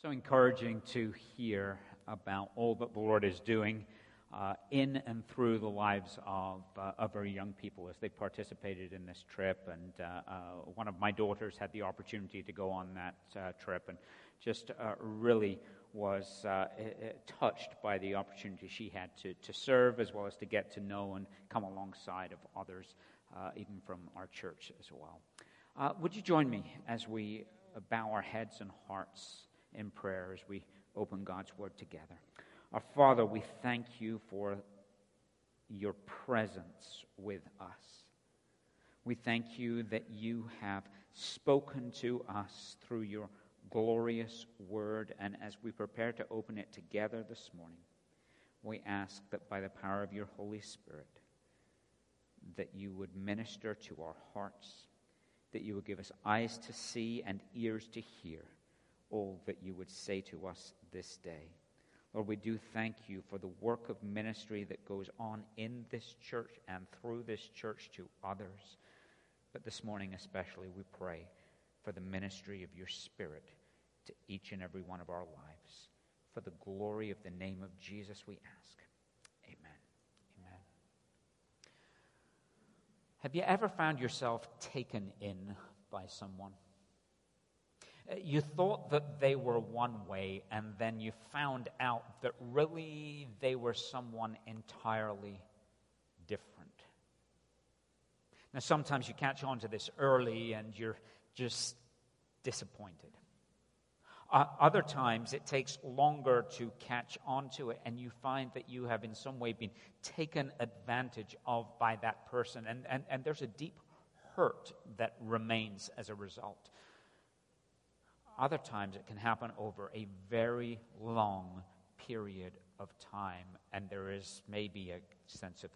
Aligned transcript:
So 0.00 0.12
encouraging 0.12 0.80
to 0.92 1.12
hear 1.36 1.80
about 2.06 2.52
all 2.54 2.76
that 2.76 2.92
the 2.92 3.00
Lord 3.00 3.24
is 3.24 3.40
doing 3.40 3.84
uh, 4.32 4.54
in 4.70 5.02
and 5.08 5.26
through 5.26 5.58
the 5.58 5.68
lives 5.68 6.20
of, 6.24 6.62
uh, 6.78 6.92
of 6.98 7.16
our 7.16 7.24
young 7.24 7.52
people 7.54 7.88
as 7.88 7.96
they 7.98 8.08
participated 8.08 8.92
in 8.92 9.04
this 9.06 9.24
trip. 9.28 9.68
And 9.68 9.92
uh, 9.98 10.20
uh 10.28 10.40
one 10.76 10.86
of 10.86 11.00
my 11.00 11.10
daughters 11.10 11.56
had 11.58 11.72
the 11.72 11.82
opportunity 11.82 12.44
to 12.44 12.52
go 12.52 12.70
on 12.70 12.94
that 12.94 13.16
uh, 13.36 13.52
trip 13.58 13.88
and 13.88 13.98
just 14.38 14.70
uh, 14.70 14.92
really 15.00 15.58
was 15.92 16.46
touched 17.26 17.70
by 17.82 17.98
the 17.98 18.14
opportunity 18.14 18.68
she 18.68 18.92
had 18.94 19.10
to, 19.20 19.34
to 19.42 19.52
serve 19.52 19.98
as 19.98 20.14
well 20.14 20.28
as 20.28 20.36
to 20.36 20.46
get 20.46 20.70
to 20.74 20.80
know 20.80 21.14
and 21.14 21.26
come 21.48 21.64
alongside 21.64 22.30
of 22.30 22.38
others, 22.56 22.94
even 23.56 23.80
from 23.84 23.98
our 24.14 24.28
church 24.28 24.70
as 24.78 24.92
well. 24.92 25.20
would 26.00 26.14
you 26.14 26.22
join 26.22 26.48
me 26.48 26.72
as 26.86 27.08
we 27.08 27.46
bow 27.90 28.12
our 28.12 28.22
heads 28.22 28.60
and 28.60 28.70
hearts? 28.86 29.47
In 29.78 29.90
prayer 29.90 30.30
as 30.34 30.40
we 30.48 30.64
open 30.96 31.24
God's 31.24 31.56
Word 31.56 31.76
together. 31.78 32.20
Our 32.72 32.82
Father, 32.94 33.24
we 33.24 33.42
thank 33.62 33.86
you 34.00 34.20
for 34.28 34.58
your 35.70 35.94
presence 35.94 37.04
with 37.16 37.42
us. 37.60 38.04
We 39.04 39.14
thank 39.14 39.58
you 39.58 39.84
that 39.84 40.04
you 40.10 40.50
have 40.60 40.82
spoken 41.14 41.92
to 42.00 42.22
us 42.28 42.76
through 42.86 43.02
your 43.02 43.30
glorious 43.70 44.46
Word, 44.68 45.14
and 45.18 45.36
as 45.42 45.56
we 45.62 45.70
prepare 45.70 46.12
to 46.12 46.26
open 46.30 46.58
it 46.58 46.72
together 46.72 47.24
this 47.26 47.50
morning, 47.56 47.78
we 48.62 48.82
ask 48.84 49.22
that 49.30 49.48
by 49.48 49.60
the 49.60 49.68
power 49.68 50.02
of 50.02 50.12
your 50.12 50.28
Holy 50.36 50.60
Spirit, 50.60 51.06
that 52.56 52.70
you 52.74 52.92
would 52.92 53.14
minister 53.14 53.74
to 53.74 54.02
our 54.02 54.16
hearts, 54.34 54.88
that 55.52 55.62
you 55.62 55.74
would 55.76 55.86
give 55.86 56.00
us 56.00 56.10
eyes 56.24 56.58
to 56.58 56.72
see 56.72 57.22
and 57.24 57.40
ears 57.54 57.88
to 57.92 58.00
hear 58.00 58.44
all 59.10 59.40
that 59.46 59.58
you 59.62 59.74
would 59.74 59.90
say 59.90 60.20
to 60.22 60.46
us 60.46 60.72
this 60.92 61.18
day. 61.18 61.50
Lord, 62.14 62.26
we 62.26 62.36
do 62.36 62.58
thank 62.72 62.96
you 63.06 63.22
for 63.28 63.38
the 63.38 63.50
work 63.60 63.88
of 63.88 64.02
ministry 64.02 64.64
that 64.64 64.84
goes 64.86 65.10
on 65.20 65.42
in 65.56 65.84
this 65.90 66.16
church 66.20 66.58
and 66.66 66.86
through 67.00 67.24
this 67.26 67.48
church 67.54 67.90
to 67.96 68.08
others. 68.24 68.78
But 69.52 69.64
this 69.64 69.84
morning, 69.84 70.14
especially, 70.14 70.68
we 70.76 70.84
pray 70.98 71.26
for 71.84 71.92
the 71.92 72.00
ministry 72.00 72.62
of 72.62 72.74
your 72.76 72.86
Spirit 72.86 73.44
to 74.06 74.12
each 74.26 74.52
and 74.52 74.62
every 74.62 74.82
one 74.82 75.00
of 75.00 75.10
our 75.10 75.24
lives. 75.24 75.88
For 76.32 76.40
the 76.40 76.52
glory 76.64 77.10
of 77.10 77.22
the 77.22 77.30
name 77.30 77.62
of 77.62 77.78
Jesus, 77.78 78.24
we 78.26 78.38
ask. 78.58 78.78
Amen. 79.44 79.78
Amen. 80.38 80.60
Have 83.18 83.34
you 83.34 83.42
ever 83.42 83.68
found 83.68 84.00
yourself 84.00 84.48
taken 84.60 85.12
in 85.20 85.54
by 85.90 86.04
someone? 86.06 86.52
You 88.16 88.40
thought 88.40 88.90
that 88.90 89.20
they 89.20 89.36
were 89.36 89.58
one 89.58 90.06
way, 90.06 90.42
and 90.50 90.74
then 90.78 91.00
you 91.00 91.12
found 91.32 91.68
out 91.78 92.22
that 92.22 92.32
really 92.52 93.28
they 93.40 93.54
were 93.54 93.74
someone 93.74 94.36
entirely 94.46 95.40
different. 96.26 96.70
Now, 98.54 98.60
sometimes 98.60 99.08
you 99.08 99.14
catch 99.14 99.44
on 99.44 99.60
to 99.60 99.68
this 99.68 99.90
early 99.98 100.54
and 100.54 100.78
you're 100.78 100.96
just 101.34 101.76
disappointed. 102.42 103.10
Uh, 104.30 104.44
other 104.60 104.82
times 104.82 105.32
it 105.32 105.46
takes 105.46 105.78
longer 105.82 106.44
to 106.50 106.70
catch 106.80 107.16
on 107.26 107.48
to 107.50 107.70
it, 107.70 107.80
and 107.86 107.98
you 107.98 108.10
find 108.22 108.50
that 108.54 108.68
you 108.68 108.84
have 108.84 109.04
in 109.04 109.14
some 109.14 109.38
way 109.38 109.52
been 109.52 109.70
taken 110.02 110.52
advantage 110.60 111.34
of 111.46 111.66
by 111.78 111.96
that 112.02 112.30
person, 112.30 112.66
and, 112.66 112.84
and, 112.90 113.04
and 113.08 113.24
there's 113.24 113.40
a 113.40 113.46
deep 113.46 113.74
hurt 114.36 114.72
that 114.98 115.14
remains 115.20 115.88
as 115.96 116.10
a 116.10 116.14
result. 116.14 116.68
Other 118.38 118.58
times 118.58 118.94
it 118.94 119.06
can 119.06 119.16
happen 119.16 119.50
over 119.58 119.90
a 119.94 120.06
very 120.30 120.78
long 121.00 121.62
period 122.06 122.52
of 122.78 122.96
time, 122.98 123.46
and 123.72 123.90
there 123.90 124.12
is 124.12 124.42
maybe 124.48 124.90
a 124.90 125.00
sense 125.26 125.64
of 125.64 125.70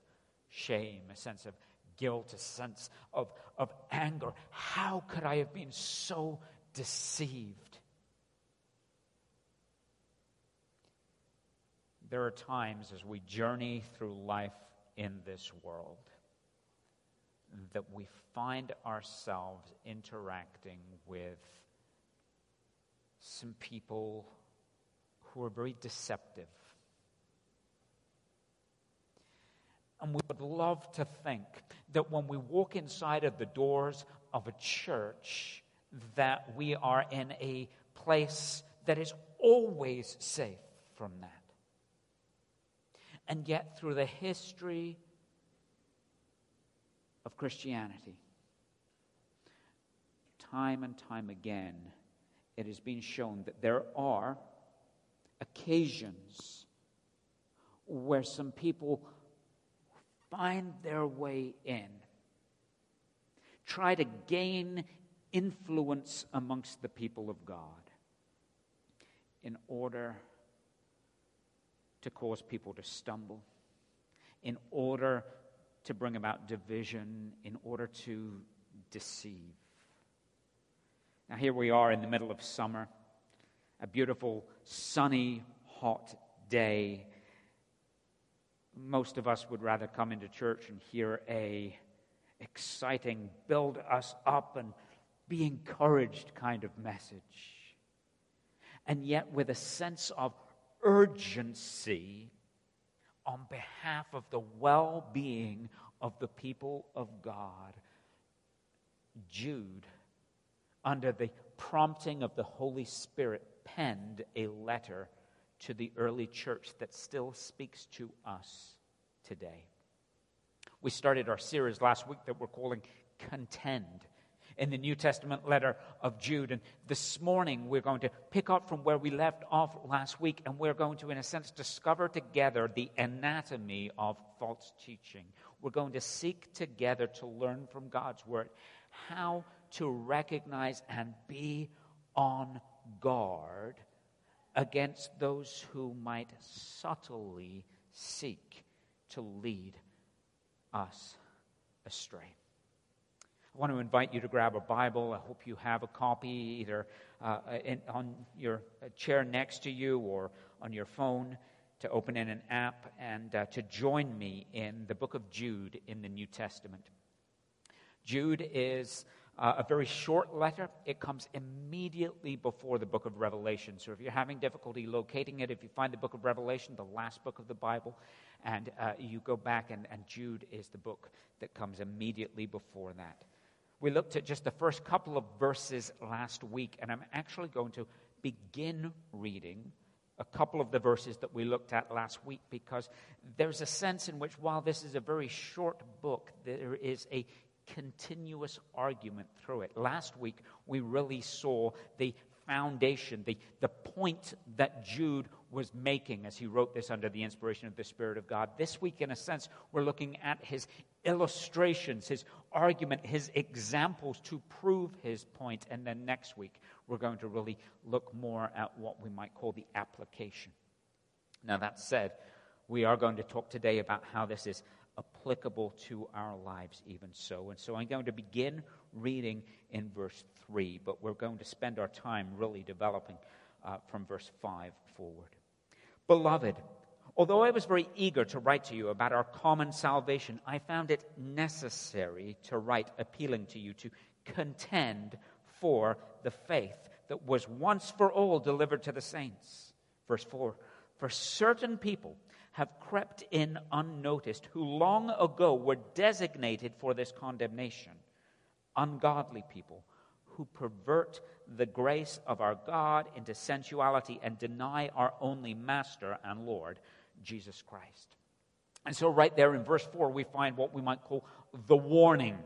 shame, 0.49 1.03
a 1.13 1.17
sense 1.17 1.45
of 1.45 1.55
guilt, 1.97 2.33
a 2.33 2.39
sense 2.39 2.89
of, 3.13 3.33
of 3.59 3.73
anger. 3.91 4.33
How 4.51 5.03
could 5.09 5.25
I 5.25 5.39
have 5.39 5.53
been 5.53 5.73
so 5.73 6.39
deceived? 6.75 7.79
There 12.11 12.25
are 12.25 12.31
times 12.31 12.93
as 12.95 13.05
we 13.05 13.21
journey 13.21 13.83
through 13.95 14.15
life 14.15 14.53
in 14.97 15.21
this 15.25 15.51
world 15.63 15.97
that 17.73 17.85
we 17.93 18.07
find 18.35 18.73
ourselves 18.87 19.73
interacting 19.85 20.79
with 21.07 21.39
some 23.23 23.55
people 23.61 24.29
who 25.21 25.45
are 25.45 25.51
very 25.51 25.75
deceptive. 25.81 26.49
And 30.01 30.13
we 30.13 30.21
would 30.27 30.41
love 30.41 30.91
to 30.95 31.07
think 31.23 31.45
that 31.93 32.11
when 32.11 32.27
we 32.27 32.37
walk 32.37 32.75
inside 32.75 33.23
of 33.23 33.39
the 33.39 33.47
doors 33.47 34.05
of 34.35 34.49
a 34.49 34.53
church, 34.59 35.63
that 36.17 36.53
we 36.57 36.75
are 36.75 37.05
in 37.13 37.33
a 37.41 37.69
place 37.95 38.65
that 38.87 38.99
is 38.99 39.15
always 39.39 40.17
safe 40.19 40.59
from 40.97 41.13
that. 41.21 41.31
And 43.29 43.47
yet, 43.47 43.79
through 43.79 43.95
the 43.95 44.05
history 44.05 44.99
of 47.25 47.37
Christianity, 47.37 48.17
time 50.51 50.83
and 50.83 50.99
time 51.09 51.31
again, 51.31 51.77
it 52.57 52.67
has 52.67 52.81
been 52.81 53.01
shown 53.01 53.43
that 53.45 53.61
there 53.61 53.83
are 53.97 54.37
occasions 55.41 56.67
where 57.87 58.23
some 58.23 58.53
people 58.53 59.03
find 60.31 60.73
their 60.83 61.07
way 61.07 61.55
in, 61.65 61.89
try 63.67 63.95
to 63.95 64.05
gain 64.27 64.85
influence 65.33 66.27
amongst 66.33 66.81
the 66.83 66.89
people 66.89 67.31
of 67.31 67.45
God 67.45 67.59
in 69.43 69.57
order 69.67 70.17
to 72.03 72.11
cause 72.11 72.43
people 72.43 72.75
to 72.75 72.83
stumble, 72.83 73.43
in 74.43 74.57
order 74.71 75.25
to 75.85 75.95
bring 75.95 76.17
about 76.17 76.49
division, 76.49 77.33
in 77.45 77.57
order 77.65 77.87
to 77.87 78.41
deceive. 78.91 79.55
Now, 81.33 81.39
here 81.39 81.55
we 81.55 81.71
are 81.71 81.91
in 81.91 82.03
the 82.03 82.09
middle 82.09 82.31
of 82.31 82.43
summer, 82.43 82.89
a 83.81 83.87
beautiful, 83.87 84.45
sunny, 84.65 85.43
hot 85.65 86.15
day. 86.51 87.07
Most 88.77 89.17
of 89.17 89.27
us 89.27 89.47
would 89.49 89.63
rather 89.63 89.87
come 89.87 90.13
into 90.13 90.29
church 90.29 90.69
and 90.69 90.79
hear 90.79 91.23
a 91.27 91.75
exciting, 92.39 93.31
build 93.49 93.79
us 93.91 94.15
up 94.27 94.59
and 94.59 94.75
be 95.27 95.47
encouraged 95.47 96.35
kind 96.35 96.65
of 96.65 96.77
message. 96.77 97.23
And 98.87 99.03
yet, 99.03 99.33
with 99.33 99.49
a 99.49 99.55
sense 99.55 100.13
of 100.19 100.35
urgency 100.83 102.31
on 103.25 103.47
behalf 103.49 104.05
of 104.13 104.25
the 104.29 104.43
well 104.59 105.07
being 105.15 105.71
of 105.99 106.13
the 106.19 106.29
people 106.29 106.89
of 106.95 107.09
God, 107.23 107.73
Jude 109.31 109.87
under 110.85 111.13
the 111.13 111.31
prompting 111.57 112.23
of 112.23 112.35
the 112.35 112.43
Holy 112.43 112.85
Spirit, 112.85 113.43
penned 113.65 114.25
a 114.37 114.47
letter 114.49 115.09
to 115.61 115.75
the 115.75 115.93
early 115.97 116.27
church 116.27 116.71
that 116.79 116.93
still 116.93 117.33
speaks 117.33 117.87
to 117.87 118.11
us 118.27 118.75
today. 119.25 119.67
We 120.81 120.91
started 120.91 121.29
our 121.29 121.39
series 121.39 121.81
last 121.81 122.09
week 122.09 122.19
that 122.27 122.41
we're 122.41 122.49
calling 122.49 122.83
Contend 123.31 124.07
in 124.59 124.71
the 124.71 124.79
New 124.79 124.95
Testament 124.95 125.49
letter 125.49 125.77
of 126.01 126.21
Jude. 126.21 126.51
And 126.51 126.61
this 126.89 127.21
morning 127.21 127.69
we're 127.69 127.81
going 127.81 128.01
to 128.01 128.11
pick 128.31 128.51
up 128.51 128.69
from 128.69 128.85
where 128.85 128.99
we 128.99 129.11
left 129.11 129.45
off 129.51 129.77
last 129.89 130.21
week 130.21 130.41
and 130.45 130.59
we're 130.59 130.75
going 130.75 130.99
to, 130.99 131.11
in 131.11 131.19
a 131.19 131.23
sense, 131.23 131.51
discover 131.51 132.09
together 132.09 132.71
the 132.75 132.91
anatomy 132.99 133.91
of 133.97 134.17
false 134.39 134.73
teaching. 134.85 135.25
We're 135.61 135.71
going 135.71 135.93
to 135.93 136.01
seek 136.01 136.53
together 136.53 137.07
to 137.21 137.27
learn 137.27 137.69
from 137.71 137.89
God's 137.89 138.27
Word 138.27 138.49
how 139.09 139.45
to 139.73 139.89
recognize 139.89 140.83
and 140.89 141.15
be 141.29 141.69
on 142.15 142.61
guard 143.01 143.77
against 144.55 145.19
those 145.19 145.65
who 145.73 145.95
might 146.03 146.31
subtly 146.39 147.65
seek 147.93 148.65
to 149.11 149.21
lead 149.21 149.75
us 150.73 151.15
astray. 151.87 152.35
I 153.55 153.59
want 153.59 153.73
to 153.73 153.79
invite 153.79 154.15
you 154.15 154.21
to 154.21 154.29
grab 154.29 154.57
a 154.57 154.61
Bible. 154.61 155.13
I 155.13 155.19
hope 155.19 155.43
you 155.45 155.57
have 155.57 155.83
a 155.83 155.87
copy 155.87 156.29
either 156.61 156.87
uh, 157.23 157.39
in, 157.65 157.83
on 157.89 158.15
your 158.39 158.63
chair 158.97 159.25
next 159.25 159.63
to 159.65 159.71
you 159.71 159.99
or 159.99 160.31
on 160.63 160.73
your 160.73 160.87
phone 160.87 161.37
to 161.81 161.91
open 161.91 162.17
in 162.17 162.29
an 162.29 162.41
app 162.49 162.93
and 162.99 163.35
uh, 163.35 163.45
to 163.47 163.61
join 163.63 164.17
me 164.17 164.47
in 164.53 164.85
the 164.87 164.95
book 164.95 165.15
of 165.15 165.29
Jude 165.31 165.81
in 165.87 166.01
the 166.01 166.09
New 166.09 166.27
Testament. 166.27 166.85
Jude 168.05 168.49
is 168.55 169.05
uh, 169.39 169.55
a 169.59 169.65
very 169.67 169.87
short 169.87 170.35
letter. 170.35 170.69
It 170.87 171.01
comes 171.01 171.29
immediately 171.35 172.37
before 172.37 172.79
the 172.79 172.87
book 172.87 173.07
of 173.07 173.19
Revelation. 173.19 173.79
So 173.79 173.93
if 173.93 174.01
you're 174.01 174.13
having 174.13 174.39
difficulty 174.39 174.87
locating 174.87 175.41
it, 175.41 175.51
if 175.51 175.63
you 175.63 175.69
find 175.69 175.93
the 175.93 175.97
book 175.97 176.15
of 176.15 176.25
Revelation, 176.25 176.75
the 176.77 176.85
last 176.85 177.25
book 177.25 177.39
of 177.39 177.49
the 177.49 177.55
Bible, 177.55 177.97
and 178.45 178.71
uh, 178.79 178.93
you 178.99 179.21
go 179.21 179.37
back, 179.37 179.71
and, 179.71 179.87
and 179.91 180.07
Jude 180.07 180.47
is 180.51 180.69
the 180.69 180.79
book 180.79 181.11
that 181.41 181.55
comes 181.55 181.81
immediately 181.81 182.47
before 182.47 182.93
that. 182.95 183.25
We 183.81 183.91
looked 183.91 184.15
at 184.17 184.25
just 184.25 184.45
the 184.45 184.51
first 184.53 184.85
couple 184.85 185.17
of 185.17 185.25
verses 185.41 185.91
last 186.01 186.45
week, 186.45 186.77
and 186.81 186.93
I'm 186.93 187.05
actually 187.13 187.49
going 187.49 187.73
to 187.73 187.87
begin 188.23 188.93
reading 189.13 189.73
a 190.19 190.25
couple 190.25 190.61
of 190.61 190.71
the 190.71 190.79
verses 190.79 191.17
that 191.19 191.35
we 191.35 191.45
looked 191.45 191.73
at 191.73 191.93
last 191.93 192.25
week 192.25 192.41
because 192.49 192.89
there's 193.37 193.61
a 193.61 193.67
sense 193.67 194.09
in 194.09 194.19
which, 194.19 194.39
while 194.39 194.61
this 194.61 194.85
is 194.85 194.95
a 194.95 195.01
very 195.01 195.27
short 195.27 195.83
book, 196.01 196.31
there 196.45 196.77
is 196.77 197.09
a 197.11 197.27
continuous 197.67 198.59
argument 198.75 199.29
through 199.41 199.63
it. 199.63 199.77
Last 199.77 200.17
week, 200.17 200.39
we 200.67 200.81
really 200.81 201.21
saw 201.21 201.71
the 201.99 202.15
foundation, 202.47 203.23
the, 203.25 203.39
the 203.61 203.69
point 203.69 204.35
that 204.57 204.85
Jude 204.85 205.29
was 205.51 205.73
making 205.75 206.27
as 206.27 206.37
he 206.37 206.47
wrote 206.47 206.75
this 206.75 206.91
under 206.91 207.09
the 207.09 207.23
inspiration 207.23 207.69
of 207.69 207.77
the 207.77 207.85
Spirit 207.85 208.19
of 208.19 208.27
God. 208.27 208.51
This 208.59 208.81
week, 208.81 209.01
in 209.01 209.11
a 209.11 209.17
sense, 209.17 209.49
we're 209.71 209.83
looking 209.83 210.17
at 210.23 210.45
his 210.45 210.67
illustrations, 211.05 212.09
his 212.09 212.25
argument, 212.53 213.05
his 213.05 213.31
examples 213.35 214.21
to 214.25 214.41
prove 214.61 214.91
his 215.03 215.25
point. 215.25 215.67
And 215.71 215.87
then 215.87 216.05
next 216.05 216.37
week, 216.37 216.61
we're 216.89 216.99
going 216.99 217.19
to 217.19 217.29
really 217.29 217.59
look 217.85 218.13
more 218.15 218.51
at 218.57 218.77
what 218.79 219.03
we 219.03 219.11
might 219.11 219.35
call 219.35 219.53
the 219.53 219.67
application. 219.75 220.53
Now, 221.45 221.59
that 221.59 221.79
said, 221.79 222.13
we 222.69 222.85
are 222.85 222.97
going 222.97 223.17
to 223.17 223.23
talk 223.23 223.51
today 223.51 223.79
about 223.79 224.03
how 224.13 224.27
this 224.27 224.47
is 224.47 224.63
applicable 224.99 225.75
to 225.89 226.09
our 226.15 226.37
lives, 226.37 226.83
even 226.87 227.09
so. 227.13 227.51
And 227.51 227.59
so 227.59 227.77
I'm 227.77 227.87
going 227.87 228.07
to 228.07 228.13
begin 228.13 228.63
reading 228.93 229.43
in 229.71 229.91
verse 229.95 230.25
3, 230.47 230.81
but 230.85 231.03
we're 231.03 231.13
going 231.15 231.39
to 231.39 231.45
spend 231.45 231.79
our 231.79 231.89
time 231.89 232.29
really 232.37 232.63
developing 232.63 233.17
uh, 233.65 233.77
from 233.91 234.05
verse 234.05 234.31
5 234.43 234.73
forward. 234.97 235.31
Beloved, 236.07 236.57
although 237.17 237.43
I 237.43 237.51
was 237.51 237.65
very 237.65 237.89
eager 237.97 238.25
to 238.27 238.39
write 238.39 238.65
to 238.65 238.75
you 238.75 238.89
about 238.89 239.13
our 239.13 239.25
common 239.25 239.73
salvation, 239.73 240.41
I 240.47 240.59
found 240.59 240.91
it 240.91 241.05
necessary 241.17 242.37
to 242.45 242.59
write 242.59 242.89
appealing 242.99 243.47
to 243.47 243.59
you 243.59 243.73
to 243.75 243.91
contend 244.25 245.17
for 245.61 245.97
the 246.23 246.31
faith 246.31 246.75
that 247.09 247.27
was 247.27 247.49
once 247.49 247.91
for 247.91 248.13
all 248.13 248.39
delivered 248.39 248.83
to 248.85 248.93
the 248.93 249.01
saints. 249.01 249.73
Verse 250.09 250.25
4 250.25 250.55
For 250.99 251.09
certain 251.09 251.79
people 251.79 252.17
have 252.53 252.69
crept 252.81 253.25
in 253.31 253.59
unnoticed, 253.71 254.47
who 254.53 254.63
long 254.63 255.11
ago 255.11 255.55
were 255.55 255.79
designated 255.95 256.73
for 256.79 256.95
this 256.95 257.13
condemnation. 257.13 257.93
Ungodly 258.77 259.43
people 259.53 259.85
who 260.37 260.47
pervert 260.55 261.21
the 261.57 261.67
grace 261.67 262.21
of 262.27 262.41
our 262.41 262.59
God 262.67 263.07
into 263.17 263.35
sensuality 263.35 264.19
and 264.23 264.39
deny 264.39 264.89
our 264.95 265.13
only 265.21 265.55
Master 265.55 266.19
and 266.25 266.47
Lord, 266.47 266.79
Jesus 267.23 267.63
Christ. 267.63 268.17
And 268.85 268.97
so, 268.97 269.09
right 269.11 269.35
there 269.37 269.55
in 269.55 269.63
verse 269.63 269.87
4, 269.93 270.11
we 270.11 270.25
find 270.25 270.57
what 270.57 270.75
we 270.75 270.83
might 270.83 271.03
call 271.05 271.25
the 271.67 271.77
warning. 271.77 272.37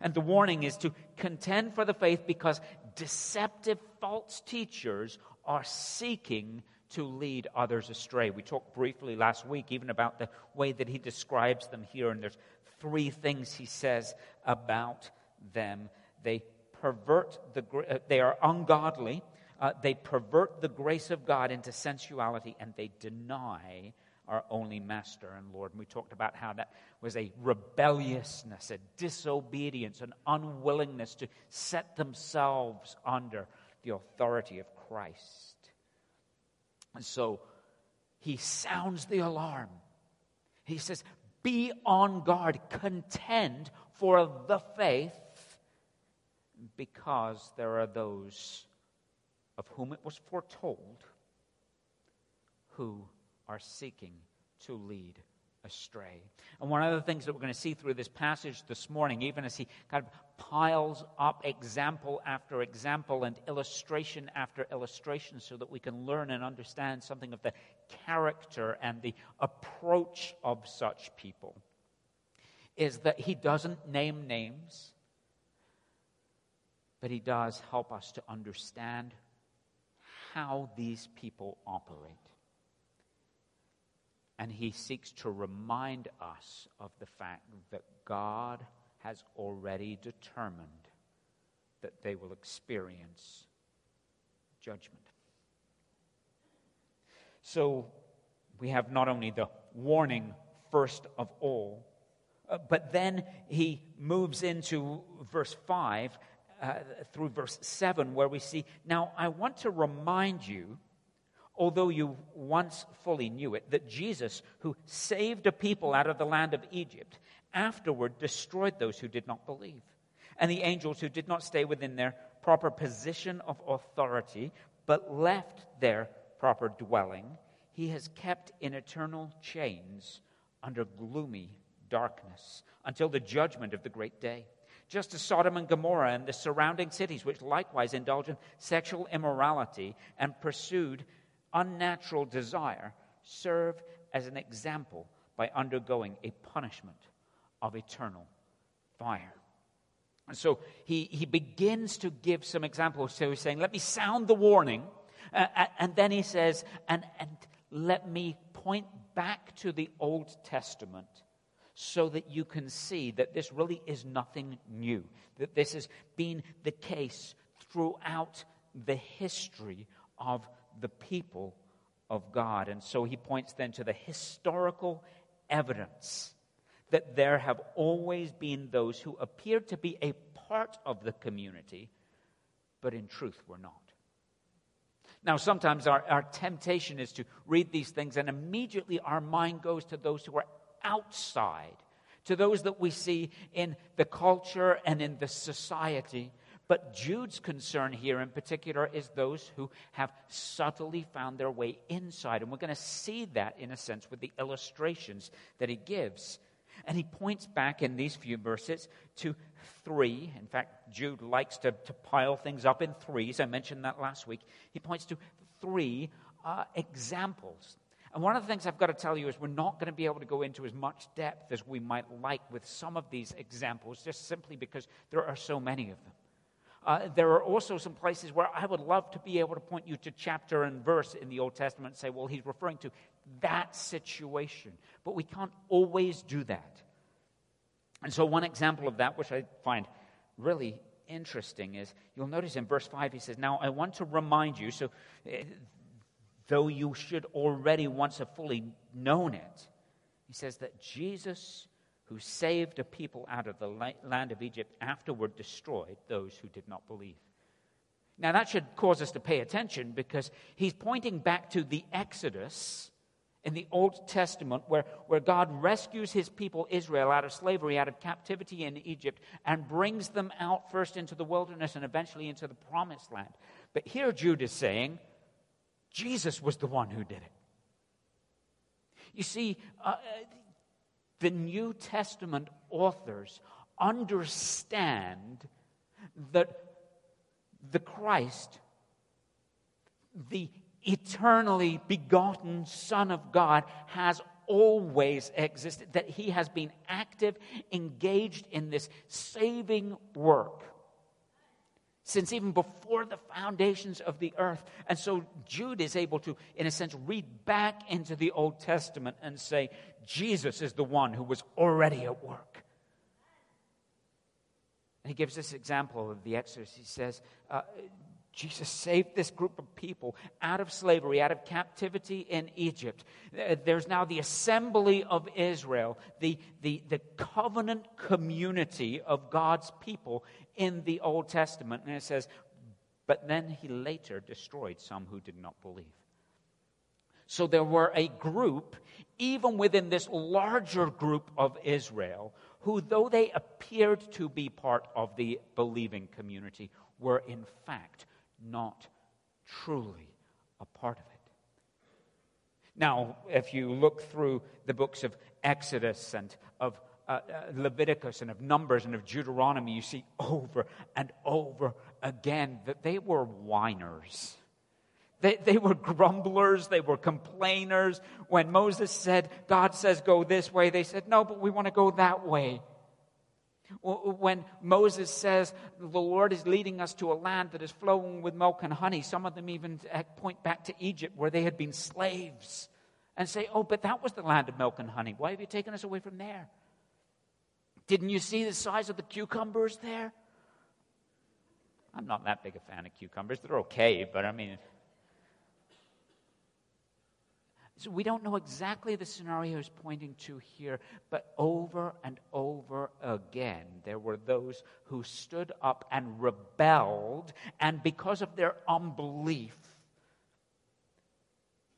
And 0.00 0.12
the 0.12 0.20
warning 0.20 0.64
is 0.64 0.76
to 0.78 0.92
contend 1.16 1.74
for 1.74 1.84
the 1.84 1.94
faith 1.94 2.26
because 2.26 2.60
deceptive 2.96 3.78
false 4.00 4.42
teachers 4.44 5.18
are 5.44 5.64
seeking 5.64 6.62
to 6.94 7.04
lead 7.04 7.48
others 7.54 7.90
astray. 7.90 8.30
We 8.30 8.42
talked 8.42 8.74
briefly 8.74 9.16
last 9.16 9.46
week 9.46 9.66
even 9.70 9.90
about 9.90 10.18
the 10.18 10.28
way 10.54 10.72
that 10.72 10.88
he 10.88 10.98
describes 10.98 11.68
them 11.68 11.84
here, 11.92 12.10
and 12.10 12.22
there's 12.22 12.38
three 12.80 13.10
things 13.10 13.52
he 13.54 13.66
says 13.66 14.14
about 14.44 15.10
them. 15.52 15.90
They 16.22 16.42
pervert 16.80 17.38
the, 17.54 17.64
uh, 17.88 17.98
they 18.08 18.20
are 18.20 18.36
ungodly, 18.42 19.22
uh, 19.60 19.72
they 19.82 19.94
pervert 19.94 20.60
the 20.60 20.68
grace 20.68 21.10
of 21.10 21.26
God 21.26 21.50
into 21.50 21.72
sensuality, 21.72 22.56
and 22.60 22.74
they 22.76 22.90
deny 23.00 23.92
our 24.28 24.44
only 24.50 24.80
master 24.80 25.28
and 25.36 25.52
Lord. 25.52 25.72
And 25.72 25.78
we 25.78 25.86
talked 25.86 26.12
about 26.12 26.34
how 26.34 26.52
that 26.54 26.72
was 27.00 27.16
a 27.16 27.30
rebelliousness, 27.42 28.70
a 28.70 28.78
disobedience, 28.96 30.00
an 30.00 30.14
unwillingness 30.26 31.14
to 31.16 31.28
set 31.50 31.96
themselves 31.96 32.96
under 33.04 33.46
the 33.82 33.94
authority 33.94 34.60
of 34.60 34.66
Christ. 34.88 35.53
And 36.94 37.04
so 37.04 37.40
he 38.18 38.36
sounds 38.36 39.06
the 39.06 39.18
alarm. 39.18 39.68
He 40.64 40.78
says, 40.78 41.04
Be 41.42 41.72
on 41.84 42.22
guard, 42.24 42.60
contend 42.68 43.70
for 43.94 44.30
the 44.46 44.58
faith, 44.76 45.12
because 46.76 47.52
there 47.56 47.80
are 47.80 47.86
those 47.86 48.66
of 49.58 49.66
whom 49.68 49.92
it 49.92 50.00
was 50.02 50.16
foretold 50.30 51.04
who 52.70 53.04
are 53.48 53.58
seeking 53.58 54.14
to 54.66 54.74
lead 54.74 55.18
astray. 55.64 56.22
And 56.60 56.70
one 56.70 56.82
of 56.82 56.94
the 56.94 57.02
things 57.02 57.24
that 57.24 57.32
we're 57.32 57.40
going 57.40 57.52
to 57.52 57.58
see 57.58 57.74
through 57.74 57.94
this 57.94 58.08
passage 58.08 58.62
this 58.66 58.88
morning, 58.90 59.22
even 59.22 59.44
as 59.44 59.56
he 59.56 59.66
kind 59.90 60.04
of 60.04 60.10
piles 60.36 61.04
up 61.18 61.42
example 61.44 62.20
after 62.26 62.62
example 62.62 63.24
and 63.24 63.36
illustration 63.48 64.30
after 64.34 64.66
illustration, 64.70 65.40
so 65.40 65.56
that 65.56 65.70
we 65.70 65.78
can 65.78 66.06
learn 66.06 66.30
and 66.30 66.44
understand 66.44 67.02
something 67.02 67.32
of 67.32 67.42
the 67.42 67.52
character 68.06 68.78
and 68.82 69.00
the 69.02 69.14
approach 69.40 70.34
of 70.42 70.66
such 70.66 71.10
people, 71.16 71.56
is 72.76 72.98
that 72.98 73.18
he 73.20 73.34
doesn't 73.34 73.88
name 73.88 74.26
names, 74.26 74.92
but 77.00 77.10
he 77.10 77.20
does 77.20 77.60
help 77.70 77.92
us 77.92 78.12
to 78.12 78.22
understand 78.28 79.14
how 80.32 80.68
these 80.76 81.08
people 81.14 81.58
operate. 81.66 82.33
And 84.38 84.50
he 84.50 84.72
seeks 84.72 85.12
to 85.12 85.30
remind 85.30 86.08
us 86.20 86.68
of 86.80 86.90
the 86.98 87.06
fact 87.06 87.44
that 87.70 87.82
God 88.04 88.64
has 88.98 89.22
already 89.36 89.98
determined 90.02 90.68
that 91.82 92.02
they 92.02 92.14
will 92.14 92.32
experience 92.32 93.44
judgment. 94.60 95.04
So 97.42 97.86
we 98.58 98.70
have 98.70 98.90
not 98.90 99.08
only 99.08 99.30
the 99.30 99.48
warning 99.74 100.34
first 100.70 101.06
of 101.18 101.28
all, 101.40 101.86
uh, 102.48 102.58
but 102.68 102.92
then 102.92 103.24
he 103.48 103.82
moves 103.98 104.42
into 104.42 105.02
verse 105.30 105.54
5 105.66 106.18
uh, 106.62 106.74
through 107.12 107.28
verse 107.28 107.58
7, 107.60 108.14
where 108.14 108.28
we 108.28 108.38
see, 108.38 108.64
Now 108.86 109.12
I 109.16 109.28
want 109.28 109.58
to 109.58 109.70
remind 109.70 110.46
you 110.46 110.78
although 111.56 111.88
you 111.88 112.16
once 112.34 112.84
fully 113.04 113.30
knew 113.30 113.54
it, 113.54 113.70
that 113.70 113.88
Jesus, 113.88 114.42
who 114.60 114.76
saved 114.86 115.46
a 115.46 115.52
people 115.52 115.94
out 115.94 116.08
of 116.08 116.18
the 116.18 116.26
land 116.26 116.54
of 116.54 116.66
Egypt, 116.70 117.18
afterward 117.52 118.18
destroyed 118.18 118.78
those 118.78 118.98
who 118.98 119.08
did 119.08 119.26
not 119.26 119.46
believe. 119.46 119.82
And 120.38 120.50
the 120.50 120.62
angels 120.62 121.00
who 121.00 121.08
did 121.08 121.28
not 121.28 121.44
stay 121.44 121.64
within 121.64 121.96
their 121.96 122.14
proper 122.42 122.70
position 122.70 123.40
of 123.46 123.60
authority, 123.66 124.52
but 124.86 125.14
left 125.14 125.66
their 125.80 126.08
proper 126.38 126.68
dwelling, 126.68 127.26
he 127.72 127.88
has 127.88 128.08
kept 128.14 128.52
in 128.60 128.74
eternal 128.74 129.32
chains 129.40 130.20
under 130.62 130.84
gloomy 130.84 131.50
darkness 131.88 132.62
until 132.84 133.08
the 133.08 133.20
judgment 133.20 133.74
of 133.74 133.82
the 133.82 133.88
great 133.88 134.20
day. 134.20 134.46
Just 134.88 135.14
as 135.14 135.22
Sodom 135.22 135.56
and 135.56 135.66
Gomorrah 135.66 136.12
and 136.12 136.26
the 136.26 136.32
surrounding 136.32 136.90
cities, 136.90 137.24
which 137.24 137.40
likewise 137.40 137.94
indulged 137.94 138.28
in 138.28 138.36
sexual 138.58 139.08
immorality 139.12 139.96
and 140.18 140.38
pursued 140.40 141.04
unnatural 141.54 142.24
desire 142.24 142.92
serve 143.22 143.82
as 144.12 144.26
an 144.26 144.36
example 144.36 145.06
by 145.36 145.50
undergoing 145.54 146.16
a 146.22 146.30
punishment 146.52 146.98
of 147.62 147.74
eternal 147.74 148.26
fire. 148.98 149.32
And 150.28 150.36
so 150.36 150.58
he, 150.84 151.04
he 151.04 151.26
begins 151.26 151.98
to 151.98 152.10
give 152.10 152.44
some 152.44 152.64
examples. 152.64 153.14
So 153.14 153.30
he's 153.30 153.40
saying, 153.40 153.58
Let 153.58 153.72
me 153.72 153.78
sound 153.78 154.26
the 154.26 154.34
warning. 154.34 154.82
Uh, 155.32 155.46
and 155.78 155.96
then 155.96 156.10
he 156.10 156.22
says, 156.22 156.64
and, 156.88 157.04
and 157.18 157.30
let 157.70 158.08
me 158.08 158.36
point 158.52 158.86
back 159.14 159.54
to 159.56 159.72
the 159.72 159.90
Old 159.98 160.36
Testament 160.44 161.08
so 161.74 162.08
that 162.10 162.30
you 162.30 162.44
can 162.44 162.68
see 162.68 163.10
that 163.12 163.34
this 163.34 163.52
really 163.52 163.82
is 163.84 164.04
nothing 164.04 164.58
new, 164.70 165.02
that 165.38 165.54
this 165.54 165.72
has 165.72 165.88
been 166.16 166.42
the 166.62 166.70
case 166.70 167.34
throughout 167.72 168.44
the 168.86 168.94
history 168.94 169.88
of 170.18 170.46
the 170.80 170.88
people 170.88 171.54
of 172.10 172.32
God. 172.32 172.68
And 172.68 172.82
so 172.82 173.04
he 173.04 173.16
points 173.16 173.52
then 173.54 173.72
to 173.72 173.84
the 173.84 173.92
historical 173.92 175.02
evidence 175.48 176.32
that 176.90 177.16
there 177.16 177.38
have 177.38 177.60
always 177.74 178.30
been 178.32 178.68
those 178.70 178.98
who 179.00 179.16
appeared 179.18 179.68
to 179.68 179.76
be 179.76 179.96
a 180.02 180.12
part 180.48 180.76
of 180.84 181.02
the 181.02 181.12
community, 181.12 181.90
but 182.80 182.94
in 182.94 183.08
truth 183.08 183.40
were 183.48 183.58
not. 183.58 183.72
Now, 185.24 185.38
sometimes 185.38 185.86
our, 185.86 186.04
our 186.08 186.22
temptation 186.22 187.00
is 187.00 187.12
to 187.12 187.24
read 187.46 187.72
these 187.72 187.90
things, 187.90 188.16
and 188.16 188.28
immediately 188.28 189.00
our 189.00 189.22
mind 189.22 189.62
goes 189.62 189.84
to 189.86 189.96
those 189.96 190.24
who 190.24 190.36
are 190.36 190.44
outside, 190.82 191.76
to 192.26 192.36
those 192.36 192.62
that 192.64 192.78
we 192.78 192.90
see 192.90 193.30
in 193.54 193.76
the 193.96 194.04
culture 194.04 194.78
and 194.84 195.00
in 195.00 195.16
the 195.18 195.28
society. 195.28 196.30
But 196.66 196.94
Jude's 196.94 197.40
concern 197.40 197.92
here 197.92 198.20
in 198.20 198.30
particular 198.30 198.88
is 198.92 199.10
those 199.14 199.50
who 199.56 199.70
have 199.92 200.12
subtly 200.28 201.04
found 201.12 201.36
their 201.36 201.50
way 201.50 201.78
inside. 201.88 202.42
And 202.42 202.50
we're 202.50 202.58
going 202.58 202.74
to 202.74 202.74
see 202.74 203.26
that 203.34 203.56
in 203.58 203.70
a 203.70 203.76
sense 203.76 204.10
with 204.10 204.20
the 204.20 204.32
illustrations 204.38 205.30
that 205.58 205.68
he 205.68 205.76
gives. 205.76 206.38
And 206.86 206.96
he 206.96 207.04
points 207.04 207.46
back 207.46 207.82
in 207.82 207.96
these 207.96 208.16
few 208.16 208.38
verses 208.38 208.88
to 209.16 209.34
three. 209.84 210.32
In 210.38 210.46
fact, 210.46 210.92
Jude 210.92 211.20
likes 211.20 211.58
to, 211.58 211.72
to 211.72 211.92
pile 211.92 212.36
things 212.36 212.64
up 212.64 212.80
in 212.80 212.94
threes. 212.94 213.40
I 213.40 213.46
mentioned 213.46 213.84
that 213.84 214.00
last 214.00 214.26
week. 214.26 214.40
He 214.72 214.80
points 214.80 215.04
to 215.06 215.18
three 215.60 216.10
uh, 216.44 216.64
examples. 216.74 217.76
And 218.14 218.22
one 218.22 218.36
of 218.36 218.42
the 218.42 218.48
things 218.48 218.66
I've 218.66 218.78
got 218.78 218.86
to 218.86 218.94
tell 218.94 219.18
you 219.18 219.28
is 219.28 219.38
we're 219.38 219.48
not 219.48 219.78
going 219.78 219.86
to 219.86 219.92
be 219.92 220.06
able 220.06 220.20
to 220.20 220.26
go 220.26 220.42
into 220.42 220.64
as 220.64 220.72
much 220.72 221.08
depth 221.14 221.52
as 221.52 221.66
we 221.66 221.80
might 221.80 222.04
like 222.22 222.40
with 222.50 222.64
some 222.64 222.96
of 222.96 223.10
these 223.10 223.34
examples, 223.36 224.02
just 224.02 224.28
simply 224.28 224.56
because 224.56 224.86
there 225.10 225.24
are 225.24 225.36
so 225.36 225.58
many 225.60 225.90
of 225.90 226.02
them. 226.04 226.12
Uh, 226.84 227.08
there 227.14 227.30
are 227.30 227.42
also 227.42 227.78
some 227.78 227.94
places 227.94 228.32
where 228.32 228.48
I 228.54 228.66
would 228.66 228.80
love 228.80 229.10
to 229.12 229.18
be 229.20 229.38
able 229.38 229.54
to 229.54 229.60
point 229.60 229.88
you 229.88 229.96
to 229.98 230.10
chapter 230.10 230.64
and 230.64 230.84
verse 230.84 231.14
in 231.14 231.30
the 231.30 231.40
Old 231.40 231.54
Testament 231.54 231.92
and 231.92 231.98
say, 231.98 232.10
well, 232.10 232.26
he's 232.26 232.44
referring 232.44 232.76
to 232.78 232.90
that 233.40 233.74
situation. 233.74 234.72
But 235.04 235.14
we 235.14 235.22
can't 235.22 235.52
always 235.68 236.22
do 236.22 236.44
that. 236.44 236.82
And 238.02 238.12
so, 238.12 238.26
one 238.26 238.44
example 238.44 238.86
of 238.86 238.98
that, 238.98 239.16
which 239.16 239.32
I 239.32 239.44
find 239.64 239.86
really 240.36 240.76
interesting, 241.08 241.74
is 241.76 241.94
you'll 242.14 242.26
notice 242.26 242.56
in 242.56 242.66
verse 242.66 242.86
5, 242.86 243.14
he 243.14 243.18
says, 243.18 243.38
Now 243.38 243.58
I 243.62 243.70
want 243.70 243.94
to 243.94 244.04
remind 244.04 244.58
you, 244.58 244.70
so 244.70 244.90
eh, 245.26 245.44
though 246.48 246.68
you 246.68 246.92
should 246.92 247.24
already 247.32 247.88
once 247.88 248.18
have 248.18 248.34
fully 248.36 248.62
known 248.92 249.32
it, 249.32 249.68
he 250.26 250.34
says 250.34 250.58
that 250.58 250.82
Jesus 250.82 251.66
who 252.06 252.18
saved 252.18 252.78
a 252.78 252.84
people 252.84 253.26
out 253.30 253.46
of 253.46 253.58
the 253.58 253.92
land 254.02 254.32
of 254.32 254.42
Egypt, 254.42 254.72
afterward 254.80 255.36
destroyed 255.36 255.96
those 256.08 256.36
who 256.36 256.48
did 256.48 256.68
not 256.68 256.86
believe. 256.86 257.16
Now, 258.18 258.32
that 258.32 258.48
should 258.48 258.64
cause 258.76 259.02
us 259.02 259.12
to 259.12 259.20
pay 259.20 259.40
attention 259.40 259.92
because 259.92 260.30
he's 260.54 260.72
pointing 260.72 261.18
back 261.18 261.50
to 261.50 261.64
the 261.64 261.84
Exodus 261.92 262.90
in 263.42 263.54
the 263.54 263.66
Old 263.70 264.08
Testament 264.08 264.64
where, 264.68 264.84
where 265.06 265.20
God 265.20 265.62
rescues 265.62 266.12
his 266.12 266.28
people, 266.28 266.66
Israel, 266.70 267.10
out 267.10 267.24
of 267.24 267.32
slavery, 267.32 267.78
out 267.78 267.88
of 267.88 268.00
captivity 268.00 268.64
in 268.64 268.76
Egypt, 268.78 269.20
and 269.44 269.68
brings 269.68 270.08
them 270.08 270.32
out 270.38 270.70
first 270.70 270.96
into 270.96 271.14
the 271.14 271.24
wilderness 271.24 271.76
and 271.76 271.84
eventually 271.84 272.28
into 272.28 272.46
the 272.46 272.54
promised 272.54 273.12
land. 273.12 273.28
But 273.72 273.86
here 273.86 274.12
Jude 274.12 274.42
is 274.42 274.52
saying 274.52 274.98
Jesus 275.90 276.42
was 276.42 276.56
the 276.56 276.66
one 276.66 276.90
who 276.90 277.04
did 277.04 277.18
it. 277.18 277.32
You 279.12 279.22
see, 279.22 279.58
uh, 279.84 279.94
the 281.24 281.30
New 281.30 281.72
Testament 281.72 282.48
authors 282.68 283.40
understand 283.80 285.48
that 286.32 286.50
the 287.70 287.78
Christ, 287.78 288.60
the 290.28 290.50
eternally 290.82 291.80
begotten 291.88 292.66
Son 292.66 293.10
of 293.10 293.32
God, 293.32 293.64
has 293.86 294.20
always 294.46 295.32
existed, 295.34 295.94
that 295.94 296.10
he 296.10 296.28
has 296.28 296.50
been 296.50 296.70
active, 296.90 297.38
engaged 297.72 298.46
in 298.50 298.68
this 298.68 298.90
saving 299.08 299.96
work 300.14 300.62
since 302.06 302.34
even 302.34 302.52
before 302.52 303.06
the 303.06 303.16
foundations 303.34 304.00
of 304.00 304.18
the 304.18 304.34
earth. 304.36 304.62
And 304.86 304.98
so 304.98 305.24
Jude 305.46 305.80
is 305.80 305.96
able 305.96 306.18
to, 306.20 306.36
in 306.54 306.66
a 306.66 306.70
sense, 306.70 306.94
read 307.06 307.24
back 307.46 307.90
into 307.90 308.14
the 308.14 308.30
Old 308.30 308.60
Testament 308.60 309.16
and 309.22 309.40
say, 309.40 309.70
Jesus 310.06 310.62
is 310.62 310.72
the 310.72 310.84
one 310.84 311.12
who 311.12 311.22
was 311.22 311.42
already 311.56 312.04
at 312.04 312.24
work. 312.24 312.64
And 315.02 315.10
he 315.10 315.14
gives 315.14 315.34
this 315.34 315.52
example 315.52 316.10
of 316.10 316.24
the 316.24 316.36
Exodus. 316.36 316.74
He 316.76 316.84
says, 316.84 317.20
uh, 317.50 317.62
Jesus 318.32 318.68
saved 318.68 319.14
this 319.14 319.30
group 319.30 319.58
of 319.58 319.76
people 319.76 320.16
out 320.42 320.60
of 320.60 320.72
slavery, 320.72 321.22
out 321.22 321.30
of 321.30 321.44
captivity 321.44 322.20
in 322.20 322.50
Egypt. 322.56 323.04
Uh, 323.38 323.54
there's 323.64 323.86
now 323.86 324.04
the 324.04 324.18
assembly 324.18 325.04
of 325.04 325.28
Israel, 325.36 325.98
the, 326.20 326.38
the, 326.62 326.82
the 326.88 327.00
covenant 327.16 327.86
community 327.96 329.00
of 329.02 329.30
God's 329.30 329.70
people 329.80 330.24
in 330.56 330.82
the 330.84 331.00
Old 331.00 331.28
Testament. 331.28 331.82
And 331.86 331.94
it 331.94 332.02
says, 332.02 332.26
but 333.06 333.28
then 333.28 333.50
he 333.50 333.68
later 333.68 334.20
destroyed 334.20 334.80
some 334.80 335.06
who 335.06 335.20
did 335.20 335.38
not 335.40 335.54
believe. 335.62 335.84
So 337.34 337.48
there 337.48 337.64
were 337.64 337.90
a 337.96 338.06
group, 338.06 338.76
even 339.18 339.58
within 339.58 339.88
this 339.88 340.08
larger 340.08 340.86
group 340.86 341.32
of 341.36 341.58
Israel, 341.64 342.32
who, 342.60 342.80
though 342.80 343.08
they 343.08 343.32
appeared 343.32 344.12
to 344.12 344.28
be 344.28 344.48
part 344.48 344.86
of 344.94 345.16
the 345.16 345.40
believing 345.56 346.06
community, 346.16 346.70
were 347.00 347.24
in 347.26 347.44
fact 347.66 348.06
not 348.40 348.86
truly 349.44 350.14
a 350.60 350.64
part 350.78 350.96
of 350.96 351.02
it. 351.02 351.32
Now, 352.76 353.16
if 353.28 353.52
you 353.52 353.72
look 353.72 354.02
through 354.12 354.40
the 354.66 354.74
books 354.74 355.02
of 355.02 355.16
Exodus 355.42 356.14
and 356.14 356.36
of 356.60 356.80
uh, 357.08 357.12
uh, 357.12 357.42
Leviticus 357.52 358.22
and 358.22 358.30
of 358.30 358.40
Numbers 358.40 358.84
and 358.84 358.94
of 358.94 359.04
Deuteronomy, 359.04 359.72
you 359.72 359.82
see 359.82 360.04
over 360.20 360.66
and 360.94 361.10
over 361.24 361.74
again 362.00 362.60
that 362.66 362.84
they 362.84 363.00
were 363.00 363.24
whiners. 363.24 364.36
They, 365.24 365.38
they 365.42 365.56
were 365.56 365.74
grumblers, 365.74 366.68
they 366.68 366.82
were 366.82 366.98
complainers. 366.98 367.98
When 368.28 368.52
Moses 368.52 368.90
said, 368.90 369.30
God 369.48 369.74
says 369.74 370.02
go 370.02 370.22
this 370.22 370.52
way, 370.52 370.68
they 370.68 370.82
said, 370.82 371.08
no, 371.08 371.24
but 371.24 371.40
we 371.40 371.48
want 371.48 371.66
to 371.66 371.70
go 371.70 371.92
that 371.92 372.26
way. 372.26 372.60
When 373.80 374.44
Moses 374.60 375.10
says 375.10 375.54
the 375.80 375.98
Lord 375.98 376.34
is 376.34 376.46
leading 376.46 376.78
us 376.78 376.92
to 376.96 377.10
a 377.10 377.14
land 377.14 377.52
that 377.52 377.62
is 377.62 377.70
flowing 377.70 378.20
with 378.20 378.34
milk 378.34 378.58
and 378.62 378.70
honey, 378.70 379.00
some 379.00 379.24
of 379.24 379.34
them 379.34 379.48
even 379.48 379.80
point 380.16 380.42
back 380.42 380.64
to 380.64 380.74
Egypt 380.78 381.16
where 381.16 381.30
they 381.30 381.42
had 381.42 381.56
been 381.56 381.72
slaves 381.72 382.68
and 383.16 383.26
say, 383.26 383.48
Oh, 383.54 383.62
but 383.62 383.80
that 383.84 384.02
was 384.02 384.12
the 384.12 384.20
land 384.20 384.50
of 384.50 384.58
milk 384.58 384.78
and 384.78 384.90
honey. 384.90 385.14
Why 385.16 385.30
have 385.30 385.40
you 385.40 385.46
taken 385.46 385.72
us 385.72 385.84
away 385.84 386.00
from 386.00 386.18
there? 386.18 386.50
Didn't 387.86 388.10
you 388.10 388.18
see 388.18 388.44
the 388.44 388.52
size 388.52 388.90
of 388.90 388.96
the 388.96 389.02
cucumbers 389.02 389.78
there? 389.78 390.12
I'm 391.94 392.06
not 392.06 392.26
that 392.26 392.42
big 392.42 392.56
a 392.56 392.60
fan 392.70 392.84
of 392.84 392.94
cucumbers. 392.98 393.38
They're 393.40 393.60
okay, 393.60 394.06
but 394.12 394.26
I 394.26 394.32
mean, 394.32 394.58
so 397.76 397.90
we 397.90 398.04
don't 398.04 398.22
know 398.22 398.36
exactly 398.36 398.94
the 398.94 399.04
scenario 399.04 399.56
he's 399.56 399.68
pointing 399.68 400.14
to 400.20 400.38
here, 400.38 400.78
but 401.10 401.34
over 401.36 401.94
and 402.04 402.20
over 402.32 402.90
again, 403.02 403.64
there 403.84 403.98
were 403.98 404.16
those 404.16 404.62
who 404.84 405.02
stood 405.02 405.50
up 405.60 405.84
and 405.90 406.20
rebelled, 406.22 407.32
and 407.58 407.82
because 407.82 408.22
of 408.22 408.36
their 408.36 408.54
unbelief, 408.68 409.56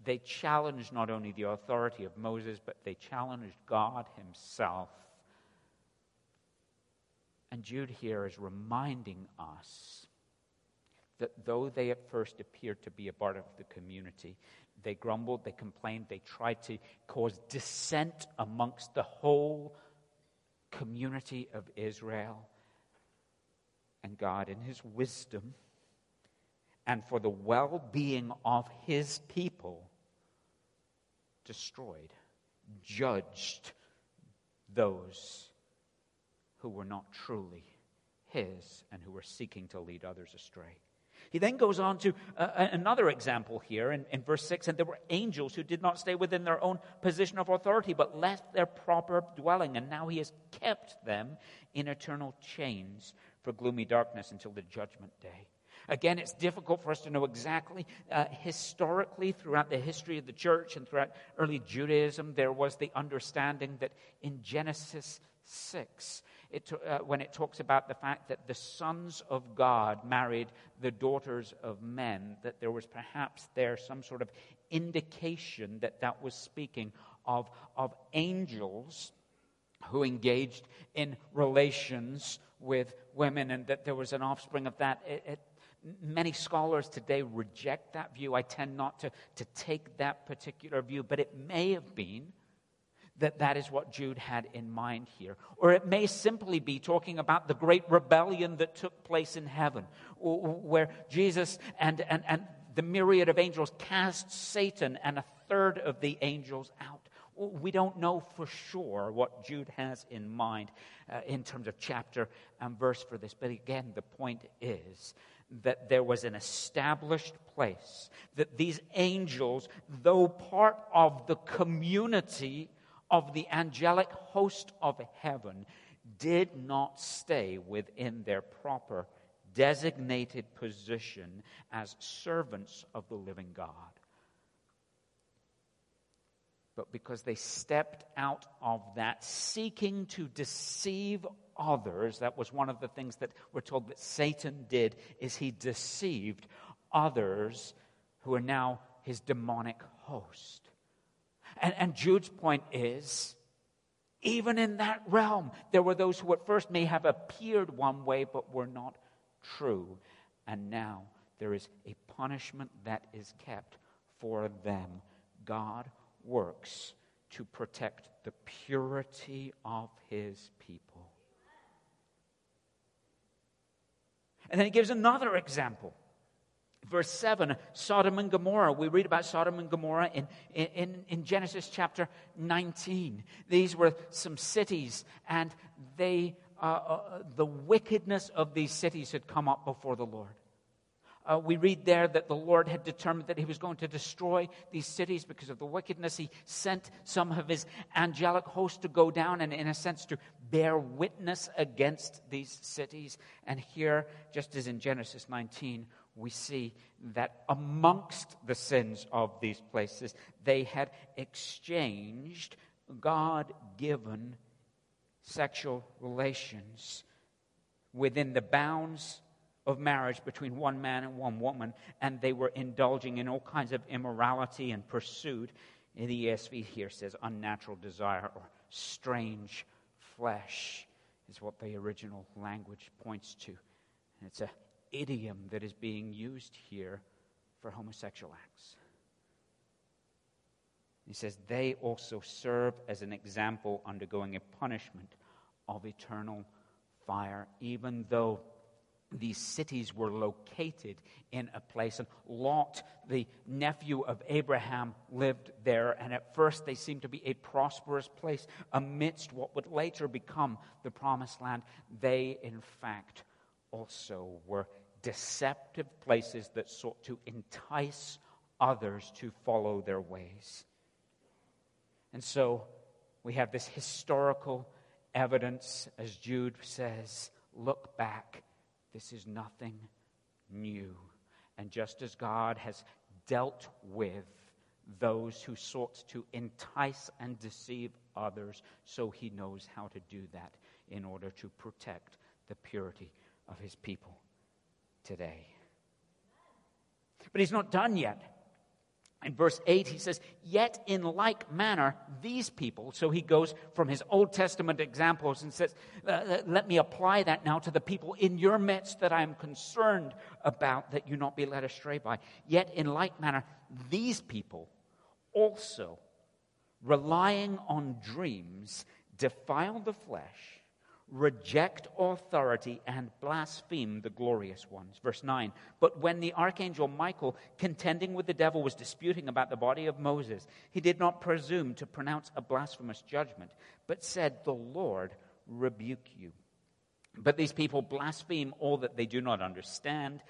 they 0.05 0.19
challenged 0.19 0.93
not 0.93 1.11
only 1.11 1.33
the 1.33 1.45
authority 1.45 2.05
of 2.05 2.17
Moses, 2.17 2.61
but 2.65 2.77
they 2.85 2.95
challenged 2.95 3.57
God 3.67 4.07
Himself. 4.17 4.91
And 7.51 7.63
Jude 7.63 7.91
here 7.91 8.27
is 8.27 8.39
reminding 8.39 9.27
us 9.39 10.07
that 11.19 11.33
though 11.45 11.71
they 11.71 11.91
at 11.91 12.11
first 12.11 12.39
appeared 12.41 12.83
to 12.83 12.91
be 12.91 13.09
a 13.09 13.13
part 13.13 13.37
of 13.37 13.45
the 13.57 13.65
community, 13.65 14.37
they 14.87 14.95
grumbled, 14.95 15.45
they 15.45 15.51
complained, 15.51 16.07
they 16.09 16.21
tried 16.21 16.63
to 16.63 16.79
cause 17.09 17.37
dissent 17.49 18.29
amongst 18.39 18.95
the 18.95 19.03
whole 19.03 19.75
community 20.71 21.49
of 21.53 21.69
Israel. 21.75 22.47
And 24.05 24.17
God, 24.17 24.49
in 24.49 24.61
His 24.61 24.81
wisdom 24.85 25.55
and 26.87 27.03
for 27.09 27.19
the 27.19 27.29
well 27.29 27.83
being 27.91 28.31
of 28.45 28.69
His 28.83 29.19
people, 29.27 29.91
destroyed, 31.45 32.15
judged 32.81 33.73
those 34.73 35.51
who 36.59 36.69
were 36.69 36.85
not 36.85 37.13
truly 37.13 37.65
His 38.27 38.85
and 38.93 39.03
who 39.03 39.11
were 39.11 39.23
seeking 39.23 39.67
to 39.69 39.81
lead 39.81 40.05
others 40.05 40.31
astray. 40.33 40.79
He 41.37 41.41
then 41.41 41.59
goes 41.59 41.79
on 41.79 41.99
to 41.99 42.15
uh, 42.39 42.69
another 42.73 43.11
example 43.11 43.59
here 43.59 43.93
in, 43.93 44.07
in 44.11 44.23
verse 44.23 44.49
6 44.49 44.69
and 44.69 44.79
there 44.79 44.87
were 44.87 44.99
angels 45.11 45.55
who 45.55 45.63
did 45.63 45.83
not 45.83 45.99
stay 45.99 46.15
within 46.15 46.45
their 46.45 46.65
own 46.65 46.79
position 47.03 47.39
of 47.39 47.51
authority, 47.51 47.93
but 47.93 48.17
left 48.17 48.55
their 48.55 48.65
proper 48.65 49.23
dwelling, 49.37 49.77
and 49.77 49.91
now 49.91 50.09
he 50.09 50.17
has 50.17 50.33
kept 50.63 50.97
them 51.05 51.37
in 51.75 51.89
eternal 51.89 52.35
chains 52.41 53.13
for 53.43 53.53
gloomy 53.53 53.85
darkness 53.85 54.31
until 54.31 54.51
the 54.51 54.63
judgment 54.63 55.13
day. 55.21 55.47
Again, 55.91 56.19
it's 56.19 56.33
difficult 56.33 56.83
for 56.83 56.91
us 56.91 57.03
to 57.03 57.11
know 57.11 57.27
exactly. 57.27 57.87
Uh, 58.11 58.25
historically, 58.31 59.33
throughout 59.33 59.69
the 59.69 59.77
history 59.77 60.17
of 60.17 60.25
the 60.25 60.33
church 60.33 60.77
and 60.77 60.89
throughout 60.89 61.11
early 61.37 61.61
Judaism, 61.67 62.33
there 62.35 62.51
was 62.51 62.77
the 62.77 62.91
understanding 62.95 63.77
that 63.81 63.93
in 64.23 64.41
Genesis 64.43 65.21
6, 65.45 66.23
it, 66.51 66.71
uh, 66.87 66.99
when 66.99 67.21
it 67.21 67.33
talks 67.33 67.61
about 67.61 67.89
the 67.89 67.95
fact 67.95 68.29
that 68.29 68.47
the 68.47 68.55
sons 68.55 69.23
of 69.29 69.55
God 69.55 70.05
married 70.05 70.49
the 70.81 70.91
daughters 70.91 71.55
of 71.63 71.83
men, 71.83 72.37
that 72.43 72.61
there 72.61 72.71
was 72.71 72.87
perhaps 72.87 73.49
there 73.55 73.77
some 73.77 74.03
sort 74.03 74.23
of 74.23 74.31
indication 74.71 75.79
that 75.81 76.01
that 76.01 76.23
was 76.23 76.35
speaking 76.35 76.93
of, 77.25 77.51
of 77.77 77.95
angels 78.13 79.13
who 79.89 80.03
engaged 80.03 80.69
in 80.95 81.17
relations 81.33 82.39
with 82.61 82.95
women 83.15 83.51
and 83.51 83.67
that 83.67 83.85
there 83.85 83.95
was 83.95 84.13
an 84.13 84.23
offspring 84.23 84.67
of 84.67 84.77
that. 84.79 85.03
It, 85.07 85.23
it, 85.27 85.39
many 86.03 86.33
scholars 86.33 86.89
today 86.89 87.23
reject 87.23 87.93
that 87.93 88.15
view. 88.15 88.35
I 88.35 88.43
tend 88.43 88.77
not 88.77 88.99
to, 89.01 89.11
to 89.37 89.45
take 89.55 89.97
that 89.99 90.27
particular 90.27 90.83
view, 90.83 91.03
but 91.03 91.21
it 91.21 91.33
may 91.47 91.73
have 91.73 91.95
been 91.95 92.33
that 93.19 93.39
that 93.39 93.57
is 93.57 93.71
what 93.71 93.93
Jude 93.93 94.19
had 94.19 94.47
in 94.53 94.71
mind 94.71 95.09
here. 95.19 95.37
Or 95.57 95.73
it 95.73 95.87
may 95.87 96.07
simply 96.07 96.61
be 96.61 96.79
talking 96.79 97.19
about 97.19 97.49
the 97.49 97.55
great 97.55 97.85
rebellion 97.89 98.57
that 98.59 98.77
took 98.77 99.05
place 99.05 99.37
in 99.37 99.47
heaven, 99.47 99.85
where 100.19 100.91
Jesus 101.09 101.59
and, 101.81 102.01
and, 102.01 102.23
and 102.29 102.43
the 102.75 102.83
myriad 102.83 103.29
of 103.29 103.39
angels 103.39 103.73
cast 103.79 104.31
Satan 104.31 104.99
and 105.03 105.19
a 105.19 105.25
third 105.49 105.79
of 105.79 106.01
the 106.01 106.19
angels 106.21 106.71
out. 106.81 107.09
We 107.35 107.71
don't 107.71 107.99
know 107.99 108.25
for 108.37 108.47
sure 108.47 109.13
what 109.13 109.45
Jude 109.45 109.71
has 109.77 110.07
in 110.11 110.29
mind 110.31 110.71
uh, 111.11 111.21
in 111.27 111.43
terms 111.43 111.69
of 111.69 111.79
chapter 111.79 112.29
and 112.61 112.79
verse 112.79 113.03
for 113.03 113.19
this. 113.19 113.35
But 113.35 113.51
again, 113.51 113.93
the 113.95 114.03
point 114.03 114.43
is 114.61 115.15
that 115.63 115.89
there 115.89 116.03
was 116.03 116.25
an 116.25 116.35
established 116.35 117.35
place, 117.55 118.11
that 118.37 118.57
these 118.57 118.81
angels, 118.95 119.69
though 120.03 120.29
part 120.29 120.77
of 120.93 121.27
the 121.27 121.37
community 121.37 122.69
of 123.11 123.33
the 123.33 123.47
angelic 123.51 124.11
host 124.11 124.73
of 124.83 125.01
heaven, 125.21 125.67
did 126.19 126.57
not 126.57 127.01
stay 127.01 127.59
within 127.59 128.23
their 128.25 128.43
proper 128.43 129.07
designated 129.55 130.45
position 130.55 131.43
as 131.73 131.97
servants 131.99 132.85
of 132.95 133.09
the 133.09 133.15
living 133.15 133.49
God 133.55 133.73
but 136.77 136.93
because 136.93 137.23
they 137.23 137.35
stepped 137.35 138.05
out 138.17 138.45
of 138.61 138.83
that, 138.97 139.25
seeking 139.25 140.07
to 140.07 140.29
deceive 140.29 141.27
others. 141.57 142.19
That 142.19 142.37
was 142.37 142.53
one 142.53 142.69
of 142.69 142.81
the 142.81 142.89
things 142.89 143.17
that 143.17 143.31
we're 143.53 143.63
told 143.63 143.89
that 143.89 143.99
Satan 143.99 144.67
did, 144.69 144.95
is 145.19 145.35
he 145.35 145.51
deceived 145.51 146.47
others 146.93 147.75
who 148.21 148.35
are 148.35 148.41
now 148.41 148.81
his 149.03 149.21
demonic 149.21 149.81
host. 150.03 150.69
And, 151.61 151.75
and 151.79 151.95
Jude's 151.95 152.29
point 152.29 152.63
is, 152.73 153.35
even 154.23 154.59
in 154.59 154.79
that 154.79 155.03
realm, 155.07 155.53
there 155.73 155.83
were 155.83 155.95
those 155.95 156.19
who 156.19 156.33
at 156.33 156.47
first 156.47 156.71
may 156.71 156.85
have 156.85 157.05
appeared 157.05 157.77
one 157.77 158.05
way, 158.05 158.25
but 158.25 158.53
were 158.53 158.67
not 158.67 158.97
true. 159.57 159.99
And 160.47 160.71
now 160.71 161.03
there 161.39 161.55
is 161.55 161.69
a 161.87 161.95
punishment 162.17 162.71
that 162.85 163.07
is 163.13 163.33
kept 163.39 163.79
for 164.21 164.51
them. 164.65 165.03
God 165.45 165.89
works 166.25 166.95
to 167.31 167.45
protect 167.45 168.09
the 168.25 168.33
purity 168.45 169.53
of 169.65 169.89
his 170.09 170.51
people. 170.59 171.13
And 174.51 174.59
then 174.61 174.67
he 174.67 174.71
gives 174.71 174.91
another 174.91 175.37
example. 175.37 175.95
Verse 176.91 177.11
7, 177.11 177.57
Sodom 177.73 178.19
and 178.19 178.31
Gomorrah. 178.31 178.73
We 178.73 178.89
read 178.89 179.07
about 179.07 179.25
Sodom 179.25 179.59
and 179.59 179.69
Gomorrah 179.69 180.11
in, 180.15 180.29
in, 180.55 181.05
in 181.09 181.25
Genesis 181.25 181.69
chapter 181.69 182.09
19. 182.39 183.25
These 183.49 183.75
were 183.75 183.95
some 184.11 184.37
cities, 184.37 185.05
and 185.29 185.53
they, 185.97 186.37
uh, 186.63 186.65
uh, 186.65 187.01
the 187.35 187.47
wickedness 187.47 188.29
of 188.29 188.55
these 188.55 188.71
cities 188.71 189.11
had 189.11 189.27
come 189.27 189.49
up 189.49 189.65
before 189.65 189.97
the 189.97 190.07
Lord. 190.07 190.29
Uh, 191.27 191.41
we 191.45 191.57
read 191.57 191.85
there 191.85 192.07
that 192.07 192.29
the 192.29 192.37
Lord 192.37 192.69
had 192.69 192.85
determined 192.85 193.27
that 193.27 193.39
he 193.39 193.45
was 193.45 193.59
going 193.59 193.77
to 193.79 193.89
destroy 193.89 194.49
these 194.71 194.87
cities 194.87 195.25
because 195.25 195.51
of 195.51 195.59
the 195.59 195.67
wickedness. 195.67 196.17
He 196.17 196.31
sent 196.45 196.91
some 197.03 197.33
of 197.33 197.49
his 197.49 197.67
angelic 197.97 198.45
host 198.45 198.83
to 198.83 198.89
go 198.89 199.11
down 199.11 199.41
and, 199.41 199.53
in 199.53 199.67
a 199.67 199.75
sense, 199.75 200.07
to 200.07 200.19
bear 200.53 200.79
witness 200.79 201.49
against 201.59 202.23
these 202.31 202.61
cities. 202.63 203.19
And 203.45 203.59
here, 203.59 204.07
just 204.33 204.55
as 204.55 204.69
in 204.69 204.79
Genesis 204.79 205.27
19, 205.29 205.87
we 206.17 206.31
see 206.31 206.73
that 207.15 207.45
amongst 207.49 208.37
the 208.47 208.55
sins 208.55 209.07
of 209.13 209.39
these 209.41 209.61
places, 209.71 210.15
they 210.45 210.65
had 210.65 210.91
exchanged 211.17 212.57
God 213.01 213.53
given 213.77 214.37
sexual 215.23 215.85
relations 216.01 217.05
within 217.93 218.33
the 218.33 218.43
bounds 218.43 219.21
of 219.67 219.79
marriage 219.79 220.25
between 220.25 220.57
one 220.57 220.81
man 220.81 221.05
and 221.05 221.17
one 221.17 221.41
woman, 221.41 221.75
and 222.01 222.21
they 222.21 222.33
were 222.33 222.53
indulging 222.55 223.19
in 223.19 223.29
all 223.29 223.41
kinds 223.41 223.73
of 223.73 223.83
immorality 223.89 224.71
and 224.71 224.87
pursuit. 224.89 225.51
In 225.97 226.07
the 226.09 226.27
ESV 226.27 226.65
here 226.65 226.91
says 226.91 227.17
unnatural 227.23 227.77
desire 227.77 228.31
or 228.35 228.43
strange 228.71 229.67
flesh 230.17 230.87
is 231.29 231.43
what 231.43 231.59
the 231.59 231.77
original 231.77 232.27
language 232.37 232.91
points 233.03 233.35
to. 233.41 233.51
And 233.51 234.29
it's 234.29 234.41
an 234.41 234.49
idiom 235.01 235.39
that 235.51 235.63
is 235.63 235.73
being 235.73 236.13
used 236.13 236.57
here 236.71 237.01
for 237.61 237.71
homosexual 237.71 238.33
acts. 238.33 238.77
He 241.07 241.13
says, 241.13 241.39
they 241.47 241.77
also 241.81 242.21
serve 242.21 242.75
as 242.89 243.03
an 243.03 243.13
example 243.13 243.81
undergoing 243.87 244.35
a 244.35 244.41
punishment 244.59 245.15
of 245.69 245.87
eternal 245.87 246.45
fire, 247.07 247.47
even 247.61 248.05
though 248.09 248.41
these 249.13 249.39
cities 249.39 249.95
were 249.95 250.11
located 250.11 250.97
in 251.31 251.49
a 251.55 251.61
place. 251.61 252.01
And 252.01 252.09
Lot, 252.29 252.83
the 253.09 253.27
nephew 253.47 254.01
of 254.01 254.21
Abraham, 254.29 254.95
lived 255.13 255.53
there. 255.63 255.93
And 255.93 256.13
at 256.13 256.35
first, 256.35 256.67
they 256.67 256.75
seemed 256.75 257.03
to 257.03 257.09
be 257.09 257.25
a 257.25 257.35
prosperous 257.35 258.09
place 258.09 258.47
amidst 258.73 259.33
what 259.33 259.55
would 259.55 259.71
later 259.71 260.09
become 260.09 260.59
the 260.83 260.91
promised 260.91 261.41
land. 261.41 261.63
They, 262.01 262.39
in 262.43 262.61
fact, 262.81 263.23
also 263.71 264.41
were 264.47 264.67
deceptive 265.07 265.87
places 266.01 266.51
that 266.55 266.69
sought 266.69 267.01
to 267.05 267.17
entice 267.27 268.19
others 268.59 269.13
to 269.15 269.31
follow 269.45 269.81
their 269.81 270.01
ways. 270.01 270.65
And 272.13 272.25
so 272.25 272.65
we 273.23 273.35
have 273.35 273.53
this 273.53 273.69
historical 273.69 274.69
evidence, 275.15 275.89
as 275.97 276.17
Jude 276.17 276.57
says 276.61 277.31
look 277.55 277.97
back 277.97 278.43
this 278.93 279.13
is 279.13 279.29
nothing 279.29 279.79
new. 280.51 280.97
And 281.57 281.71
just 281.71 282.03
as 282.03 282.17
God 282.17 282.59
has 282.59 282.83
dealt 283.29 283.69
with 283.85 284.25
those 284.99 285.41
who 285.41 285.55
sought 285.55 286.03
to 286.09 286.25
entice 286.33 287.11
and 287.21 287.39
deceive 287.39 287.93
others, 288.17 288.61
so 288.85 289.11
he 289.11 289.31
knows 289.31 289.69
how 289.73 289.87
to 289.89 290.01
do 290.11 290.23
that 290.33 290.55
in 290.89 291.05
order 291.05 291.31
to 291.31 291.49
protect 291.59 292.17
the 292.49 292.57
purity 292.57 293.13
of 293.49 293.61
his 293.61 293.77
people 293.77 294.19
today. 295.07 295.47
But 297.33 297.41
he's 297.41 297.53
not 297.53 297.71
done 297.71 297.97
yet. 297.97 298.23
In 299.25 299.35
verse 299.35 299.61
8, 299.67 299.89
he 299.89 299.99
says, 299.99 300.21
Yet 300.45 300.83
in 300.87 301.03
like 301.03 301.53
manner, 301.53 301.97
these 302.23 302.49
people, 302.49 302.93
so 302.93 303.11
he 303.11 303.23
goes 303.23 303.55
from 303.75 303.89
his 303.89 304.03
Old 304.09 304.33
Testament 304.33 304.81
examples 304.81 305.43
and 305.43 305.53
says, 305.53 305.75
uh, 306.07 306.11
uh, 306.11 306.43
Let 306.47 306.69
me 306.69 306.79
apply 306.79 307.25
that 307.25 307.45
now 307.45 307.59
to 307.61 307.71
the 307.71 307.81
people 307.81 308.15
in 308.15 308.39
your 308.39 308.59
midst 308.59 309.01
that 309.01 309.13
I 309.13 309.23
am 309.23 309.35
concerned 309.35 310.15
about, 310.45 310.93
that 310.93 311.09
you 311.09 311.17
not 311.17 311.37
be 311.37 311.45
led 311.47 311.65
astray 311.65 311.99
by. 311.99 312.19
Yet 312.47 312.73
in 312.75 312.87
like 312.87 313.21
manner, 313.21 313.45
these 313.91 314.21
people 314.21 314.69
also, 315.33 315.99
relying 316.83 317.59
on 317.69 317.97
dreams, 318.03 318.85
defile 319.19 319.81
the 319.81 319.93
flesh 319.93 320.56
reject 321.11 321.87
authority 321.99 322.81
and 322.87 323.11
blaspheme 323.21 324.01
the 324.01 324.11
glorious 324.11 324.69
ones. 324.71 324.99
Verse 325.03 325.23
9. 325.23 325.53
But 325.81 326.01
when 326.01 326.21
the 326.21 326.33
archangel 326.33 326.89
Michael, 326.89 327.37
contending 327.59 328.15
with 328.15 328.27
the 328.27 328.35
devil, 328.35 328.63
was 328.63 328.75
disputing 328.75 329.29
about 329.29 329.51
the 329.51 329.57
body 329.57 329.87
of 329.87 330.01
Moses, 330.01 330.47
he 330.71 330.81
did 330.81 330.99
not 330.99 331.21
presume 331.21 331.75
to 331.75 331.87
pronounce 331.87 332.31
a 332.35 332.41
blasphemous 332.41 333.03
judgment, 333.03 333.51
but 333.87 334.05
said, 334.05 334.45
The 334.45 334.55
Lord 334.55 335.15
rebuke 335.47 336.09
you. 336.17 336.33
But 337.17 337.37
these 337.37 337.53
people 337.53 337.83
blaspheme 337.83 338.55
all 338.59 338.79
that 338.79 338.97
they 338.97 339.07
do 339.07 339.21
not 339.21 339.41
understand, 339.41 340.23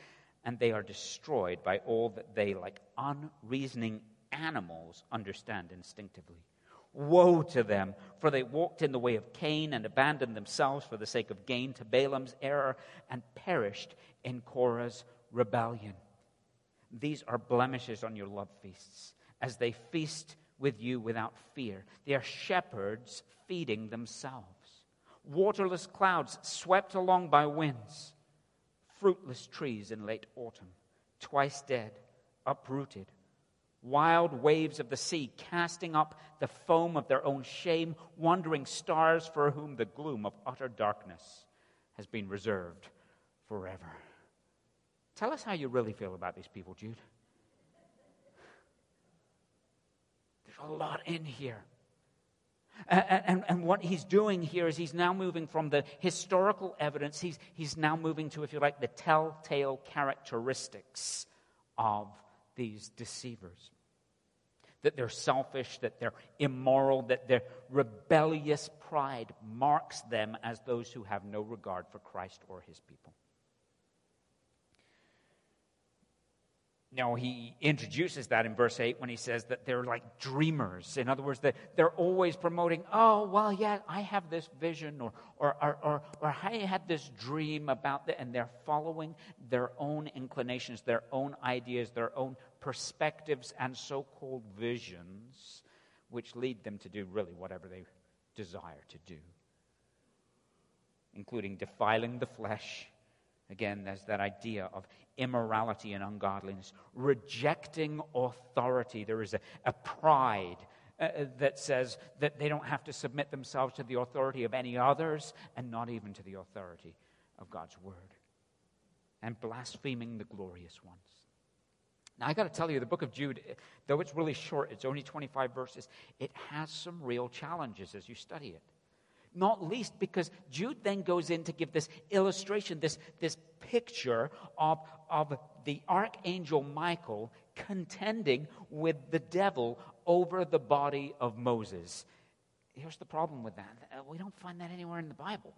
and 0.45 0.59
they 0.59 0.73
are 0.73 0.83
destroyed 0.83 1.65
by 1.65 1.79
all 1.79 2.11
that 2.11 2.35
they, 2.35 2.55
like 2.55 2.81
unreasoning 2.99 4.03
animals, 4.31 5.05
understand 5.11 5.73
instinctively. 5.73 6.45
Woe 6.97 7.43
to 7.43 7.63
them, 7.63 7.95
for 8.19 8.31
they 8.31 8.43
walked 8.43 8.81
in 8.81 8.91
the 8.91 8.99
way 8.99 9.17
of 9.17 9.35
Cain 9.35 9.75
and 9.75 9.85
abandoned 9.85 10.35
themselves 10.35 10.87
for 10.87 10.97
the 10.97 11.05
sake 11.07 11.31
of 11.31 11.45
gain 11.45 11.75
to 11.75 11.85
Balaam's 11.85 12.35
error 12.41 12.79
and 13.11 13.23
perished 13.35 13.95
in 14.25 14.41
Korah's 14.41 15.05
rebellion. 15.31 15.93
These 16.91 17.23
are 17.29 17.37
blemishes 17.37 18.03
on 18.03 18.17
your 18.17 18.29
love 18.29 18.49
feasts, 18.63 19.13
as 19.43 19.59
they 19.59 19.73
feast 19.73 20.37
with 20.59 20.81
you 20.81 20.99
without 20.99 21.35
fear. 21.55 21.85
They 22.07 22.15
are 22.15 22.23
shepherds 22.23 23.23
feeding 23.47 23.91
themselves. 23.91 24.47
Waterless 25.23 25.87
clouds 25.87 26.39
swept 26.41 26.95
along 26.95 27.29
by 27.29 27.45
winds, 27.45 28.15
fruitless 29.01 29.47
trees 29.47 29.91
in 29.91 30.07
late 30.07 30.25
autumn, 30.35 30.69
twice 31.21 31.61
dead, 31.61 31.93
uprooted 32.47 33.13
wild 33.87 34.33
waves 34.43 34.81
of 34.81 34.91
the 34.91 34.97
sea, 34.97 35.33
casting 35.37 35.95
up 35.95 36.21
the 36.41 36.49
foam 36.49 36.97
of 36.97 37.09
their 37.09 37.25
own 37.25 37.43
shame, 37.43 37.95
wandering 38.17 38.67
stars 38.67 39.31
for 39.33 39.51
whom 39.51 39.77
the 39.77 39.85
gloom 39.85 40.27
of 40.27 40.35
utter 40.47 40.69
darkness 40.69 41.47
has 41.95 42.07
been 42.07 42.29
reserved 42.29 42.89
forever. 43.49 43.97
Tell 45.15 45.33
us 45.33 45.43
how 45.43 45.53
you 45.53 45.69
really 45.69 45.93
feel 45.93 46.15
about 46.15 46.35
these 46.35 46.49
people, 46.49 46.75
Jude. 46.75 46.97
There's 50.45 50.59
a 50.69 50.73
lot 50.73 51.01
in 51.07 51.25
here. 51.25 51.65
And, 52.89 53.05
and, 53.09 53.45
and, 53.49 53.63
what 53.63 53.83
he's 53.83 54.05
doing 54.05 54.43
here 54.43 54.67
is 54.69 54.77
he's 54.77 54.93
now 54.93 55.15
moving 55.15 55.47
from 55.47 55.71
the 55.71 55.83
historical 55.99 56.77
evidence, 56.79 57.19
he's, 57.19 57.39
he's 57.55 57.75
now 57.75 57.97
moving 57.97 58.29
to, 58.31 58.43
if 58.43 58.53
you 58.53 58.59
like, 58.59 58.83
the 58.83 58.87
telltale 58.89 59.81
characteristics 59.89 61.25
of 61.79 62.09
these 62.55 62.91
deceivers. 62.91 63.71
That 64.87 64.97
they're 64.97 65.09
selfish, 65.09 65.79
that 65.81 65.99
they're 65.99 66.13
immoral, 66.39 67.03
that 67.09 67.27
their 67.27 67.43
rebellious 67.71 68.71
pride 68.89 69.35
marks 69.45 70.01
them 70.03 70.37
as 70.45 70.61
those 70.61 70.93
who 70.93 71.03
have 71.03 71.25
no 71.25 71.41
regard 71.41 71.87
for 71.91 71.99
Christ 71.99 72.41
or 72.47 72.61
his 72.61 72.79
people. 72.79 73.13
Now, 76.93 77.17
he 77.17 77.57
introduces 77.61 78.29
that 78.29 78.47
in 78.47 78.55
verse 78.55 78.79
8 78.79 79.01
when 79.01 79.11
he 79.11 79.17
says 79.17 79.45
that 79.47 79.67
they're 79.67 79.83
like 79.83 80.21
dreamers. 80.21 80.97
In 80.97 81.09
other 81.09 81.23
words, 81.23 81.41
that 81.41 81.57
they're 81.75 81.91
always 81.91 82.37
promoting, 82.37 82.85
oh, 82.93 83.27
well, 83.27 83.53
yeah, 83.53 83.81
I 83.89 84.03
have 84.03 84.31
this 84.31 84.49
vision, 84.61 85.01
or, 85.01 85.13
or, 85.37 85.57
or, 85.61 85.79
or, 85.83 86.03
or 86.21 86.37
I 86.43 86.59
had 86.59 86.87
this 86.87 87.11
dream 87.21 87.69
about 87.69 88.07
that, 88.07 88.21
and 88.21 88.33
they're 88.33 88.49
following 88.65 89.15
their 89.51 89.73
own 89.79 90.09
inclinations, 90.15 90.81
their 90.83 91.03
own 91.11 91.35
ideas, 91.45 91.91
their 91.91 92.17
own 92.17 92.37
perspectives, 92.67 93.55
and 93.61 93.77
so 93.77 94.05
called 94.19 94.43
visions, 94.59 95.63
which 96.11 96.35
lead 96.35 96.65
them 96.65 96.79
to 96.79 96.89
do 96.89 97.07
really 97.13 97.33
whatever 97.33 97.69
they 97.69 97.85
desire 98.35 98.83
to 98.89 98.99
do, 99.07 99.21
including 101.15 101.55
defiling 101.55 102.19
the 102.19 102.27
flesh. 102.27 102.89
Again, 103.51 103.85
there's 103.85 104.03
that 104.07 104.19
idea 104.19 104.69
of 104.75 104.85
immorality 105.17 105.93
and 105.93 106.03
ungodliness, 106.03 106.73
rejecting 106.93 108.01
authority. 108.17 109.05
There 109.05 109.23
is 109.23 109.35
a, 109.35 109.41
a 109.65 109.73
pride 109.73 110.59
uh, 110.99 111.05
uh, 111.05 111.27
that 111.39 111.61
says 111.61 111.99
that 112.19 112.37
they 112.37 112.49
don't 112.49 112.67
have 112.67 112.83
to 112.83 112.93
submit 112.93 113.31
themselves 113.31 113.75
to 113.75 113.85
the 113.85 114.01
authority 114.01 114.43
of 114.43 114.55
any 114.55 114.77
others 114.77 115.35
and 115.57 115.71
not 115.71 115.89
even 115.89 116.13
to 116.15 116.23
the 116.25 116.35
authority 116.35 116.97
of 117.39 117.49
God's 117.49 117.77
word. 117.81 118.13
And 119.23 119.41
blaspheming 119.41 120.19
the 120.19 120.25
glorious 120.25 120.83
ones. 120.83 121.16
Now, 122.19 122.27
I 122.29 122.33
got 122.33 122.45
to 122.45 122.57
tell 122.57 122.71
you, 122.71 122.81
the 122.81 122.87
book 122.87 123.03
of 123.03 123.13
Jude, 123.13 123.41
though 123.87 124.01
it's 124.01 124.15
really 124.15 124.33
short, 124.33 124.73
it's 124.73 124.85
only 124.85 125.03
25 125.03 125.55
verses, 125.55 125.89
it 126.19 126.31
has 126.51 126.71
some 126.71 126.99
real 127.03 127.29
challenges 127.29 127.95
as 127.95 128.09
you 128.09 128.15
study 128.15 128.49
it 128.49 128.63
not 129.37 129.63
least 129.63 129.99
because 129.99 130.31
Jude 130.51 130.79
then 130.83 131.03
goes 131.03 131.31
in 131.31 131.45
to 131.45 131.53
give 131.53 131.71
this 131.71 131.89
illustration, 132.11 132.81
this, 132.81 132.99
this 133.21 133.37
picture 133.61 134.31
of, 134.59 134.79
of 135.11 135.39
the 135.65 135.81
archangel 135.89 136.63
Michael 136.63 137.31
contending 137.55 138.49
with 138.71 138.97
the 139.11 139.19
devil 139.19 139.79
over 140.07 140.45
the 140.45 140.59
body 140.59 141.15
of 141.21 141.37
Moses. 141.37 142.07
Here's 142.73 142.97
the 142.97 143.05
problem 143.05 143.43
with 143.43 143.57
that 143.57 143.77
we 144.09 144.19
don't 144.19 144.39
find 144.41 144.61
that 144.61 144.71
anywhere 144.71 144.99
in 144.99 145.09
the 145.09 145.15
Bible. 145.15 145.55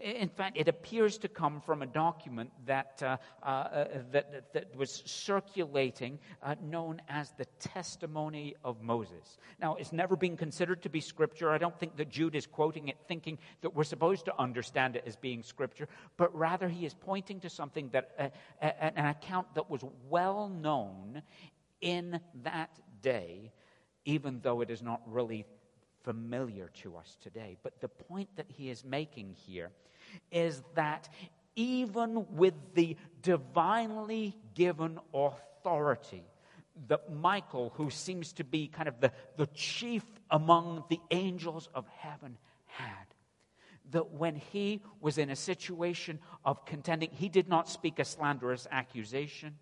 In 0.00 0.28
fact, 0.28 0.56
it 0.56 0.68
appears 0.68 1.18
to 1.18 1.28
come 1.28 1.60
from 1.60 1.82
a 1.82 1.86
document 1.86 2.50
that, 2.66 3.02
uh, 3.02 3.16
uh, 3.42 3.86
that, 4.12 4.52
that, 4.52 4.76
was 4.76 5.02
circulating 5.04 6.18
uh, 6.42 6.54
known 6.62 7.02
as 7.08 7.32
the 7.36 7.44
Testimony 7.58 8.54
of 8.64 8.82
Moses. 8.82 9.38
Now, 9.60 9.74
it's 9.74 9.92
never 9.92 10.16
been 10.16 10.36
considered 10.36 10.82
to 10.82 10.88
be 10.88 11.00
scripture. 11.00 11.50
I 11.50 11.58
don't 11.58 11.78
think 11.78 11.96
that 11.96 12.08
Jude 12.08 12.34
is 12.34 12.46
quoting 12.46 12.88
it 12.88 12.96
thinking 13.08 13.38
that 13.60 13.74
we're 13.74 13.84
supposed 13.84 14.24
to 14.24 14.40
understand 14.40 14.96
it 14.96 15.04
as 15.06 15.16
being 15.16 15.42
scripture, 15.42 15.88
but 16.16 16.34
rather 16.34 16.68
he 16.68 16.86
is 16.86 16.94
pointing 16.94 17.40
to 17.40 17.50
something 17.50 17.90
that, 17.90 18.32
uh, 18.62 18.66
an 18.80 19.06
account 19.06 19.54
that 19.54 19.68
was 19.68 19.84
well 20.08 20.48
known 20.48 21.22
in 21.80 22.20
that 22.42 22.70
day, 23.02 23.52
even 24.04 24.40
though 24.42 24.60
it 24.60 24.70
is 24.70 24.82
not 24.82 25.02
really 25.06 25.44
familiar 26.02 26.70
to 26.82 26.96
us 26.96 27.16
today. 27.20 27.56
But 27.62 27.80
the 27.80 27.88
point 27.88 28.28
that 28.36 28.46
he 28.48 28.70
is 28.70 28.84
making 28.84 29.34
here 29.34 29.70
is 30.30 30.62
that 30.74 31.08
even 31.56 32.26
with 32.30 32.54
the 32.74 32.96
divinely 33.22 34.36
given 34.54 34.98
authority 35.12 36.24
that 36.88 37.12
Michael, 37.12 37.72
who 37.76 37.90
seems 37.90 38.32
to 38.34 38.44
be 38.44 38.68
kind 38.68 38.88
of 38.88 39.00
the, 39.00 39.12
the 39.36 39.46
chief 39.48 40.04
among 40.30 40.84
the 40.88 41.00
angels 41.10 41.68
of 41.74 41.86
heaven, 41.88 42.38
had, 42.66 43.06
that 43.90 44.12
when 44.12 44.36
he 44.36 44.80
was 45.00 45.18
in 45.18 45.30
a 45.30 45.36
situation 45.36 46.18
of 46.44 46.64
contending, 46.64 47.10
he 47.12 47.28
did 47.28 47.48
not 47.48 47.68
speak 47.68 47.98
a 47.98 48.04
slanderous 48.04 48.66
accusation. 48.70 49.56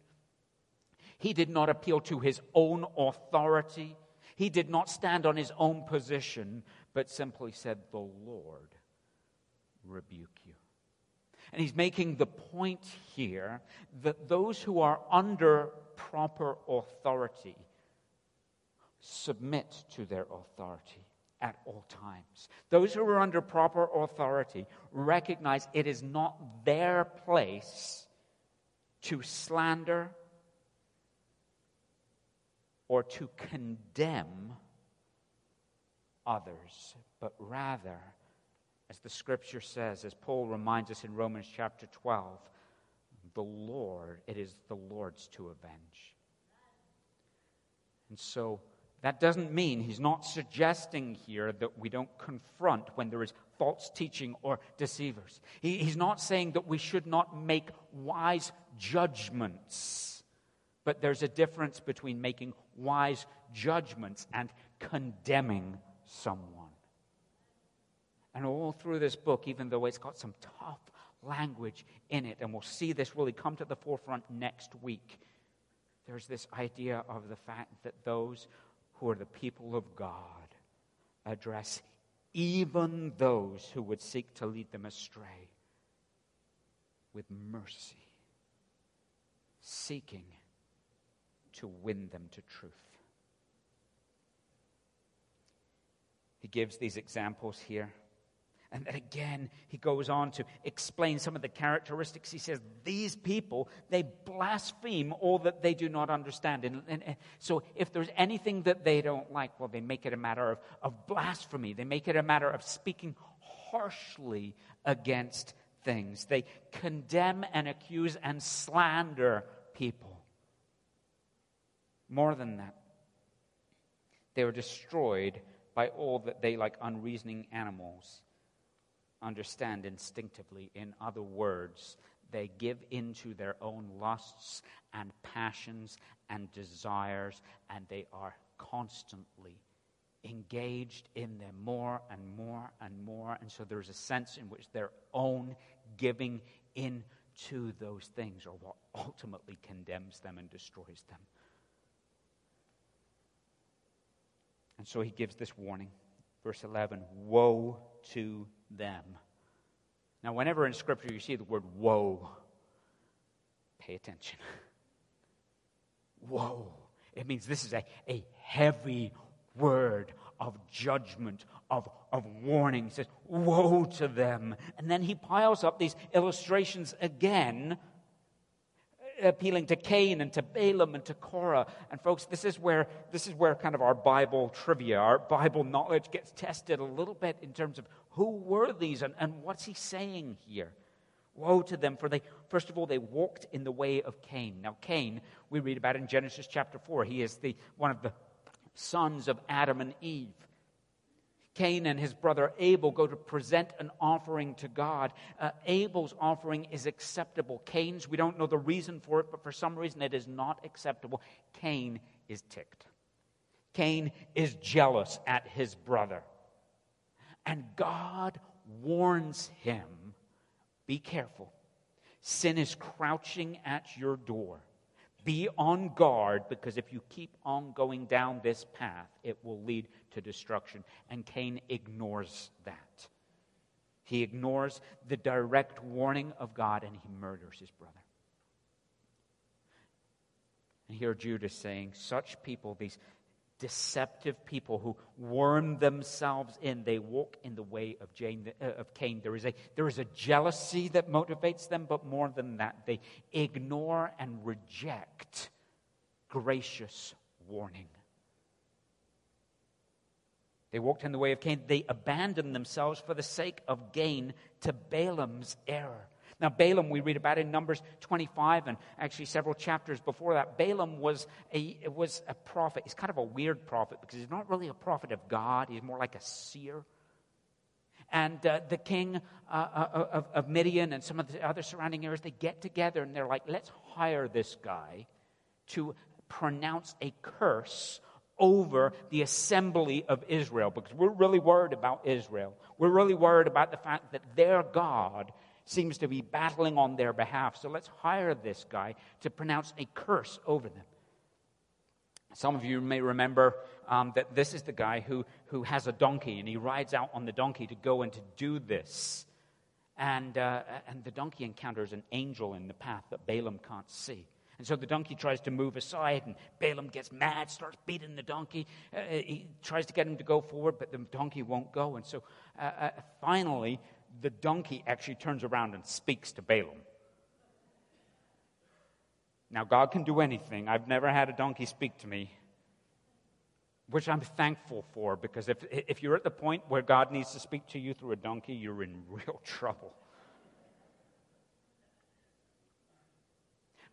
He 1.18 1.32
did 1.32 1.48
not 1.48 1.68
appeal 1.68 2.00
to 2.02 2.20
his 2.20 2.40
own 2.54 2.84
authority. 2.96 3.96
He 4.36 4.50
did 4.50 4.70
not 4.70 4.88
stand 4.88 5.26
on 5.26 5.36
his 5.36 5.50
own 5.58 5.84
position, 5.84 6.62
but 6.94 7.10
simply 7.10 7.50
said, 7.52 7.78
The 7.90 7.98
Lord 7.98 8.77
rebuke 9.88 10.38
you. 10.44 10.52
And 11.52 11.62
he's 11.62 11.74
making 11.74 12.16
the 12.16 12.26
point 12.26 12.84
here 13.14 13.62
that 14.02 14.28
those 14.28 14.62
who 14.62 14.80
are 14.80 15.00
under 15.10 15.70
proper 15.96 16.56
authority 16.68 17.56
submit 19.00 19.84
to 19.94 20.04
their 20.04 20.26
authority 20.30 21.06
at 21.40 21.56
all 21.64 21.84
times. 21.88 22.48
Those 22.70 22.92
who 22.92 23.02
are 23.02 23.20
under 23.20 23.40
proper 23.40 23.88
authority 24.02 24.66
recognize 24.92 25.68
it 25.72 25.86
is 25.86 26.02
not 26.02 26.64
their 26.64 27.04
place 27.04 28.06
to 29.02 29.22
slander 29.22 30.10
or 32.88 33.02
to 33.04 33.28
condemn 33.36 34.52
others, 36.26 36.96
but 37.20 37.32
rather 37.38 37.98
as 38.90 38.98
the 38.98 39.10
scripture 39.10 39.60
says, 39.60 40.04
as 40.04 40.14
Paul 40.14 40.46
reminds 40.46 40.90
us 40.90 41.04
in 41.04 41.14
Romans 41.14 41.46
chapter 41.54 41.86
12, 41.86 42.38
the 43.34 43.42
Lord, 43.42 44.20
it 44.26 44.36
is 44.36 44.56
the 44.68 44.74
Lord's 44.74 45.28
to 45.28 45.48
avenge. 45.48 46.16
And 48.08 48.18
so 48.18 48.60
that 49.02 49.20
doesn't 49.20 49.52
mean 49.52 49.80
he's 49.80 50.00
not 50.00 50.24
suggesting 50.24 51.14
here 51.14 51.52
that 51.52 51.78
we 51.78 51.88
don't 51.88 52.08
confront 52.18 52.88
when 52.96 53.10
there 53.10 53.22
is 53.22 53.32
false 53.58 53.90
teaching 53.94 54.34
or 54.42 54.58
deceivers. 54.76 55.40
He, 55.60 55.78
he's 55.78 55.96
not 55.96 56.20
saying 56.20 56.52
that 56.52 56.66
we 56.66 56.78
should 56.78 57.06
not 57.06 57.36
make 57.36 57.68
wise 57.92 58.50
judgments. 58.78 60.22
But 60.84 61.02
there's 61.02 61.22
a 61.22 61.28
difference 61.28 61.80
between 61.80 62.20
making 62.20 62.54
wise 62.74 63.26
judgments 63.52 64.26
and 64.32 64.48
condemning 64.78 65.76
someone. 66.06 66.67
And 68.38 68.46
all 68.46 68.70
through 68.70 69.00
this 69.00 69.16
book, 69.16 69.48
even 69.48 69.68
though 69.68 69.86
it's 69.86 69.98
got 69.98 70.16
some 70.16 70.32
tough 70.60 70.78
language 71.24 71.84
in 72.08 72.24
it, 72.24 72.36
and 72.40 72.52
we'll 72.52 72.62
see 72.62 72.92
this 72.92 73.16
really 73.16 73.32
come 73.32 73.56
to 73.56 73.64
the 73.64 73.74
forefront 73.74 74.22
next 74.30 74.70
week, 74.80 75.18
there's 76.06 76.28
this 76.28 76.46
idea 76.56 77.02
of 77.08 77.28
the 77.28 77.34
fact 77.34 77.82
that 77.82 77.94
those 78.04 78.46
who 78.94 79.10
are 79.10 79.16
the 79.16 79.26
people 79.26 79.74
of 79.74 79.96
God 79.96 80.14
address 81.26 81.82
even 82.32 83.12
those 83.18 83.72
who 83.74 83.82
would 83.82 84.00
seek 84.00 84.32
to 84.34 84.46
lead 84.46 84.70
them 84.70 84.86
astray 84.86 85.48
with 87.12 87.24
mercy, 87.50 88.06
seeking 89.60 90.26
to 91.54 91.66
win 91.66 92.08
them 92.12 92.28
to 92.30 92.40
truth. 92.42 92.72
He 96.38 96.46
gives 96.46 96.76
these 96.76 96.96
examples 96.96 97.58
here. 97.58 97.92
And 98.70 98.84
then 98.84 98.96
again, 98.96 99.48
he 99.68 99.78
goes 99.78 100.10
on 100.10 100.30
to 100.32 100.44
explain 100.62 101.18
some 101.18 101.34
of 101.34 101.40
the 101.40 101.48
characteristics. 101.48 102.30
He 102.30 102.38
says, 102.38 102.60
These 102.84 103.16
people, 103.16 103.70
they 103.88 104.04
blaspheme 104.26 105.14
all 105.20 105.38
that 105.40 105.62
they 105.62 105.72
do 105.72 105.88
not 105.88 106.10
understand. 106.10 106.64
And, 106.64 106.82
and, 106.86 107.02
and, 107.02 107.16
so, 107.38 107.62
if 107.74 107.92
there's 107.92 108.10
anything 108.14 108.62
that 108.62 108.84
they 108.84 109.00
don't 109.00 109.32
like, 109.32 109.58
well, 109.58 109.70
they 109.70 109.80
make 109.80 110.04
it 110.04 110.12
a 110.12 110.18
matter 110.18 110.50
of, 110.50 110.58
of 110.82 111.06
blasphemy. 111.06 111.72
They 111.72 111.84
make 111.84 112.08
it 112.08 112.16
a 112.16 112.22
matter 112.22 112.50
of 112.50 112.62
speaking 112.62 113.16
harshly 113.70 114.54
against 114.84 115.54
things. 115.84 116.26
They 116.26 116.44
condemn 116.72 117.46
and 117.54 117.68
accuse 117.68 118.16
and 118.22 118.42
slander 118.42 119.44
people. 119.74 120.20
More 122.10 122.34
than 122.34 122.58
that, 122.58 122.74
they 124.34 124.42
are 124.42 124.52
destroyed 124.52 125.40
by 125.74 125.88
all 125.88 126.20
that 126.20 126.42
they, 126.42 126.56
like 126.56 126.76
unreasoning 126.82 127.46
animals, 127.52 128.22
understand 129.22 129.84
instinctively. 129.84 130.70
In 130.74 130.94
other 131.00 131.22
words, 131.22 131.96
they 132.30 132.50
give 132.58 132.78
into 132.90 133.34
their 133.34 133.56
own 133.60 133.88
lusts 133.98 134.62
and 134.92 135.10
passions 135.22 135.96
and 136.28 136.52
desires, 136.52 137.40
and 137.70 137.86
they 137.88 138.06
are 138.12 138.34
constantly 138.58 139.58
engaged 140.24 141.08
in 141.14 141.38
them 141.38 141.54
more 141.64 142.02
and 142.10 142.20
more 142.36 142.70
and 142.80 143.04
more. 143.04 143.38
And 143.40 143.50
so 143.50 143.64
there's 143.64 143.88
a 143.88 143.94
sense 143.94 144.36
in 144.36 144.48
which 144.48 144.70
their 144.72 144.90
own 145.14 145.56
giving 145.96 146.40
in 146.74 147.04
to 147.48 147.72
those 147.78 148.10
things 148.16 148.46
are 148.46 148.56
what 148.60 148.74
ultimately 148.94 149.58
condemns 149.62 150.20
them 150.20 150.38
and 150.38 150.50
destroys 150.50 151.04
them. 151.08 151.18
And 154.78 154.86
so 154.86 155.00
he 155.00 155.10
gives 155.10 155.36
this 155.36 155.56
warning. 155.56 155.90
Verse 156.44 156.62
11 156.64 157.02
Woe 157.12 157.78
to 158.10 158.46
them. 158.70 159.02
Now, 160.22 160.32
whenever 160.32 160.66
in 160.66 160.72
Scripture 160.72 161.12
you 161.12 161.20
see 161.20 161.36
the 161.36 161.44
word 161.44 161.62
woe, 161.76 162.28
pay 163.78 163.94
attention. 163.94 164.38
woe. 166.28 166.72
It 167.14 167.26
means 167.26 167.46
this 167.46 167.64
is 167.64 167.72
a, 167.72 167.84
a 168.08 168.24
heavy 168.42 169.12
word 169.56 170.12
of 170.40 170.54
judgment, 170.70 171.44
of, 171.70 171.88
of 172.12 172.24
warning. 172.42 172.84
He 172.84 172.90
says, 172.90 173.06
Woe 173.26 173.84
to 173.96 174.08
them. 174.08 174.54
And 174.78 174.90
then 174.90 175.02
he 175.02 175.14
piles 175.14 175.64
up 175.64 175.78
these 175.78 175.96
illustrations 176.14 176.94
again, 177.00 177.76
appealing 179.22 179.66
to 179.66 179.76
Cain 179.76 180.20
and 180.20 180.32
to 180.34 180.42
Balaam 180.42 180.94
and 180.94 181.04
to 181.06 181.14
Korah. 181.14 181.66
And 181.90 182.00
folks, 182.00 182.24
this 182.26 182.44
is 182.44 182.58
where 182.58 182.86
this 183.10 183.26
is 183.26 183.34
where 183.34 183.54
kind 183.56 183.74
of 183.74 183.82
our 183.82 183.94
Bible 183.94 184.50
trivia, 184.50 184.98
our 184.98 185.18
Bible 185.18 185.64
knowledge 185.64 186.10
gets 186.12 186.32
tested 186.36 186.78
a 186.78 186.84
little 186.84 187.14
bit 187.14 187.36
in 187.42 187.52
terms 187.52 187.78
of 187.78 187.86
who 188.18 188.32
were 188.32 188.72
these 188.72 189.02
and, 189.02 189.14
and 189.20 189.42
what's 189.42 189.64
he 189.64 189.74
saying 189.74 190.36
here. 190.40 190.72
Woe 191.36 191.62
to 191.62 191.76
them, 191.76 191.96
for 191.96 192.08
they, 192.08 192.20
first 192.48 192.68
of 192.68 192.76
all, 192.76 192.84
they 192.84 192.98
walked 192.98 193.46
in 193.52 193.62
the 193.62 193.70
way 193.70 194.02
of 194.02 194.20
Cain. 194.22 194.56
Now, 194.60 194.76
Cain, 194.80 195.20
we 195.50 195.60
read 195.60 195.78
about 195.78 195.94
in 195.94 196.08
Genesis 196.08 196.48
chapter 196.48 196.80
4. 196.80 197.04
He 197.04 197.22
is 197.22 197.36
the, 197.36 197.54
one 197.76 197.92
of 197.92 198.02
the 198.02 198.12
sons 198.74 199.28
of 199.28 199.38
Adam 199.48 199.80
and 199.80 199.94
Eve. 200.00 200.34
Cain 201.54 201.86
and 201.86 201.98
his 201.98 202.12
brother 202.12 202.52
Abel 202.58 202.90
go 202.90 203.06
to 203.06 203.14
present 203.14 203.68
an 203.78 203.92
offering 204.00 204.56
to 204.56 204.66
God. 204.66 205.12
Uh, 205.40 205.50
Abel's 205.66 206.14
offering 206.20 206.66
is 206.72 206.86
acceptable. 206.86 207.62
Cain's, 207.66 208.08
we 208.08 208.16
don't 208.16 208.36
know 208.36 208.46
the 208.48 208.58
reason 208.58 208.98
for 208.98 209.20
it, 209.20 209.26
but 209.30 209.44
for 209.44 209.52
some 209.52 209.76
reason 209.76 210.02
it 210.02 210.12
is 210.12 210.26
not 210.26 210.58
acceptable. 210.64 211.22
Cain 211.60 212.00
is 212.28 212.42
ticked. 212.50 212.84
Cain 213.74 214.10
is 214.34 214.54
jealous 214.54 215.20
at 215.24 215.46
his 215.46 215.76
brother. 215.76 216.24
And 217.48 217.64
God 217.76 218.38
warns 218.82 219.50
him 219.62 219.86
be 220.86 220.98
careful. 220.98 221.50
Sin 222.20 222.58
is 222.58 222.74
crouching 222.74 223.58
at 223.64 223.96
your 223.96 224.16
door. 224.16 224.60
Be 225.24 225.48
on 225.56 225.92
guard 225.94 226.42
because 226.48 226.76
if 226.76 226.92
you 226.92 227.00
keep 227.08 227.36
on 227.44 227.72
going 227.72 228.04
down 228.04 228.40
this 228.42 228.66
path, 228.74 229.08
it 229.22 229.38
will 229.42 229.62
lead 229.62 229.88
to 230.12 230.20
destruction. 230.20 230.84
And 231.10 231.24
Cain 231.24 231.60
ignores 231.70 232.50
that. 232.64 233.08
He 234.04 234.22
ignores 234.22 234.80
the 235.08 235.16
direct 235.16 235.82
warning 235.82 236.32
of 236.38 236.52
God 236.54 236.84
and 236.84 236.94
he 236.94 237.08
murders 237.18 237.58
his 237.58 237.70
brother. 237.70 237.94
And 240.88 240.96
here 240.96 241.14
Jude 241.14 241.44
is 241.44 241.54
saying, 241.54 241.92
such 241.94 242.42
people, 242.42 242.76
these 242.78 242.98
deceptive 243.58 244.44
people 244.44 244.78
who 244.78 244.96
worm 245.16 245.78
themselves 245.78 246.56
in. 246.62 246.84
They 246.84 246.98
walk 246.98 247.36
in 247.42 247.54
the 247.54 247.62
way 247.62 247.96
of, 248.00 248.12
Jane, 248.14 248.52
uh, 248.60 248.66
of 248.78 248.94
Cain. 248.94 249.20
There 249.22 249.36
is, 249.36 249.44
a, 249.44 249.54
there 249.76 249.88
is 249.88 249.98
a 249.98 250.04
jealousy 250.04 250.88
that 250.88 251.10
motivates 251.10 251.68
them, 251.68 251.86
but 251.88 252.06
more 252.06 252.28
than 252.28 252.58
that, 252.58 252.86
they 252.86 253.00
ignore 253.32 254.12
and 254.18 254.44
reject 254.44 255.50
gracious 256.28 257.14
warning. 257.48 257.88
They 260.70 260.78
walked 260.78 261.04
in 261.04 261.12
the 261.12 261.18
way 261.18 261.32
of 261.32 261.40
Cain. 261.40 261.62
They 261.66 261.84
abandoned 261.88 262.54
themselves 262.54 263.02
for 263.04 263.14
the 263.14 263.22
sake 263.22 263.62
of 263.66 263.92
gain 263.92 264.34
to 264.60 264.72
Balaam's 264.72 265.56
error. 265.66 266.06
Now, 266.40 266.50
Balaam, 266.50 266.88
we 266.88 267.00
read 267.00 267.16
about 267.16 267.38
in 267.38 267.50
Numbers 267.50 267.82
25 268.00 268.68
and 268.68 268.76
actually 268.98 269.24
several 269.24 269.54
chapters 269.54 269.98
before 270.00 270.34
that. 270.34 270.56
Balaam 270.56 271.00
was 271.00 271.26
a, 271.52 271.78
was 271.88 272.22
a 272.28 272.34
prophet. 272.34 272.84
He's 272.84 272.94
kind 272.94 273.10
of 273.10 273.18
a 273.18 273.22
weird 273.22 273.66
prophet 273.66 273.98
because 274.00 274.18
he's 274.18 274.30
not 274.30 274.48
really 274.48 274.68
a 274.68 274.74
prophet 274.74 275.10
of 275.10 275.26
God, 275.28 275.68
he's 275.68 275.82
more 275.82 275.98
like 275.98 276.14
a 276.14 276.20
seer. 276.20 276.84
And 278.10 278.44
uh, 278.46 278.60
the 278.68 278.78
king 278.78 279.20
uh, 279.50 279.54
uh 279.54 280.06
of, 280.12 280.26
of 280.32 280.48
Midian 280.48 280.92
and 280.92 281.04
some 281.04 281.20
of 281.20 281.30
the 281.30 281.46
other 281.46 281.62
surrounding 281.62 282.06
areas, 282.06 282.20
they 282.20 282.30
get 282.30 282.62
together 282.62 283.02
and 283.02 283.14
they're 283.14 283.26
like, 283.26 283.42
let's 283.46 283.70
hire 283.88 284.28
this 284.28 284.56
guy 284.62 285.06
to 285.68 285.94
pronounce 286.28 286.94
a 287.02 287.12
curse 287.20 288.00
over 288.38 288.92
the 289.10 289.22
assembly 289.22 290.04
of 290.08 290.24
Israel 290.28 290.70
because 290.70 290.94
we're 290.94 291.10
really 291.10 291.38
worried 291.38 291.72
about 291.72 292.06
Israel. 292.06 292.54
We're 292.78 292.90
really 292.90 293.14
worried 293.14 293.46
about 293.46 293.70
the 293.72 293.76
fact 293.76 294.12
that 294.12 294.22
their 294.36 294.62
God 294.62 295.32
seems 295.68 295.98
to 295.98 296.08
be 296.08 296.22
battling 296.22 296.78
on 296.78 296.96
their 296.96 297.12
behalf. 297.12 297.56
So 297.60 297.68
let's 297.68 297.88
hire 297.98 298.34
this 298.34 298.64
guy 298.68 298.94
to 299.20 299.30
pronounce 299.30 299.72
a 299.78 299.86
curse 299.94 300.38
over 300.46 300.68
them. 300.68 300.84
Some 302.34 302.54
of 302.54 302.64
you 302.64 302.80
may 302.80 303.00
remember 303.00 303.56
um, 303.88 304.12
that 304.14 304.34
this 304.34 304.54
is 304.54 304.62
the 304.62 304.72
guy 304.72 305.00
who, 305.00 305.24
who 305.46 305.62
has 305.62 305.86
a 305.86 305.92
donkey 305.92 306.38
and 306.38 306.48
he 306.48 306.56
rides 306.56 306.94
out 306.94 307.10
on 307.12 307.24
the 307.24 307.32
donkey 307.32 307.66
to 307.66 307.74
go 307.74 308.02
and 308.02 308.12
to 308.12 308.20
do 308.36 308.58
this. 308.58 309.26
And, 309.96 310.38
uh, 310.38 310.62
and 310.86 311.04
the 311.04 311.10
donkey 311.10 311.44
encounters 311.44 311.92
an 311.92 312.02
angel 312.12 312.54
in 312.54 312.68
the 312.68 312.74
path 312.74 313.04
that 313.10 313.26
Balaam 313.26 313.58
can't 313.66 313.90
see. 313.90 314.26
And 314.58 314.66
so 314.66 314.74
the 314.74 314.86
donkey 314.86 315.14
tries 315.14 315.40
to 315.42 315.52
move 315.52 315.76
aside, 315.76 316.22
and 316.26 316.34
Balaam 316.58 316.88
gets 316.88 317.12
mad, 317.12 317.48
starts 317.48 317.76
beating 317.86 318.16
the 318.16 318.24
donkey. 318.24 318.66
Uh, 318.94 319.00
he 319.08 319.46
tries 319.62 319.86
to 319.86 319.92
get 319.92 320.06
him 320.06 320.16
to 320.16 320.24
go 320.24 320.40
forward, 320.40 320.76
but 320.80 320.90
the 320.90 320.98
donkey 320.98 321.42
won't 321.42 321.72
go. 321.72 321.96
And 321.96 322.04
so 322.04 322.24
uh, 322.58 322.70
uh 322.80 322.90
finally, 323.20 323.80
the 324.20 324.30
donkey 324.30 324.82
actually 324.86 325.14
turns 325.16 325.44
around 325.44 325.74
and 325.74 325.84
speaks 325.84 326.32
to 326.32 326.42
Balaam. 326.42 326.82
Now, 329.50 329.64
God 329.64 329.90
can 329.90 330.02
do 330.02 330.20
anything. 330.20 330.68
I've 330.68 330.88
never 330.88 331.10
had 331.10 331.28
a 331.28 331.32
donkey 331.32 331.64
speak 331.64 331.96
to 331.98 332.06
me, 332.06 332.30
which 333.88 334.08
I'm 334.08 334.20
thankful 334.20 334.84
for 334.92 335.16
because 335.16 335.48
if, 335.48 335.64
if 335.70 336.02
you're 336.02 336.16
at 336.16 336.24
the 336.24 336.30
point 336.30 336.62
where 336.68 336.82
God 336.82 337.12
needs 337.12 337.32
to 337.32 337.40
speak 337.40 337.66
to 337.68 337.78
you 337.78 337.94
through 337.94 338.12
a 338.12 338.16
donkey, 338.16 338.52
you're 338.54 338.82
in 338.82 339.02
real 339.08 339.40
trouble. 339.44 339.94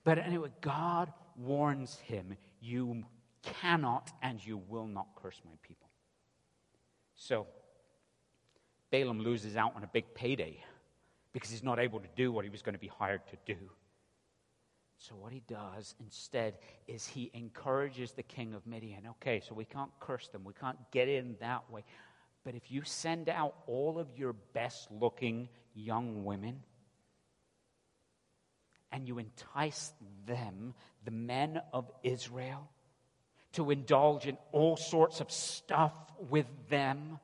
But 0.04 0.20
anyway, 0.20 0.50
God 0.62 1.12
warns 1.38 1.98
him 2.00 2.36
you 2.62 3.04
cannot 3.42 4.12
and 4.22 4.46
you 4.46 4.58
will 4.58 4.88
not 4.88 5.08
curse 5.16 5.40
my 5.46 5.52
people. 5.62 5.90
So, 7.16 7.48
Balaam 8.96 9.20
loses 9.20 9.58
out 9.58 9.76
on 9.76 9.84
a 9.84 9.88
big 9.88 10.06
payday 10.14 10.64
because 11.34 11.50
he's 11.50 11.64
not 11.64 11.80
able 11.80 12.00
to 12.00 12.08
do 12.16 12.32
what 12.32 12.46
he 12.46 12.50
was 12.50 12.62
going 12.62 12.76
to 12.76 12.80
be 12.80 12.88
hired 12.88 13.20
to 13.28 13.36
do. 13.46 13.58
So, 14.98 15.16
what 15.16 15.34
he 15.34 15.42
does 15.50 15.96
instead 16.00 16.54
is 16.88 17.06
he 17.06 17.30
encourages 17.34 18.14
the 18.14 18.24
king 18.24 18.54
of 18.54 18.66
Midian. 18.66 19.06
Okay, 19.16 19.42
so 19.46 19.54
we 19.54 19.66
can't 19.66 19.92
curse 20.00 20.30
them, 20.30 20.46
we 20.46 20.54
can't 20.54 20.78
get 20.92 21.10
in 21.10 21.36
that 21.42 21.70
way. 21.70 21.84
But 22.46 22.56
if 22.56 22.72
you 22.72 22.84
send 22.86 23.28
out 23.28 23.56
all 23.68 24.00
of 24.00 24.08
your 24.18 24.32
best 24.54 24.90
looking 24.90 25.50
young 25.74 26.24
women 26.24 26.64
and 28.94 29.10
you 29.10 29.18
entice 29.18 29.92
them, 30.26 30.74
the 31.04 31.12
men 31.12 31.60
of 31.74 31.92
Israel, 32.02 32.70
to 33.54 33.72
indulge 33.72 34.26
in 34.26 34.38
all 34.54 34.78
sorts 34.78 35.20
of 35.20 35.30
stuff 35.32 35.94
with 36.30 36.48
them, 36.70 37.20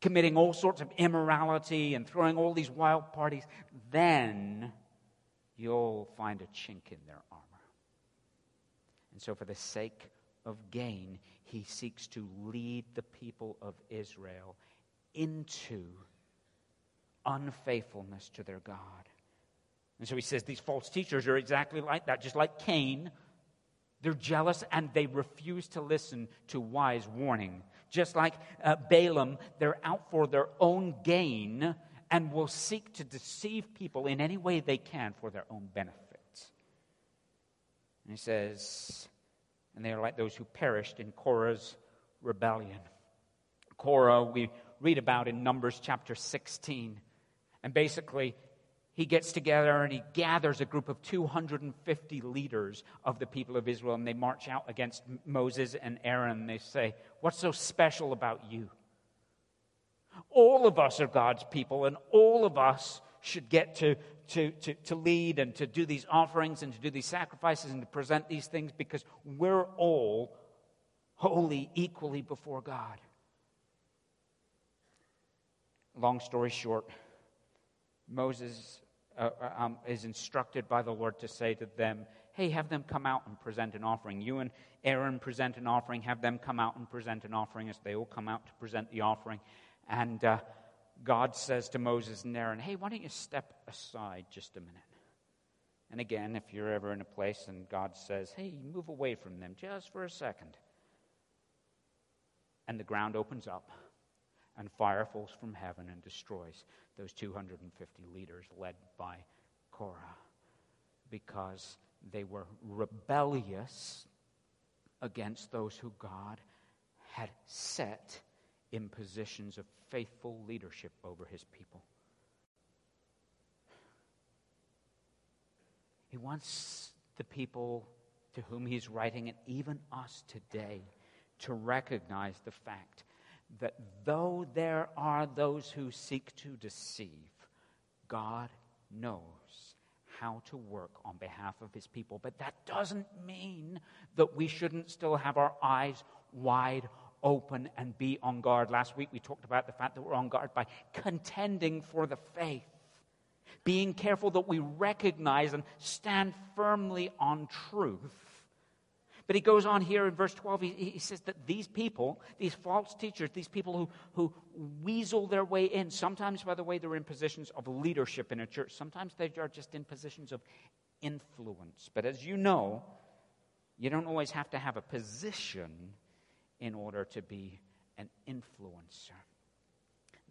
committing 0.00 0.36
all 0.36 0.52
sorts 0.52 0.80
of 0.80 0.88
immorality 0.96 1.94
and 1.94 2.06
throwing 2.06 2.36
all 2.36 2.54
these 2.54 2.70
wild 2.70 3.12
parties, 3.12 3.44
then 3.90 4.72
you'll 5.56 6.08
find 6.16 6.40
a 6.40 6.46
chink 6.46 6.90
in 6.90 6.98
their 7.06 7.20
armor. 7.30 7.44
And 9.12 9.20
so, 9.20 9.34
for 9.34 9.44
the 9.44 9.54
sake 9.54 10.08
of 10.46 10.56
gain, 10.70 11.18
he 11.44 11.64
seeks 11.64 12.06
to 12.08 12.28
lead 12.44 12.84
the 12.94 13.02
people 13.02 13.56
of 13.60 13.74
Israel 13.88 14.56
into 15.14 15.84
unfaithfulness 17.26 18.30
to 18.34 18.42
their 18.42 18.60
God. 18.60 18.76
And 19.98 20.06
so 20.06 20.14
he 20.14 20.22
says 20.22 20.44
these 20.44 20.60
false 20.60 20.88
teachers 20.88 21.26
are 21.26 21.36
exactly 21.36 21.80
like 21.80 22.06
that, 22.06 22.22
just 22.22 22.36
like 22.36 22.58
Cain. 22.60 23.10
They're 24.02 24.14
jealous 24.14 24.62
and 24.70 24.90
they 24.94 25.06
refuse 25.06 25.68
to 25.68 25.80
listen 25.80 26.28
to 26.48 26.60
wise 26.60 27.06
warning. 27.08 27.62
Just 27.90 28.16
like 28.16 28.34
uh, 28.62 28.76
Balaam, 28.76 29.38
they're 29.58 29.78
out 29.84 30.10
for 30.10 30.26
their 30.26 30.48
own 30.60 30.94
gain 31.02 31.74
and 32.10 32.32
will 32.32 32.48
seek 32.48 32.92
to 32.94 33.04
deceive 33.04 33.74
people 33.74 34.06
in 34.06 34.20
any 34.20 34.36
way 34.36 34.60
they 34.60 34.78
can 34.78 35.14
for 35.20 35.30
their 35.30 35.44
own 35.50 35.68
benefit. 35.72 35.96
And 38.04 38.12
he 38.12 38.16
says, 38.16 39.08
and 39.76 39.84
they 39.84 39.92
are 39.92 40.00
like 40.00 40.16
those 40.16 40.34
who 40.34 40.44
perished 40.44 40.98
in 40.98 41.12
Korah's 41.12 41.76
rebellion. 42.22 42.80
Korah, 43.76 44.24
we 44.24 44.50
read 44.80 44.98
about 44.98 45.28
in 45.28 45.42
Numbers 45.42 45.78
chapter 45.82 46.14
16. 46.14 47.00
And 47.62 47.74
basically, 47.74 48.34
he 48.98 49.06
gets 49.06 49.30
together 49.30 49.84
and 49.84 49.92
he 49.92 50.02
gathers 50.12 50.60
a 50.60 50.64
group 50.64 50.88
of 50.88 51.00
250 51.02 52.20
leaders 52.22 52.82
of 53.04 53.20
the 53.20 53.26
people 53.26 53.56
of 53.56 53.68
Israel, 53.68 53.94
and 53.94 54.04
they 54.04 54.12
march 54.12 54.48
out 54.48 54.64
against 54.66 55.04
Moses 55.24 55.76
and 55.80 56.00
Aaron. 56.02 56.48
They 56.48 56.58
say, 56.58 56.96
What's 57.20 57.38
so 57.38 57.52
special 57.52 58.12
about 58.12 58.50
you? 58.50 58.68
All 60.30 60.66
of 60.66 60.80
us 60.80 61.00
are 61.00 61.06
God's 61.06 61.44
people, 61.48 61.84
and 61.84 61.96
all 62.10 62.44
of 62.44 62.58
us 62.58 63.00
should 63.20 63.48
get 63.48 63.76
to, 63.76 63.94
to, 64.30 64.50
to, 64.50 64.74
to 64.74 64.96
lead 64.96 65.38
and 65.38 65.54
to 65.54 65.68
do 65.68 65.86
these 65.86 66.04
offerings 66.10 66.64
and 66.64 66.72
to 66.72 66.80
do 66.80 66.90
these 66.90 67.06
sacrifices 67.06 67.70
and 67.70 67.80
to 67.80 67.86
present 67.86 68.28
these 68.28 68.48
things 68.48 68.72
because 68.76 69.04
we're 69.24 69.62
all 69.76 70.36
holy 71.14 71.70
equally 71.76 72.22
before 72.22 72.62
God. 72.62 73.00
Long 75.94 76.18
story 76.18 76.50
short, 76.50 76.90
Moses 78.08 78.80
uh, 79.18 79.30
uh, 79.40 79.50
um, 79.58 79.78
is 79.86 80.04
instructed 80.04 80.68
by 80.68 80.82
the 80.82 80.92
Lord 80.92 81.18
to 81.20 81.28
say 81.28 81.54
to 81.54 81.68
them, 81.76 82.06
Hey, 82.32 82.50
have 82.50 82.68
them 82.68 82.84
come 82.86 83.04
out 83.04 83.22
and 83.26 83.38
present 83.40 83.74
an 83.74 83.82
offering. 83.82 84.20
You 84.20 84.38
and 84.38 84.50
Aaron 84.84 85.18
present 85.18 85.56
an 85.56 85.66
offering. 85.66 86.02
Have 86.02 86.22
them 86.22 86.38
come 86.38 86.60
out 86.60 86.76
and 86.76 86.88
present 86.88 87.24
an 87.24 87.34
offering 87.34 87.68
as 87.68 87.78
they 87.82 87.96
all 87.96 88.04
come 88.04 88.28
out 88.28 88.46
to 88.46 88.52
present 88.60 88.92
the 88.92 89.00
offering. 89.00 89.40
And 89.88 90.22
uh, 90.24 90.38
God 91.02 91.34
says 91.34 91.68
to 91.70 91.80
Moses 91.80 92.24
and 92.24 92.36
Aaron, 92.36 92.60
Hey, 92.60 92.76
why 92.76 92.90
don't 92.90 93.02
you 93.02 93.08
step 93.08 93.52
aside 93.66 94.26
just 94.30 94.56
a 94.56 94.60
minute? 94.60 94.74
And 95.90 96.00
again, 96.00 96.36
if 96.36 96.52
you're 96.52 96.72
ever 96.72 96.92
in 96.92 97.00
a 97.00 97.04
place 97.04 97.46
and 97.48 97.68
God 97.68 97.96
says, 97.96 98.32
Hey, 98.36 98.54
move 98.72 98.88
away 98.88 99.16
from 99.16 99.40
them 99.40 99.56
just 99.60 99.92
for 99.92 100.04
a 100.04 100.10
second. 100.10 100.56
And 102.68 102.78
the 102.78 102.84
ground 102.84 103.16
opens 103.16 103.48
up 103.48 103.70
and 104.58 104.70
fire 104.72 105.06
falls 105.06 105.30
from 105.38 105.54
heaven 105.54 105.88
and 105.90 106.02
destroys 106.02 106.64
those 106.98 107.12
250 107.12 108.02
leaders 108.12 108.44
led 108.58 108.74
by 108.98 109.16
Korah 109.70 110.16
because 111.10 111.78
they 112.12 112.24
were 112.24 112.46
rebellious 112.62 114.06
against 115.00 115.52
those 115.52 115.76
who 115.76 115.92
God 115.98 116.40
had 117.12 117.30
set 117.46 118.20
in 118.72 118.88
positions 118.88 119.58
of 119.58 119.64
faithful 119.90 120.44
leadership 120.46 120.92
over 121.04 121.24
his 121.24 121.44
people. 121.44 121.82
He 126.08 126.16
wants 126.16 126.90
the 127.16 127.24
people 127.24 127.88
to 128.34 128.42
whom 128.42 128.66
he's 128.66 128.88
writing, 128.88 129.28
and 129.28 129.38
even 129.46 129.78
us 129.92 130.24
today, 130.28 130.82
to 131.40 131.54
recognize 131.54 132.34
the 132.44 132.50
fact 132.50 133.04
that 133.60 133.74
though 134.04 134.46
there 134.54 134.88
are 134.96 135.26
those 135.26 135.70
who 135.70 135.90
seek 135.90 136.34
to 136.36 136.50
deceive, 136.50 137.08
God 138.06 138.50
knows 138.90 139.22
how 140.20 140.42
to 140.46 140.56
work 140.56 140.90
on 141.04 141.16
behalf 141.16 141.54
of 141.60 141.72
his 141.72 141.86
people. 141.86 142.18
But 142.22 142.38
that 142.38 142.54
doesn't 142.66 143.06
mean 143.24 143.80
that 144.16 144.36
we 144.36 144.48
shouldn't 144.48 144.90
still 144.90 145.16
have 145.16 145.36
our 145.36 145.52
eyes 145.62 146.02
wide 146.32 146.88
open 147.22 147.68
and 147.76 147.96
be 147.98 148.18
on 148.22 148.40
guard. 148.40 148.70
Last 148.70 148.96
week 148.96 149.08
we 149.12 149.20
talked 149.20 149.44
about 149.44 149.66
the 149.66 149.72
fact 149.72 149.94
that 149.94 150.02
we're 150.02 150.14
on 150.14 150.28
guard 150.28 150.50
by 150.54 150.66
contending 150.92 151.82
for 151.82 152.06
the 152.06 152.18
faith, 152.36 152.62
being 153.64 153.94
careful 153.94 154.30
that 154.32 154.48
we 154.48 154.58
recognize 154.58 155.52
and 155.52 155.62
stand 155.78 156.34
firmly 156.54 157.10
on 157.18 157.48
truth 157.70 158.27
but 159.28 159.36
he 159.36 159.42
goes 159.42 159.66
on 159.66 159.82
here 159.82 160.06
in 160.06 160.14
verse 160.14 160.32
12, 160.32 160.62
he, 160.62 160.68
he 160.70 160.98
says 160.98 161.20
that 161.26 161.46
these 161.46 161.68
people, 161.68 162.18
these 162.38 162.54
false 162.54 162.94
teachers, 162.94 163.28
these 163.34 163.46
people 163.46 163.76
who, 163.76 163.88
who 164.14 164.32
weasel 164.82 165.26
their 165.26 165.44
way 165.44 165.66
in, 165.66 165.90
sometimes, 165.90 166.42
by 166.42 166.54
the 166.54 166.64
way, 166.64 166.78
they're 166.78 166.96
in 166.96 167.04
positions 167.04 167.52
of 167.54 167.68
leadership 167.68 168.32
in 168.32 168.40
a 168.40 168.46
church, 168.46 168.72
sometimes 168.74 169.12
they 169.18 169.30
are 169.36 169.46
just 169.46 169.74
in 169.74 169.84
positions 169.84 170.32
of 170.32 170.40
influence. 171.02 171.90
But 171.92 172.06
as 172.06 172.24
you 172.24 172.38
know, 172.38 172.82
you 173.76 173.90
don't 173.90 174.06
always 174.06 174.30
have 174.30 174.48
to 174.50 174.58
have 174.58 174.78
a 174.78 174.80
position 174.80 175.92
in 176.58 176.74
order 176.74 177.04
to 177.04 177.20
be 177.20 177.60
an 177.98 178.08
influencer. 178.26 179.12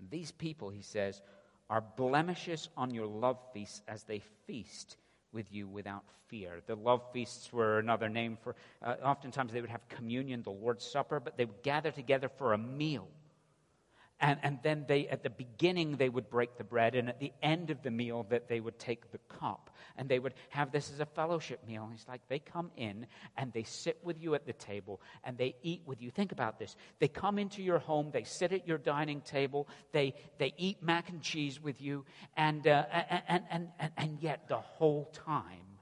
These 0.10 0.32
people, 0.32 0.72
he 0.72 0.82
says, 0.82 1.22
are 1.70 1.84
blemishes 1.98 2.70
on 2.76 2.90
your 2.90 3.06
love 3.06 3.38
feasts 3.54 3.84
as 3.88 4.06
they 4.06 4.24
feast 4.48 4.98
with 5.34 5.52
you 5.52 5.68
without 5.68 6.04
fear. 6.28 6.62
The 6.66 6.76
love 6.76 7.02
feasts 7.12 7.52
were 7.52 7.80
another 7.80 8.10
name 8.10 8.38
for, 8.42 8.56
uh, 8.82 8.96
oftentimes 9.04 9.52
they 9.54 9.62
would 9.62 9.70
have 9.70 9.88
communion, 9.88 10.42
the 10.44 10.52
Lord's 10.52 10.86
Supper, 10.86 11.20
but 11.20 11.38
they 11.38 11.46
would 11.46 11.64
gather 11.64 11.92
together 11.92 12.30
for 12.30 12.54
a 12.54 12.58
meal. 12.58 13.08
And, 14.20 14.40
and 14.42 14.58
then 14.64 14.86
they, 14.88 15.08
at 15.08 15.22
the 15.22 15.30
beginning, 15.30 15.98
they 15.98 16.10
would 16.10 16.28
break 16.28 16.58
the 16.58 16.64
bread, 16.64 16.96
and 16.96 17.08
at 17.08 17.20
the 17.20 17.32
end 17.44 17.70
of 17.70 17.84
the 17.84 17.92
meal, 17.92 18.26
that 18.30 18.48
they 18.48 18.60
would 18.60 18.80
take 18.80 19.12
the 19.12 19.20
cup, 19.30 19.70
and 19.96 20.10
they 20.10 20.18
would 20.18 20.34
have 20.50 20.72
this 20.72 20.92
as 20.92 21.00
a 21.00 21.06
fellowship 21.06 21.60
meal. 21.68 21.84
And 21.84 21.94
it's 21.94 22.08
like 22.08 22.22
they 22.28 22.40
come 22.40 22.72
in 22.76 23.06
and 23.36 23.54
they 23.54 23.62
sit 23.62 24.00
with 24.04 24.20
you 24.20 24.34
at 24.34 24.48
the 24.48 24.54
table 24.54 25.02
and 25.24 25.38
they 25.38 25.56
eat 25.62 25.84
with 25.86 26.02
you. 26.02 26.10
Think 26.10 26.32
about 26.32 26.58
this: 26.58 26.76
they 26.98 27.08
come 27.08 27.38
into 27.38 27.62
your 27.62 27.78
home, 27.78 28.10
they 28.12 28.24
sit 28.24 28.52
at 28.54 28.68
your 28.68 28.80
dining 28.80 29.22
table, 29.22 29.68
they 29.92 30.16
they 30.40 30.52
eat 30.58 30.82
mac 30.82 31.10
and 31.10 31.22
cheese 31.22 31.62
with 31.62 31.80
you, 31.80 32.04
and 32.36 32.66
uh, 32.66 32.86
and, 33.28 33.44
and 33.50 33.68
and 33.78 33.92
and 33.98 34.20
yet 34.20 34.48
the 34.48 34.58
whole 34.58 35.12
time 35.14 35.78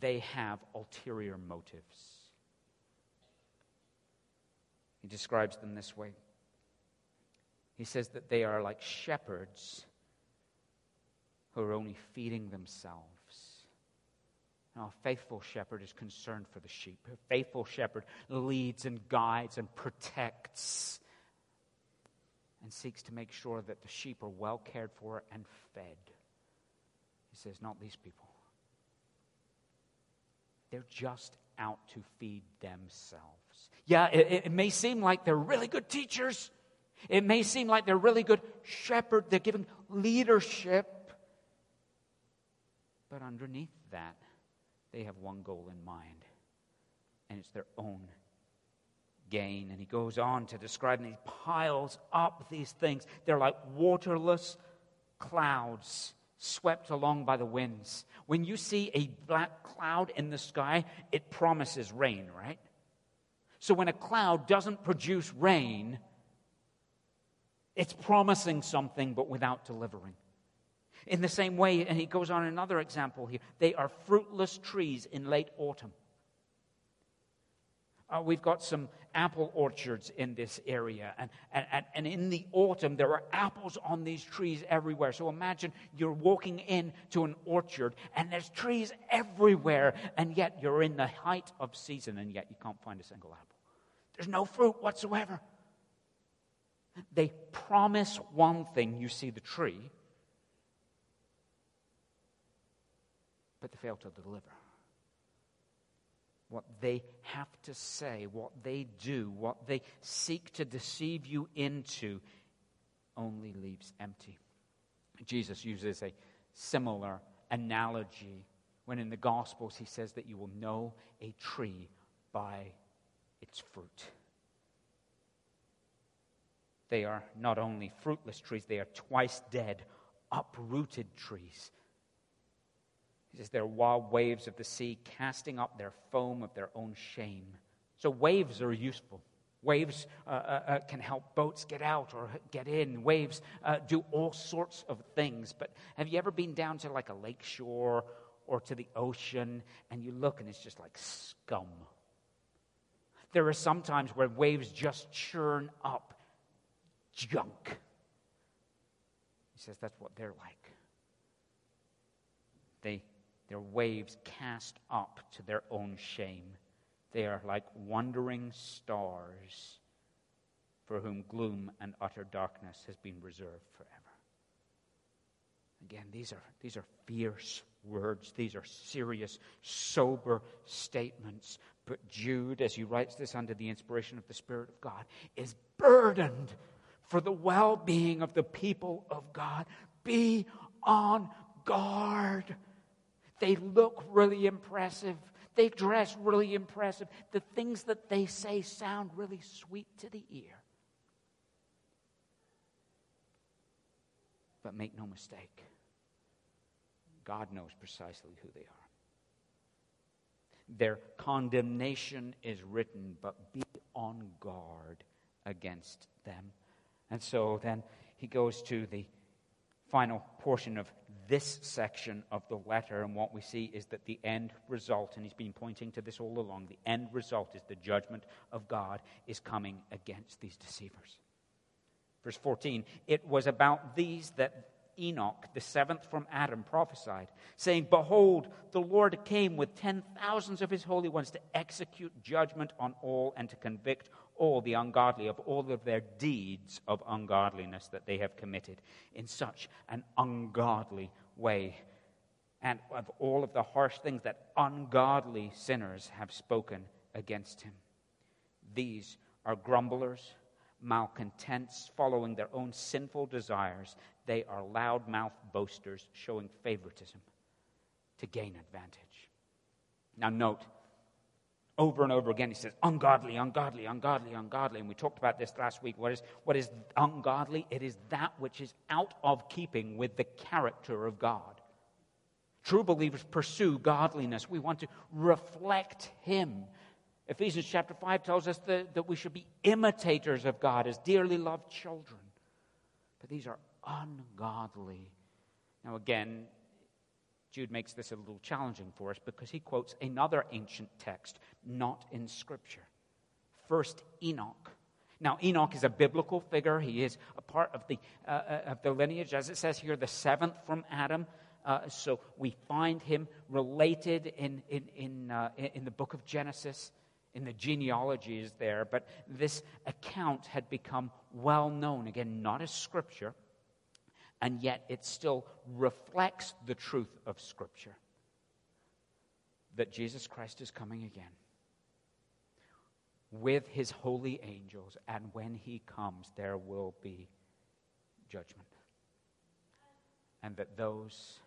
they 0.00 0.20
have 0.20 0.60
ulterior 0.74 1.36
motives. 1.36 2.16
He 5.02 5.08
describes 5.08 5.58
them 5.58 5.74
this 5.74 5.94
way. 5.94 6.12
He 7.76 7.84
says 7.84 8.08
that 8.08 8.28
they 8.28 8.44
are 8.44 8.62
like 8.62 8.80
shepherds 8.80 9.84
who 11.52 11.62
are 11.62 11.72
only 11.72 11.96
feeding 12.12 12.50
themselves. 12.50 13.04
Now, 14.74 14.92
a 14.94 15.02
faithful 15.02 15.40
shepherd 15.40 15.82
is 15.82 15.92
concerned 15.92 16.46
for 16.52 16.60
the 16.60 16.68
sheep. 16.68 16.98
A 17.10 17.16
faithful 17.28 17.64
shepherd 17.64 18.04
leads 18.28 18.84
and 18.84 19.06
guides 19.08 19.56
and 19.56 19.74
protects 19.74 21.00
and 22.62 22.72
seeks 22.72 23.02
to 23.04 23.14
make 23.14 23.32
sure 23.32 23.62
that 23.62 23.80
the 23.80 23.88
sheep 23.88 24.22
are 24.22 24.28
well 24.28 24.58
cared 24.58 24.90
for 24.96 25.22
and 25.32 25.44
fed. 25.74 25.96
He 27.30 27.36
says, 27.36 27.62
not 27.62 27.80
these 27.80 27.96
people. 27.96 28.28
They're 30.70 30.86
just 30.90 31.36
out 31.58 31.78
to 31.94 32.02
feed 32.18 32.42
themselves. 32.60 33.22
Yeah, 33.86 34.08
it, 34.08 34.44
it 34.46 34.52
may 34.52 34.68
seem 34.70 35.00
like 35.00 35.24
they're 35.24 35.36
really 35.36 35.68
good 35.68 35.88
teachers. 35.88 36.50
It 37.08 37.24
may 37.24 37.42
seem 37.42 37.68
like 37.68 37.86
they're 37.86 37.96
really 37.96 38.22
good 38.22 38.40
shepherd, 38.62 39.26
they're 39.28 39.38
giving 39.38 39.66
leadership. 39.88 41.12
But 43.10 43.22
underneath 43.22 43.70
that, 43.92 44.16
they 44.92 45.04
have 45.04 45.18
one 45.18 45.42
goal 45.42 45.68
in 45.70 45.84
mind, 45.84 46.24
and 47.30 47.38
it's 47.38 47.48
their 47.50 47.66
own 47.78 48.00
gain. 49.30 49.70
And 49.70 49.78
he 49.78 49.86
goes 49.86 50.18
on 50.18 50.46
to 50.46 50.58
describe, 50.58 51.00
and 51.00 51.08
he 51.08 51.16
piles 51.44 51.98
up 52.12 52.48
these 52.50 52.72
things. 52.72 53.06
They're 53.24 53.38
like 53.38 53.56
waterless 53.74 54.56
clouds 55.18 56.14
swept 56.38 56.90
along 56.90 57.24
by 57.24 57.36
the 57.36 57.44
winds. 57.44 58.04
When 58.26 58.44
you 58.44 58.56
see 58.56 58.90
a 58.94 59.08
black 59.26 59.62
cloud 59.62 60.12
in 60.16 60.30
the 60.30 60.38
sky, 60.38 60.84
it 61.12 61.30
promises 61.30 61.92
rain, 61.92 62.28
right? 62.36 62.58
So 63.58 63.74
when 63.74 63.88
a 63.88 63.92
cloud 63.92 64.46
doesn't 64.46 64.84
produce 64.84 65.32
rain, 65.34 65.98
it's 67.76 67.92
promising 67.92 68.62
something 68.62 69.14
but 69.14 69.28
without 69.28 69.64
delivering. 69.64 70.14
In 71.06 71.20
the 71.20 71.28
same 71.28 71.56
way, 71.56 71.86
and 71.86 71.96
he 71.96 72.06
goes 72.06 72.30
on 72.30 72.44
another 72.44 72.80
example 72.80 73.26
here, 73.26 73.38
they 73.60 73.74
are 73.74 73.88
fruitless 74.06 74.58
trees 74.58 75.06
in 75.06 75.26
late 75.26 75.48
autumn. 75.56 75.92
Uh, 78.08 78.22
we've 78.22 78.42
got 78.42 78.62
some 78.62 78.88
apple 79.14 79.50
orchards 79.54 80.10
in 80.16 80.34
this 80.34 80.60
area, 80.66 81.12
and, 81.18 81.28
and, 81.52 81.84
and 81.94 82.06
in 82.06 82.30
the 82.30 82.46
autumn, 82.52 82.96
there 82.96 83.10
are 83.10 83.24
apples 83.32 83.76
on 83.84 84.04
these 84.04 84.22
trees 84.22 84.62
everywhere. 84.68 85.12
So 85.12 85.28
imagine 85.28 85.72
you're 85.96 86.12
walking 86.12 86.60
into 86.60 87.24
an 87.24 87.34
orchard, 87.44 87.94
and 88.14 88.30
there's 88.30 88.48
trees 88.50 88.92
everywhere, 89.10 89.94
and 90.16 90.36
yet 90.36 90.58
you're 90.62 90.82
in 90.82 90.96
the 90.96 91.08
height 91.08 91.52
of 91.58 91.74
season, 91.74 92.18
and 92.18 92.32
yet 92.32 92.46
you 92.48 92.56
can't 92.62 92.80
find 92.82 93.00
a 93.00 93.04
single 93.04 93.32
apple. 93.32 93.56
There's 94.16 94.28
no 94.28 94.44
fruit 94.44 94.80
whatsoever. 94.80 95.40
They 97.12 97.32
promise 97.52 98.16
one 98.32 98.66
thing, 98.74 98.98
you 99.00 99.08
see 99.08 99.30
the 99.30 99.40
tree, 99.40 99.90
but 103.60 103.70
they 103.72 103.78
fail 103.78 103.96
to 103.96 104.10
deliver. 104.22 104.42
What 106.48 106.64
they 106.80 107.02
have 107.22 107.48
to 107.64 107.74
say, 107.74 108.26
what 108.30 108.52
they 108.62 108.86
do, 109.02 109.32
what 109.36 109.66
they 109.66 109.82
seek 110.00 110.52
to 110.54 110.64
deceive 110.64 111.26
you 111.26 111.48
into 111.54 112.20
only 113.16 113.52
leaves 113.52 113.92
empty. 113.98 114.38
Jesus 115.24 115.64
uses 115.64 116.02
a 116.02 116.12
similar 116.52 117.20
analogy 117.50 118.46
when 118.84 118.98
in 118.98 119.10
the 119.10 119.16
Gospels 119.16 119.76
he 119.76 119.84
says 119.84 120.12
that 120.12 120.26
you 120.26 120.36
will 120.36 120.50
know 120.60 120.94
a 121.20 121.34
tree 121.40 121.88
by 122.32 122.72
its 123.40 123.58
fruit. 123.58 124.04
They 126.88 127.04
are 127.04 127.24
not 127.38 127.58
only 127.58 127.92
fruitless 128.02 128.40
trees, 128.40 128.64
they 128.66 128.78
are 128.78 128.88
twice 128.94 129.42
dead, 129.50 129.82
uprooted 130.30 131.06
trees. 131.16 131.70
He 133.32 133.38
says, 133.38 133.48
They're 133.48 133.66
wild 133.66 134.12
waves 134.12 134.46
of 134.46 134.56
the 134.56 134.64
sea, 134.64 134.98
casting 135.04 135.58
up 135.58 135.78
their 135.78 135.92
foam 136.10 136.42
of 136.42 136.54
their 136.54 136.70
own 136.74 136.94
shame. 136.94 137.46
So, 137.98 138.10
waves 138.10 138.62
are 138.62 138.72
useful. 138.72 139.22
Waves 139.62 140.06
uh, 140.26 140.30
uh, 140.30 140.62
uh, 140.68 140.78
can 140.80 141.00
help 141.00 141.34
boats 141.34 141.64
get 141.64 141.82
out 141.82 142.14
or 142.14 142.30
get 142.52 142.68
in. 142.68 143.02
Waves 143.02 143.42
uh, 143.64 143.78
do 143.88 144.04
all 144.12 144.32
sorts 144.32 144.84
of 144.88 145.02
things. 145.16 145.52
But 145.52 145.70
have 145.96 146.06
you 146.06 146.18
ever 146.18 146.30
been 146.30 146.54
down 146.54 146.78
to 146.78 146.92
like 146.92 147.08
a 147.08 147.14
lake 147.14 147.42
shore 147.42 148.04
or 148.46 148.60
to 148.60 148.76
the 148.76 148.86
ocean 148.94 149.62
and 149.90 150.04
you 150.04 150.12
look 150.12 150.40
and 150.40 150.48
it's 150.48 150.62
just 150.62 150.78
like 150.78 150.96
scum? 150.96 151.66
There 153.32 153.48
are 153.48 153.52
some 153.52 153.82
times 153.82 154.10
where 154.10 154.28
waves 154.28 154.68
just 154.68 155.10
churn 155.10 155.70
up 155.84 156.15
junk. 157.16 157.78
He 159.54 159.58
says 159.58 159.76
that's 159.80 159.98
what 159.98 160.14
they're 160.14 160.34
like. 160.38 160.72
They, 162.82 163.02
their 163.48 163.60
waves 163.60 164.18
cast 164.24 164.78
up 164.90 165.20
to 165.36 165.42
their 165.42 165.62
own 165.70 165.96
shame. 165.98 166.44
They 167.12 167.26
are 167.26 167.40
like 167.44 167.64
wandering 167.74 168.52
stars 168.54 169.78
for 170.86 171.00
whom 171.00 171.24
gloom 171.28 171.70
and 171.80 171.94
utter 172.00 172.26
darkness 172.30 172.84
has 172.86 172.96
been 172.96 173.16
reserved 173.20 173.66
forever. 173.76 173.92
Again, 175.84 176.04
these 176.12 176.32
are, 176.32 176.42
these 176.60 176.76
are 176.76 176.84
fierce 177.06 177.62
words. 177.84 178.32
These 178.36 178.54
are 178.54 178.64
serious, 178.64 179.38
sober 179.62 180.42
statements. 180.64 181.58
But 181.86 182.06
Jude, 182.08 182.60
as 182.60 182.74
he 182.74 182.84
writes 182.84 183.14
this 183.14 183.34
under 183.34 183.54
the 183.54 183.68
inspiration 183.68 184.18
of 184.18 184.26
the 184.26 184.34
Spirit 184.34 184.68
of 184.68 184.80
God, 184.80 185.04
is 185.36 185.54
burdened 185.78 186.48
for 187.08 187.20
the 187.20 187.32
well 187.32 187.76
being 187.76 188.22
of 188.22 188.34
the 188.34 188.42
people 188.42 189.06
of 189.10 189.32
God. 189.32 189.66
Be 190.04 190.46
on 190.82 191.28
guard. 191.64 192.56
They 193.40 193.56
look 193.56 194.04
really 194.10 194.46
impressive. 194.46 195.16
They 195.54 195.68
dress 195.68 196.16
really 196.20 196.54
impressive. 196.54 197.08
The 197.32 197.42
things 197.54 197.84
that 197.84 198.08
they 198.08 198.26
say 198.26 198.62
sound 198.62 199.10
really 199.14 199.40
sweet 199.40 199.86
to 199.98 200.10
the 200.10 200.24
ear. 200.30 200.62
But 204.62 204.74
make 204.74 204.96
no 204.96 205.06
mistake, 205.06 205.62
God 207.24 207.52
knows 207.52 207.70
precisely 207.78 208.36
who 208.42 208.48
they 208.54 208.60
are. 208.60 208.86
Their 210.76 210.98
condemnation 211.16 212.34
is 212.42 212.62
written, 212.62 213.16
but 213.22 213.52
be 213.52 213.62
on 213.94 214.28
guard 214.40 215.04
against 215.44 216.08
them. 216.24 216.50
And 217.10 217.22
so 217.22 217.60
then 217.62 217.82
he 218.16 218.26
goes 218.26 218.62
to 218.62 218.86
the 218.86 219.06
final 219.90 220.22
portion 220.40 220.78
of 220.78 220.92
this 221.28 221.58
section 221.62 222.22
of 222.30 222.42
the 222.48 222.58
letter, 222.66 223.02
and 223.02 223.14
what 223.14 223.34
we 223.34 223.40
see 223.40 223.64
is 223.72 223.86
that 223.86 224.04
the 224.04 224.18
end 224.22 224.52
result, 224.68 225.12
and 225.16 225.24
he's 225.24 225.34
been 225.34 225.52
pointing 225.52 225.90
to 225.92 226.00
this 226.00 226.20
all 226.20 226.38
along, 226.38 226.66
the 226.66 226.78
end 226.86 227.08
result 227.12 227.50
is 227.54 227.62
the 227.68 227.76
judgment 227.76 228.24
of 228.52 228.68
God 228.68 229.00
is 229.26 229.40
coming 229.40 229.78
against 229.90 230.40
these 230.40 230.56
deceivers. 230.56 231.18
Verse 232.22 232.36
14, 232.36 232.84
it 233.06 233.26
was 233.26 233.46
about 233.46 233.96
these 233.96 234.32
that 234.36 234.70
Enoch, 234.98 235.46
the 235.54 235.60
seventh 235.60 236.10
from 236.10 236.26
Adam, 236.32 236.62
prophesied, 236.62 237.28
saying, 237.56 237.86
Behold, 237.90 238.48
the 238.72 238.80
Lord 238.80 239.18
came 239.24 239.56
with 239.56 239.74
ten 239.74 240.02
thousands 240.18 240.62
of 240.62 240.70
his 240.70 240.82
holy 240.82 241.08
ones 241.08 241.30
to 241.32 241.40
execute 241.54 242.12
judgment 242.22 242.72
on 242.80 242.94
all 243.02 243.34
and 243.36 243.48
to 243.50 243.56
convict 243.56 244.10
all 244.38 244.60
the 244.60 244.74
ungodly 244.74 245.26
of 245.26 245.38
all 245.40 245.70
of 245.70 245.84
their 245.84 246.02
deeds 246.18 246.80
of 246.86 247.02
ungodliness 247.08 247.88
that 247.88 248.06
they 248.06 248.18
have 248.18 248.36
committed 248.36 248.82
in 249.14 249.26
such 249.26 249.68
an 249.88 250.04
ungodly 250.18 251.10
way, 251.36 251.76
and 252.62 252.78
of 252.90 253.10
all 253.18 253.44
of 253.44 253.52
the 253.52 253.62
harsh 253.62 253.98
things 253.98 254.22
that 254.22 254.48
ungodly 254.56 255.50
sinners 255.54 256.10
have 256.18 256.32
spoken 256.32 256.84
against 257.14 257.60
him. 257.60 257.72
These 258.74 259.16
are 259.44 259.56
grumblers, 259.56 260.34
malcontents, 260.82 261.90
following 261.96 262.34
their 262.34 262.48
own 262.52 262.72
sinful 262.72 263.26
desires. 263.26 263.96
They 264.26 264.44
are 264.44 264.62
loudmouth 264.62 265.32
boasters, 265.52 266.08
showing 266.12 266.48
favoritism 266.62 267.20
to 268.18 268.26
gain 268.26 268.56
advantage. 268.56 269.28
Now, 270.16 270.30
note, 270.30 270.64
over 271.78 272.02
and 272.02 272.12
over 272.12 272.30
again, 272.30 272.48
he 272.48 272.54
says, 272.54 272.72
ungodly, 272.82 273.36
ungodly, 273.36 273.84
ungodly, 273.84 274.32
ungodly. 274.32 274.80
And 274.80 274.88
we 274.88 274.94
talked 274.94 275.18
about 275.18 275.38
this 275.38 275.52
last 275.58 275.82
week. 275.82 275.96
What 275.98 276.12
is, 276.12 276.22
what 276.44 276.56
is 276.56 276.70
ungodly? 276.96 277.66
It 277.70 277.82
is 277.82 277.98
that 278.08 278.32
which 278.38 278.60
is 278.60 278.72
out 278.88 279.12
of 279.22 279.48
keeping 279.48 279.98
with 279.98 280.16
the 280.16 280.24
character 280.24 281.06
of 281.06 281.18
God. 281.18 281.60
True 282.64 282.82
believers 282.82 283.24
pursue 283.30 283.78
godliness. 283.78 284.48
We 284.48 284.58
want 284.58 284.80
to 284.80 284.88
reflect 285.12 286.10
Him. 286.22 286.64
Ephesians 287.28 287.66
chapter 287.66 287.94
5 287.94 288.22
tells 288.22 288.48
us 288.48 288.58
that, 288.66 288.94
that 288.94 289.08
we 289.08 289.14
should 289.14 289.34
be 289.34 289.46
imitators 289.62 290.46
of 290.46 290.58
God 290.60 290.86
as 290.86 290.98
dearly 290.98 291.38
loved 291.38 291.70
children. 291.70 292.20
But 293.20 293.28
these 293.28 293.46
are 293.46 293.58
ungodly. 293.86 295.10
Now, 295.84 295.96
again, 295.96 296.46
Jude 297.50 297.70
makes 297.70 297.92
this 297.92 298.12
a 298.12 298.16
little 298.16 298.40
challenging 298.42 298.92
for 298.96 299.10
us 299.10 299.18
because 299.24 299.50
he 299.50 299.60
quotes 299.60 299.94
another 300.02 300.44
ancient 300.52 300.88
text, 300.98 301.38
not 301.64 302.04
in 302.12 302.28
Scripture. 302.28 302.86
First, 303.68 304.02
Enoch. 304.22 304.70
Now, 305.20 305.38
Enoch 305.42 305.74
is 305.74 305.84
a 305.84 305.88
biblical 305.88 306.40
figure. 306.40 306.78
He 306.78 307.02
is 307.02 307.16
a 307.38 307.42
part 307.42 307.70
of 307.72 307.86
the, 307.88 307.98
uh, 308.28 308.30
uh, 308.30 308.60
of 308.66 308.82
the 308.82 308.90
lineage, 308.90 309.32
as 309.32 309.48
it 309.48 309.56
says 309.56 309.78
here, 309.78 309.96
the 309.96 310.06
seventh 310.06 310.54
from 310.66 310.84
Adam. 310.90 311.26
Uh, 311.64 311.88
so 311.88 312.20
we 312.36 312.54
find 312.68 313.02
him 313.02 313.26
related 313.48 314.32
in, 314.36 314.62
in, 314.68 314.82
in, 314.94 315.30
uh, 315.30 315.48
in 315.56 315.84
the 315.84 315.90
book 315.90 316.14
of 316.14 316.24
Genesis, 316.26 316.92
in 317.34 317.44
the 317.44 317.52
genealogies 317.52 318.52
there. 318.58 318.84
But 318.84 319.06
this 319.26 319.62
account 319.86 320.46
had 320.46 320.68
become 320.68 321.10
well 321.32 321.70
known, 321.70 322.06
again, 322.06 322.42
not 322.42 322.60
as 322.60 322.70
scripture, 322.70 323.34
and 324.40 324.60
yet 324.60 324.84
it 324.88 325.04
still 325.04 325.46
reflects 325.74 326.54
the 326.66 326.74
truth 326.74 327.18
of 327.26 327.40
Scripture 327.40 327.96
that 329.76 329.92
Jesus 329.92 330.26
Christ 330.26 330.60
is 330.60 330.70
coming 330.70 331.04
again 331.04 331.32
with 333.30 333.66
his 333.68 333.90
holy 333.90 334.40
angels, 334.42 334.96
and 335.08 335.30
when 335.32 335.54
he 335.54 335.82
comes, 335.86 336.30
there 336.36 336.56
will 336.56 336.94
be 337.02 337.28
judgment. 338.28 338.68
And 340.42 340.56
that 340.56 340.76
those, 340.76 341.40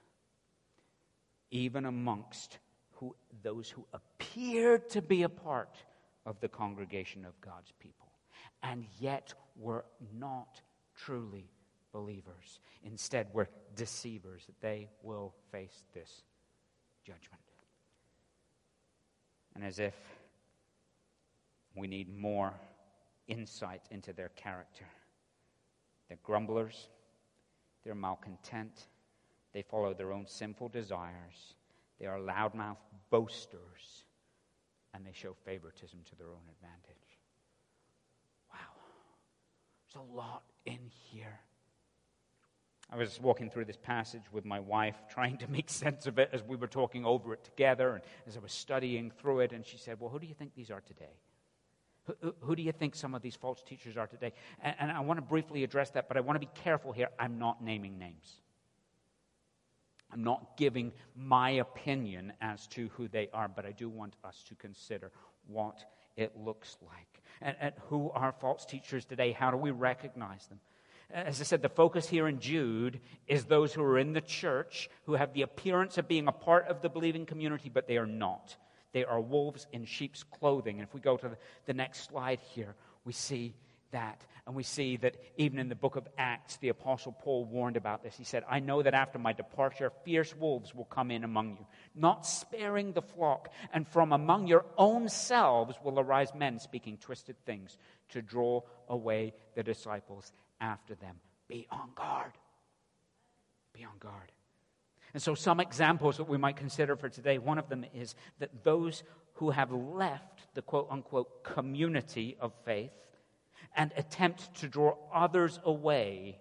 even 1.52 1.86
amongst 1.86 2.60
who, 2.94 3.16
those 3.44 3.70
who 3.70 3.86
appeared 3.94 4.90
to 4.90 5.02
be 5.02 5.24
a 5.24 5.30
part 5.30 5.78
of 6.26 6.40
the 6.42 6.50
congregation 6.50 7.26
of 7.26 7.40
God's 7.42 7.72
people, 7.80 8.08
and 8.62 8.86
yet 9.00 9.34
were 9.56 9.86
not 10.18 10.62
truly 10.96 11.50
believers. 12.00 12.62
Instead, 12.84 13.28
we're 13.34 13.50
deceivers. 13.76 14.48
They 14.62 14.88
will 15.04 15.34
face 15.52 15.84
this 15.94 16.24
judgment. 17.04 17.42
And 19.54 19.64
as 19.66 19.80
if 19.80 19.96
we 21.76 21.88
need 21.88 22.16
more 22.16 22.54
insight 23.28 23.82
into 23.92 24.14
their 24.14 24.30
character, 24.30 24.86
they're 26.08 26.20
grumblers, 26.24 26.88
they're 27.84 27.96
malcontent, 27.96 28.88
they 29.54 29.62
follow 29.62 29.94
their 29.94 30.14
own 30.14 30.26
sinful 30.26 30.70
desires, 30.70 31.56
they 32.00 32.06
are 32.06 32.18
loudmouth 32.18 32.78
boasters, 33.10 34.06
and 34.94 35.06
they 35.06 35.12
show 35.12 35.36
favoritism 35.46 36.00
to 36.10 36.16
their 36.16 36.30
own 36.30 36.48
advantage. 36.50 37.20
Wow. 38.52 38.58
There's 39.94 40.06
a 40.10 40.16
lot 40.16 40.44
in 40.66 40.80
here. 41.12 41.42
I 42.92 42.98
was 42.98 43.20
walking 43.22 43.50
through 43.50 43.66
this 43.66 43.78
passage 43.78 44.24
with 44.32 44.46
my 44.46 44.60
wife, 44.60 44.96
trying 45.10 45.38
to 45.38 45.50
make 45.50 45.70
sense 45.84 46.08
of 46.08 46.18
it 46.18 46.30
as 46.34 46.44
we 46.44 46.56
were 46.56 46.68
talking 46.68 47.06
over 47.06 47.34
it 47.34 47.44
together, 47.44 47.94
and 47.94 48.04
as 48.28 48.36
I 48.36 48.40
was 48.40 48.52
studying 48.52 49.12
through 49.12 49.42
it. 49.42 49.52
And 49.52 49.66
she 49.66 49.78
said, 49.78 50.00
Well, 50.00 50.10
who 50.10 50.20
do 50.20 50.28
you 50.28 50.34
think 50.34 50.56
these 50.56 50.72
are 50.72 50.82
today? 50.82 51.20
Who, 52.22 52.34
who 52.40 52.56
do 52.56 52.64
you 52.64 52.72
think 52.72 52.96
some 52.96 53.14
of 53.14 53.22
these 53.22 53.36
false 53.36 53.62
teachers 53.62 53.98
are 53.98 54.08
today? 54.08 54.34
And, 54.62 54.76
and 54.80 54.92
I 54.92 55.02
want 55.02 55.18
to 55.18 55.22
briefly 55.22 55.64
address 55.64 55.92
that, 55.92 56.08
but 56.08 56.18
I 56.18 56.22
want 56.22 56.36
to 56.36 56.46
be 56.46 56.52
careful 56.64 56.92
here. 56.92 57.10
I'm 57.20 57.38
not 57.38 57.64
naming 57.64 58.00
names. 58.00 58.42
I'm 60.12 60.24
not 60.24 60.58
giving 60.58 60.92
my 61.16 61.52
opinion 61.52 62.34
as 62.42 62.66
to 62.68 62.90
who 62.96 63.08
they 63.08 63.30
are, 63.32 63.48
but 63.48 63.66
I 63.66 63.72
do 63.72 63.90
want 63.90 64.16
us 64.24 64.44
to 64.48 64.56
consider 64.56 65.12
what 65.46 65.86
it 66.18 66.36
looks 66.36 66.78
like. 66.82 67.22
And, 67.42 67.56
and 67.62 67.74
who 67.90 68.10
are 68.12 68.32
false 68.32 68.66
teachers 68.66 69.06
today? 69.06 69.32
How 69.32 69.52
do 69.52 69.58
we 69.58 69.70
recognize 69.70 70.48
them? 70.48 70.60
As 71.12 71.42
I 71.42 71.44
said, 71.44 71.64
the 71.64 71.70
focus 71.70 72.08
here 72.08 72.28
in 72.28 72.40
Jude 72.40 73.00
is 73.28 73.46
those 73.46 73.74
who 73.74 73.82
are 73.82 73.98
in 73.98 74.14
the 74.14 74.22
church, 74.22 74.90
who 75.06 75.14
have 75.14 75.34
the 75.34 75.42
appearance 75.42 75.98
of 75.98 76.08
being 76.08 76.28
a 76.28 76.32
part 76.32 76.68
of 76.68 76.82
the 76.82 76.90
believing 76.90 77.26
community, 77.26 77.70
but 77.70 77.88
they 77.88 77.98
are 77.98 78.06
not. 78.06 78.56
They 78.92 79.06
are 79.06 79.20
wolves 79.20 79.66
in 79.72 79.86
sheep's 79.86 80.24
clothing. 80.24 80.80
And 80.80 80.88
if 80.88 80.94
we 80.94 81.02
go 81.02 81.18
to 81.18 81.38
the 81.66 81.74
next 81.74 82.10
slide 82.10 82.40
here, 82.54 82.76
we 83.06 83.14
see 83.14 83.56
that. 83.92 84.24
And 84.46 84.56
we 84.56 84.62
see 84.64 84.98
that 84.98 85.16
even 85.38 85.58
in 85.58 85.70
the 85.70 85.76
book 85.76 85.96
of 85.96 86.08
Acts, 86.18 86.58
the 86.58 86.70
Apostle 86.70 87.12
Paul 87.12 87.46
warned 87.46 87.78
about 87.78 88.04
this. 88.04 88.16
He 88.16 88.24
said, 88.24 88.44
I 88.48 88.60
know 88.60 88.82
that 88.84 88.94
after 88.94 89.18
my 89.18 89.34
departure, 89.34 89.92
fierce 90.04 90.36
wolves 90.36 90.76
will 90.76 90.86
come 90.86 91.10
in 91.10 91.24
among 91.24 91.52
you, 91.52 91.66
not 91.96 92.26
sparing 92.26 92.94
the 92.94 93.02
flock, 93.02 93.52
and 93.74 93.88
from 93.88 94.12
among 94.12 94.48
your 94.48 94.66
own 94.78 95.10
selves 95.10 95.76
will 95.84 96.00
arise 96.00 96.34
men 96.36 96.60
speaking 96.60 96.98
twisted 96.98 97.36
things 97.46 97.78
to 98.10 98.22
draw 98.22 98.62
away 98.88 99.34
the 99.56 99.64
disciples 99.64 100.32
after 100.60 100.96
them. 100.96 101.16
Be 101.48 101.68
on 101.72 101.90
guard. 101.96 102.32
Be 103.74 103.84
on 103.84 103.98
guard. 104.00 104.32
And 105.14 105.22
so, 105.22 105.34
some 105.34 105.60
examples 105.60 106.18
that 106.18 106.26
we 106.30 106.38
might 106.38 106.56
consider 106.56 106.96
for 106.96 107.10
today 107.10 107.38
one 107.38 107.58
of 107.58 107.70
them 107.70 107.86
is 107.94 108.16
that 108.40 108.64
those 108.64 109.04
who 109.34 109.50
have 109.50 109.72
left 109.72 110.54
the 110.54 110.62
quote 110.62 110.88
unquote 110.92 111.44
community 111.44 112.38
of 112.40 112.54
faith 112.66 112.92
and 113.76 113.92
attempt 113.96 114.54
to 114.56 114.68
draw 114.68 114.96
others 115.14 115.60
away 115.64 116.38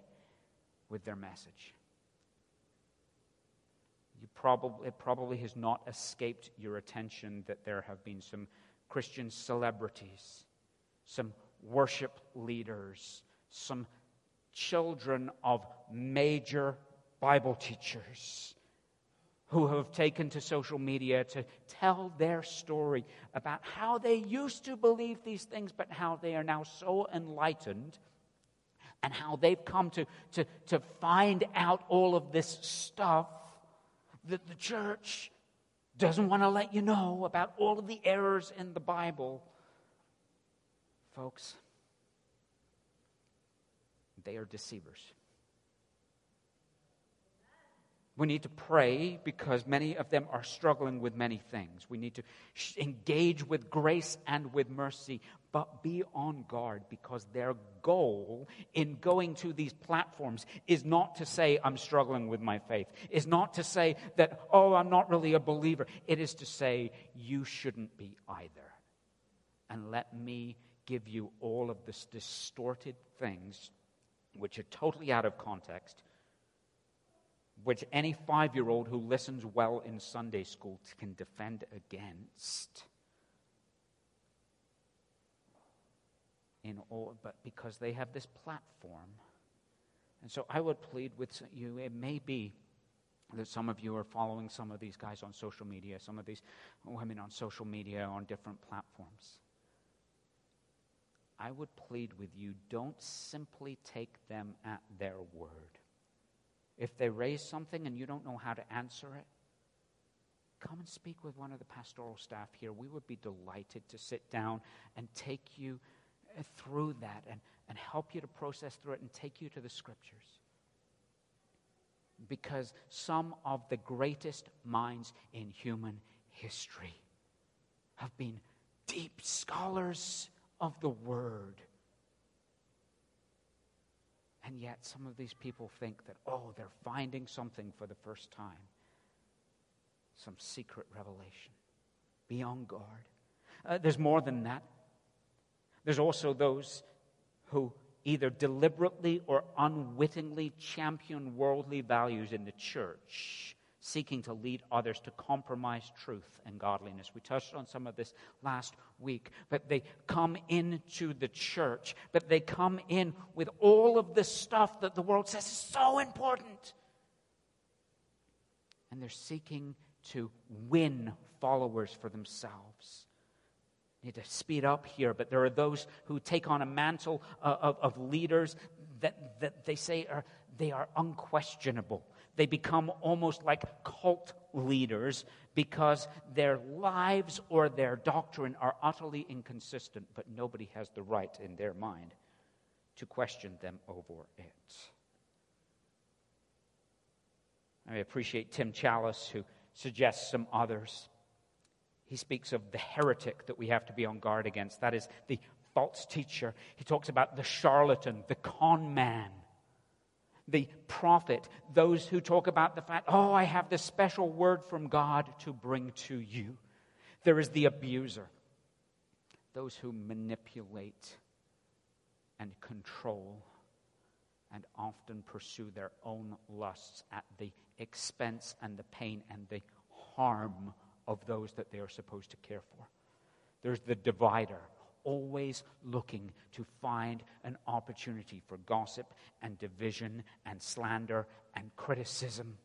with 0.89 1.03
their 1.05 1.15
message. 1.15 1.73
You 4.21 4.27
probably, 4.35 4.87
it 4.87 4.97
probably 4.97 5.37
has 5.37 5.55
not 5.55 5.81
escaped 5.87 6.51
your 6.57 6.77
attention 6.77 7.43
that 7.47 7.63
there 7.63 7.81
have 7.87 8.03
been 8.03 8.21
some 8.21 8.47
Christian 8.89 9.29
celebrities, 9.29 10.45
some 11.05 11.33
worship 11.63 12.19
leaders, 12.35 13.23
some 13.49 13.87
children 14.59 15.31
of 15.43 15.65
major 15.91 16.75
Bible 17.21 17.55
teachers 17.55 18.53
who 19.47 19.67
have 19.67 19.91
taken 19.91 20.29
to 20.29 20.41
social 20.41 20.77
media 20.77 21.23
to 21.23 21.43
tell 21.67 22.13
their 22.19 22.43
story 22.43 23.05
about 23.33 23.61
how 23.63 23.97
they 23.97 24.15
used 24.15 24.65
to 24.65 24.75
believe 24.75 25.17
these 25.23 25.45
things, 25.45 25.71
but 25.71 25.89
how 25.89 26.19
they 26.21 26.35
are 26.35 26.43
now 26.43 26.63
so 26.63 27.07
enlightened 27.15 27.97
and 29.01 29.13
how 29.13 29.37
they've 29.37 29.63
come 29.63 29.89
to, 29.89 30.05
to, 30.33 30.45
to 30.67 30.79
find 30.99 31.45
out 31.55 31.83
all 31.87 32.15
of 32.15 32.31
this 32.31 32.59
stuff 32.61 33.27
that 34.25 34.45
the 34.45 34.55
church 34.55 35.31
doesn't 35.97 36.29
want 36.29 36.43
to 36.43 36.49
let 36.49 36.73
you 36.73 36.81
know 36.81 37.23
about 37.25 37.53
all 37.57 37.79
of 37.79 37.87
the 37.87 37.99
errors 38.03 38.51
in 38.57 38.73
the 38.73 38.79
Bible. 38.79 39.41
Folks, 41.15 41.55
they 44.29 44.37
are 44.37 44.45
deceivers. 44.45 45.01
We 48.15 48.27
need 48.27 48.43
to 48.43 48.49
pray 48.49 49.19
because 49.23 49.65
many 49.65 49.97
of 49.97 50.11
them 50.11 50.27
are 50.31 50.43
struggling 50.43 50.99
with 51.01 51.15
many 51.15 51.41
things. 51.49 51.87
We 51.89 51.97
need 51.97 52.15
to 52.15 52.23
engage 52.77 53.47
with 53.47 53.71
grace 53.71 54.19
and 54.27 54.53
with 54.53 54.69
mercy, 54.69 55.21
but 55.51 55.81
be 55.81 56.03
on 56.13 56.45
guard 56.47 56.83
because 56.91 57.25
their 57.33 57.55
goal 57.81 58.47
in 58.75 58.97
going 59.01 59.33
to 59.35 59.51
these 59.51 59.73
platforms 59.73 60.45
is 60.67 60.85
not 60.85 61.15
to 61.15 61.25
say, 61.25 61.57
I'm 61.63 61.77
struggling 61.77 62.27
with 62.27 62.41
my 62.41 62.59
faith, 62.59 62.85
is 63.09 63.25
not 63.25 63.55
to 63.55 63.63
say 63.63 63.95
that, 64.17 64.41
oh, 64.53 64.75
I'm 64.75 64.91
not 64.91 65.09
really 65.09 65.33
a 65.33 65.39
believer. 65.39 65.87
It 66.05 66.19
is 66.19 66.35
to 66.35 66.45
say, 66.45 66.91
you 67.15 67.45
shouldn't 67.45 67.97
be 67.97 68.15
either. 68.27 68.69
And 69.71 69.89
let 69.89 70.15
me 70.15 70.55
give 70.85 71.07
you 71.07 71.31
all 71.39 71.71
of 71.71 71.77
this 71.87 72.05
distorted 72.11 72.95
things 73.19 73.71
which 74.33 74.59
are 74.59 74.63
totally 74.63 75.11
out 75.11 75.25
of 75.25 75.37
context 75.37 76.03
which 77.63 77.83
any 77.91 78.13
five 78.13 78.55
year 78.55 78.69
old 78.69 78.87
who 78.87 78.97
listens 78.97 79.45
well 79.45 79.81
in 79.85 79.99
Sunday 79.99 80.43
school 80.43 80.79
can 80.97 81.13
defend 81.15 81.65
against. 81.75 82.85
In 86.63 86.79
all, 86.89 87.15
but 87.23 87.35
because 87.43 87.77
they 87.77 87.93
have 87.93 88.11
this 88.11 88.25
platform. 88.25 89.09
And 90.21 90.29
so 90.29 90.45
I 90.49 90.59
would 90.59 90.81
plead 90.81 91.13
with 91.17 91.41
you, 91.53 91.77
it 91.77 91.93
may 91.93 92.19
be 92.19 92.53
that 93.33 93.47
some 93.47 93.69
of 93.69 93.79
you 93.79 93.95
are 93.95 94.03
following 94.03 94.49
some 94.49 94.71
of 94.71 94.79
these 94.79 94.97
guys 94.97 95.23
on 95.23 95.31
social 95.33 95.65
media, 95.65 95.99
some 95.99 96.19
of 96.19 96.25
these 96.25 96.41
women 96.83 97.17
on 97.17 97.31
social 97.31 97.65
media 97.65 98.05
on 98.05 98.25
different 98.25 98.59
platforms. 98.61 99.39
I 101.39 101.51
would 101.51 101.73
plead 101.75 102.11
with 102.19 102.29
you 102.35 102.53
don't 102.69 103.01
simply 103.01 103.77
take 103.83 104.15
them 104.27 104.55
at 104.65 104.81
their 104.97 105.15
word. 105.33 105.49
If 106.77 106.97
they 106.97 107.09
raise 107.09 107.41
something 107.41 107.87
and 107.87 107.97
you 107.97 108.05
don't 108.05 108.25
know 108.25 108.37
how 108.37 108.53
to 108.53 108.73
answer 108.73 109.07
it, 109.15 109.25
come 110.59 110.79
and 110.79 110.87
speak 110.87 111.23
with 111.23 111.37
one 111.37 111.51
of 111.51 111.59
the 111.59 111.65
pastoral 111.65 112.17
staff 112.17 112.49
here. 112.59 112.73
We 112.73 112.87
would 112.87 113.07
be 113.07 113.17
delighted 113.21 113.87
to 113.89 113.97
sit 113.97 114.29
down 114.29 114.61
and 114.97 115.07
take 115.15 115.57
you 115.57 115.79
uh, 116.37 116.43
through 116.57 116.95
that 117.01 117.23
and, 117.29 117.39
and 117.69 117.77
help 117.77 118.13
you 118.13 118.21
to 118.21 118.27
process 118.27 118.75
through 118.75 118.93
it 118.93 119.01
and 119.01 119.11
take 119.13 119.41
you 119.41 119.49
to 119.49 119.61
the 119.61 119.69
scriptures. 119.69 120.39
Because 122.27 122.73
some 122.89 123.33
of 123.45 123.61
the 123.69 123.77
greatest 123.77 124.49
minds 124.65 125.13
in 125.33 125.51
human 125.51 126.01
history 126.31 127.01
have 127.95 128.15
been 128.17 128.41
deep 128.87 129.21
scholars 129.21 130.29
of 130.59 130.79
the 130.81 130.89
Word 130.89 131.61
and 134.49 134.59
yet, 134.59 134.79
some 134.81 135.05
of 135.05 135.15
these 135.15 135.35
people 135.35 135.69
think 135.79 136.03
that, 136.07 136.15
oh, 136.25 136.53
they're 136.57 136.71
finding 136.83 137.27
something 137.27 137.71
for 137.77 137.85
the 137.85 137.93
first 137.93 138.31
time 138.31 138.57
some 140.17 140.33
secret 140.39 140.87
revelation. 140.93 141.51
Be 142.27 142.41
on 142.41 142.65
guard. 142.65 142.83
Uh, 143.63 143.77
there's 143.77 143.99
more 143.99 144.21
than 144.21 144.43
that. 144.43 144.63
There's 145.85 145.99
also 145.99 146.33
those 146.33 146.83
who 147.51 147.71
either 148.03 148.29
deliberately 148.31 149.21
or 149.27 149.43
unwittingly 149.57 150.51
champion 150.59 151.37
worldly 151.37 151.81
values 151.81 152.33
in 152.33 152.43
the 152.43 152.51
church 152.53 153.55
seeking 153.89 154.21
to 154.23 154.33
lead 154.33 154.61
others 154.71 154.99
to 155.01 155.11
compromise 155.11 155.91
truth 156.03 156.39
and 156.45 156.59
godliness. 156.59 157.11
We 157.13 157.21
touched 157.21 157.53
on 157.53 157.65
some 157.65 157.87
of 157.87 157.95
this 157.95 158.13
last 158.43 158.75
week, 158.99 159.31
but 159.49 159.67
they 159.67 159.83
come 160.07 160.37
into 160.47 161.13
the 161.13 161.27
church, 161.27 161.95
but 162.11 162.29
they 162.29 162.39
come 162.39 162.79
in 162.87 163.13
with 163.35 163.49
all 163.59 163.97
of 163.97 164.13
the 164.13 164.23
stuff 164.23 164.81
that 164.81 164.95
the 164.95 165.01
world 165.01 165.27
says 165.27 165.45
is 165.45 165.51
so 165.51 165.99
important. 165.99 166.73
And 168.91 169.01
they're 169.01 169.09
seeking 169.09 169.75
to 170.11 170.29
win 170.67 171.11
followers 171.39 171.95
for 171.99 172.09
themselves. 172.09 173.05
Need 174.03 174.15
to 174.15 174.23
speed 174.23 174.63
up 174.63 174.85
here, 174.85 175.13
but 175.13 175.29
there 175.29 175.43
are 175.43 175.49
those 175.49 175.85
who 176.05 176.19
take 176.19 176.49
on 176.49 176.61
a 176.61 176.65
mantle 176.65 177.21
of, 177.41 177.57
of, 177.61 177.77
of 177.81 178.09
leaders 178.09 178.55
that, 179.01 179.39
that 179.41 179.65
they 179.65 179.75
say 179.75 180.05
are 180.09 180.23
they 180.59 180.71
are 180.71 180.89
unquestionable. 180.95 182.03
They 182.39 182.45
become 182.45 182.89
almost 183.01 183.43
like 183.43 183.65
cult 183.83 184.31
leaders 184.53 185.25
because 185.55 186.07
their 186.33 186.57
lives 186.57 187.41
or 187.49 187.67
their 187.67 187.97
doctrine 187.97 188.55
are 188.61 188.77
utterly 188.81 189.25
inconsistent, 189.27 190.07
but 190.15 190.23
nobody 190.33 190.69
has 190.73 190.89
the 190.95 191.01
right 191.01 191.37
in 191.43 191.57
their 191.57 191.73
mind 191.73 192.13
to 192.95 193.05
question 193.05 193.57
them 193.61 193.79
over 193.89 194.23
it. 194.37 194.73
I 197.91 197.97
appreciate 197.97 198.53
Tim 198.53 198.71
Challies, 198.71 199.27
who 199.27 199.43
suggests 199.73 200.31
some 200.31 200.47
others. 200.53 201.09
He 202.05 202.15
speaks 202.15 202.53
of 202.53 202.71
the 202.71 202.77
heretic 202.77 203.47
that 203.47 203.59
we 203.59 203.67
have 203.67 203.85
to 203.87 203.91
be 203.91 204.05
on 204.05 204.19
guard 204.19 204.47
against. 204.47 204.79
That 204.79 204.93
is 204.93 205.09
the 205.27 205.39
false 205.73 206.05
teacher. 206.09 206.55
He 206.77 206.85
talks 206.85 207.09
about 207.09 207.35
the 207.35 207.43
charlatan, 207.43 208.23
the 208.29 208.35
con 208.35 208.93
man 208.93 209.29
the 210.51 210.67
prophet, 210.87 211.47
those 211.73 212.05
who 212.05 212.21
talk 212.21 212.47
about 212.47 212.75
the 212.75 212.81
fact, 212.81 213.05
oh, 213.07 213.33
I 213.33 213.43
have 213.43 213.69
this 213.69 213.81
special 213.81 214.29
word 214.29 214.63
from 214.65 214.87
God 214.87 215.29
to 215.39 215.53
bring 215.53 215.91
to 216.07 216.19
you. 216.19 216.57
There 217.23 217.39
is 217.39 217.49
the 217.49 217.65
abuser, 217.65 218.27
those 219.53 219.75
who 219.75 219.93
manipulate 219.93 221.17
and 222.39 222.51
control 222.61 223.43
and 224.53 224.65
often 224.77 225.21
pursue 225.23 225.71
their 225.75 225.91
own 226.03 226.35
lusts 226.49 227.03
at 227.11 227.25
the 227.37 227.51
expense 227.77 228.55
and 228.61 228.77
the 228.77 228.83
pain 228.85 229.21
and 229.29 229.47
the 229.49 229.61
harm 230.15 230.73
of 231.07 231.25
those 231.25 231.53
that 231.53 231.71
they 231.71 231.79
are 231.79 231.89
supposed 231.89 232.31
to 232.31 232.37
care 232.37 232.61
for. 232.75 232.87
There's 233.61 233.79
the 233.81 233.95
divider 233.95 234.61
always 235.03 235.63
looking 235.83 236.31
to 236.53 236.65
find 236.81 237.23
an 237.43 237.57
opportunity 237.67 238.41
for 238.47 238.57
gossip 238.57 239.13
and 239.41 239.57
division 239.59 240.23
and 240.45 240.61
slander 240.61 241.27
and 241.55 241.75
criticism. 241.75 242.57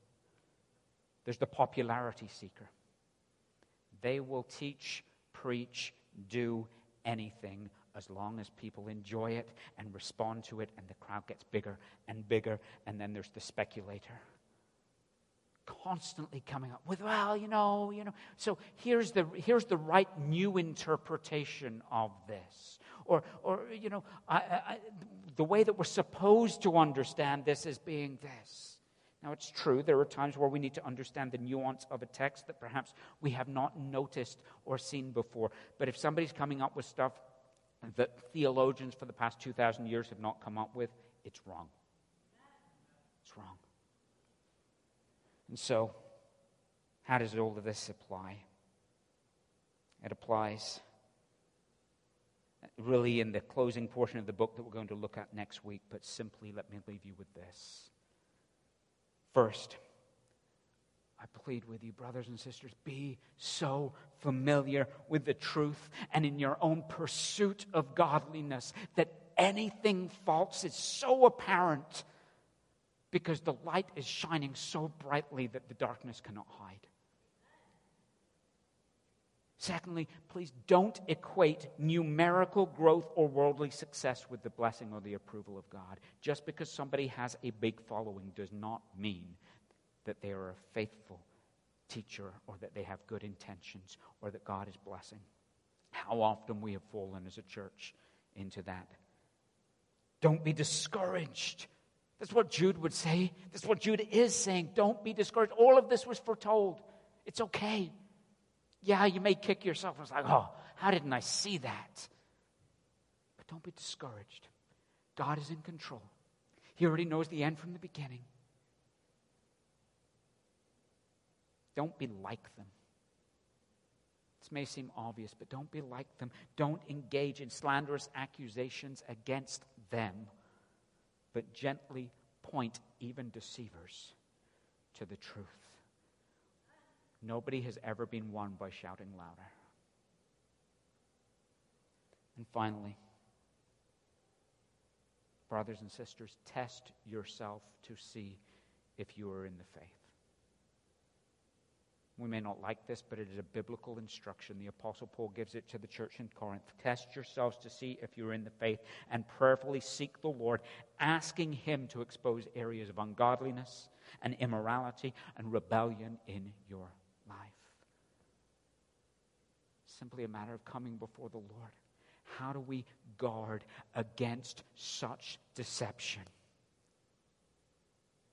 There's 1.24 1.38
the 1.38 1.46
popularity 1.46 2.28
seeker. 2.28 2.68
They 4.02 4.20
will 4.20 4.42
teach, 4.42 5.04
preach, 5.32 5.94
do 6.28 6.66
anything 7.04 7.70
as 7.96 8.10
long 8.10 8.40
as 8.40 8.50
people 8.50 8.88
enjoy 8.88 9.32
it 9.32 9.48
and 9.78 9.94
respond 9.94 10.44
to 10.44 10.60
it, 10.60 10.68
and 10.76 10.86
the 10.88 10.94
crowd 10.94 11.26
gets 11.26 11.44
bigger 11.44 11.78
and 12.08 12.28
bigger. 12.28 12.58
And 12.86 13.00
then 13.00 13.12
there's 13.12 13.30
the 13.32 13.40
speculator 13.40 14.20
constantly 15.66 16.42
coming 16.46 16.72
up 16.72 16.82
with, 16.86 17.02
well, 17.02 17.36
you 17.36 17.48
know, 17.48 17.90
you 17.90 18.04
know. 18.04 18.14
So 18.36 18.58
here's 18.76 19.12
the, 19.12 19.26
here's 19.34 19.64
the 19.64 19.76
right 19.76 20.08
new 20.18 20.58
interpretation 20.58 21.82
of 21.90 22.10
this. 22.28 22.78
Or, 23.04 23.22
or 23.42 23.60
you 23.72 23.90
know, 23.90 24.04
I, 24.28 24.36
I, 24.36 24.78
the 25.36 25.44
way 25.44 25.62
that 25.62 25.76
we're 25.76 25.84
supposed 25.84 26.62
to 26.62 26.76
understand 26.76 27.44
this 27.44 27.66
is 27.66 27.78
being 27.78 28.18
this. 28.22 28.78
Now, 29.22 29.32
it's 29.32 29.50
true, 29.50 29.82
there 29.82 29.98
are 29.98 30.04
times 30.04 30.36
where 30.36 30.50
we 30.50 30.58
need 30.58 30.74
to 30.74 30.84
understand 30.84 31.32
the 31.32 31.38
nuance 31.38 31.86
of 31.90 32.02
a 32.02 32.06
text 32.06 32.46
that 32.46 32.60
perhaps 32.60 32.92
we 33.22 33.30
have 33.30 33.48
not 33.48 33.78
noticed 33.78 34.38
or 34.66 34.76
seen 34.76 35.12
before. 35.12 35.50
But 35.78 35.88
if 35.88 35.96
somebody's 35.96 36.32
coming 36.32 36.60
up 36.60 36.76
with 36.76 36.84
stuff 36.84 37.12
that 37.96 38.10
theologians 38.32 38.94
for 38.94 39.06
the 39.06 39.14
past 39.14 39.40
2,000 39.40 39.86
years 39.86 40.08
have 40.10 40.20
not 40.20 40.44
come 40.44 40.58
up 40.58 40.74
with, 40.74 40.90
it's 41.24 41.40
wrong. 41.46 41.68
It's 43.24 43.36
wrong. 43.36 43.56
And 45.54 45.58
so, 45.60 45.92
how 47.04 47.18
does 47.18 47.32
all 47.36 47.56
of 47.56 47.62
this 47.62 47.88
apply? 47.88 48.38
It 50.02 50.10
applies 50.10 50.80
really 52.76 53.20
in 53.20 53.30
the 53.30 53.38
closing 53.38 53.86
portion 53.86 54.18
of 54.18 54.26
the 54.26 54.32
book 54.32 54.56
that 54.56 54.64
we're 54.64 54.72
going 54.72 54.88
to 54.88 54.96
look 54.96 55.16
at 55.16 55.32
next 55.32 55.64
week, 55.64 55.82
but 55.92 56.04
simply 56.04 56.50
let 56.50 56.68
me 56.72 56.80
leave 56.88 57.04
you 57.04 57.12
with 57.16 57.32
this. 57.34 57.88
First, 59.32 59.76
I 61.20 61.26
plead 61.44 61.66
with 61.66 61.84
you, 61.84 61.92
brothers 61.92 62.26
and 62.26 62.40
sisters, 62.40 62.72
be 62.82 63.18
so 63.36 63.92
familiar 64.18 64.88
with 65.08 65.24
the 65.24 65.34
truth 65.34 65.88
and 66.12 66.26
in 66.26 66.40
your 66.40 66.58
own 66.60 66.82
pursuit 66.88 67.64
of 67.72 67.94
godliness 67.94 68.72
that 68.96 69.12
anything 69.36 70.10
false 70.26 70.64
is 70.64 70.74
so 70.74 71.26
apparent 71.26 72.02
because 73.14 73.38
the 73.38 73.54
light 73.64 73.86
is 73.94 74.04
shining 74.04 74.50
so 74.56 74.90
brightly 74.98 75.46
that 75.46 75.68
the 75.68 75.74
darkness 75.74 76.20
cannot 76.20 76.48
hide. 76.48 76.84
Secondly, 79.56 80.08
please 80.28 80.50
don't 80.66 81.00
equate 81.06 81.68
numerical 81.78 82.66
growth 82.66 83.12
or 83.14 83.28
worldly 83.28 83.70
success 83.70 84.26
with 84.28 84.42
the 84.42 84.50
blessing 84.50 84.88
or 84.92 85.00
the 85.00 85.14
approval 85.14 85.56
of 85.56 85.70
God. 85.70 86.00
Just 86.22 86.44
because 86.44 86.68
somebody 86.68 87.06
has 87.06 87.36
a 87.44 87.50
big 87.50 87.80
following 87.80 88.32
does 88.34 88.52
not 88.52 88.82
mean 88.98 89.36
that 90.06 90.20
they 90.20 90.32
are 90.32 90.48
a 90.48 90.72
faithful 90.72 91.20
teacher 91.88 92.32
or 92.48 92.56
that 92.60 92.74
they 92.74 92.82
have 92.82 92.98
good 93.06 93.22
intentions 93.22 93.96
or 94.22 94.32
that 94.32 94.44
God 94.44 94.66
is 94.66 94.74
blessing. 94.84 95.20
How 95.92 96.20
often 96.20 96.60
we 96.60 96.72
have 96.72 96.82
fallen 96.90 97.28
as 97.28 97.38
a 97.38 97.42
church 97.42 97.94
into 98.34 98.60
that. 98.62 98.88
Don't 100.20 100.42
be 100.42 100.52
discouraged. 100.52 101.68
That's 102.24 102.32
what 102.32 102.48
Jude 102.50 102.78
would 102.78 102.94
say. 102.94 103.32
That's 103.52 103.66
what 103.66 103.80
Jude 103.80 104.08
is 104.10 104.34
saying. 104.34 104.70
Don't 104.74 105.04
be 105.04 105.12
discouraged. 105.12 105.52
All 105.52 105.76
of 105.76 105.90
this 105.90 106.06
was 106.06 106.18
foretold. 106.18 106.80
It's 107.26 107.38
okay. 107.38 107.92
Yeah, 108.80 109.04
you 109.04 109.20
may 109.20 109.34
kick 109.34 109.66
yourself. 109.66 109.96
It's 110.00 110.10
like, 110.10 110.24
oh, 110.26 110.48
how 110.76 110.90
didn't 110.90 111.12
I 111.12 111.20
see 111.20 111.58
that? 111.58 112.08
But 113.36 113.46
don't 113.48 113.62
be 113.62 113.72
discouraged. 113.76 114.48
God 115.16 115.38
is 115.38 115.50
in 115.50 115.58
control. 115.58 116.00
He 116.76 116.86
already 116.86 117.04
knows 117.04 117.28
the 117.28 117.44
end 117.44 117.58
from 117.58 117.74
the 117.74 117.78
beginning. 117.78 118.24
Don't 121.76 121.98
be 121.98 122.06
like 122.06 122.56
them. 122.56 122.68
This 124.40 124.50
may 124.50 124.64
seem 124.64 124.90
obvious, 124.96 125.34
but 125.38 125.50
don't 125.50 125.70
be 125.70 125.82
like 125.82 126.06
them. 126.16 126.30
Don't 126.56 126.80
engage 126.88 127.42
in 127.42 127.50
slanderous 127.50 128.08
accusations 128.16 129.02
against 129.10 129.62
them, 129.90 130.14
but 131.34 131.52
gently 131.52 132.10
point 132.42 132.80
even 133.00 133.28
deceivers 133.30 134.14
to 134.94 135.04
the 135.04 135.16
truth. 135.16 135.44
Nobody 137.20 137.60
has 137.62 137.78
ever 137.82 138.06
been 138.06 138.30
won 138.32 138.54
by 138.58 138.70
shouting 138.70 139.08
louder. 139.18 139.50
And 142.36 142.46
finally, 142.52 142.96
brothers 145.48 145.80
and 145.80 145.90
sisters, 145.90 146.36
test 146.46 146.92
yourself 147.04 147.62
to 147.88 147.94
see 147.96 148.38
if 148.96 149.18
you 149.18 149.30
are 149.30 149.46
in 149.46 149.54
the 149.58 149.80
faith. 149.80 150.03
We 152.16 152.28
may 152.28 152.40
not 152.40 152.62
like 152.62 152.86
this, 152.86 153.02
but 153.02 153.18
it 153.18 153.28
is 153.32 153.38
a 153.38 153.42
biblical 153.42 153.98
instruction. 153.98 154.56
The 154.58 154.68
Apostle 154.68 155.08
Paul 155.08 155.32
gives 155.34 155.56
it 155.56 155.68
to 155.68 155.78
the 155.78 155.88
church 155.88 156.20
in 156.20 156.28
Corinth. 156.34 156.62
Test 156.80 157.16
yourselves 157.16 157.56
to 157.58 157.70
see 157.70 157.98
if 158.02 158.16
you're 158.16 158.32
in 158.32 158.44
the 158.44 158.50
faith 158.50 158.78
and 159.10 159.26
prayerfully 159.26 159.80
seek 159.80 160.20
the 160.22 160.28
Lord, 160.28 160.60
asking 161.00 161.52
Him 161.52 161.88
to 161.88 162.02
expose 162.02 162.46
areas 162.54 162.88
of 162.88 162.98
ungodliness 162.98 163.88
and 164.22 164.36
immorality 164.38 165.12
and 165.36 165.52
rebellion 165.52 166.18
in 166.28 166.52
your 166.70 166.88
life. 167.28 167.38
Simply 169.86 170.22
a 170.22 170.28
matter 170.28 170.54
of 170.54 170.64
coming 170.64 170.96
before 170.96 171.30
the 171.30 171.38
Lord. 171.38 171.72
How 172.38 172.52
do 172.52 172.60
we 172.60 172.84
guard 173.18 173.64
against 173.96 174.62
such 174.76 175.38
deception? 175.56 176.22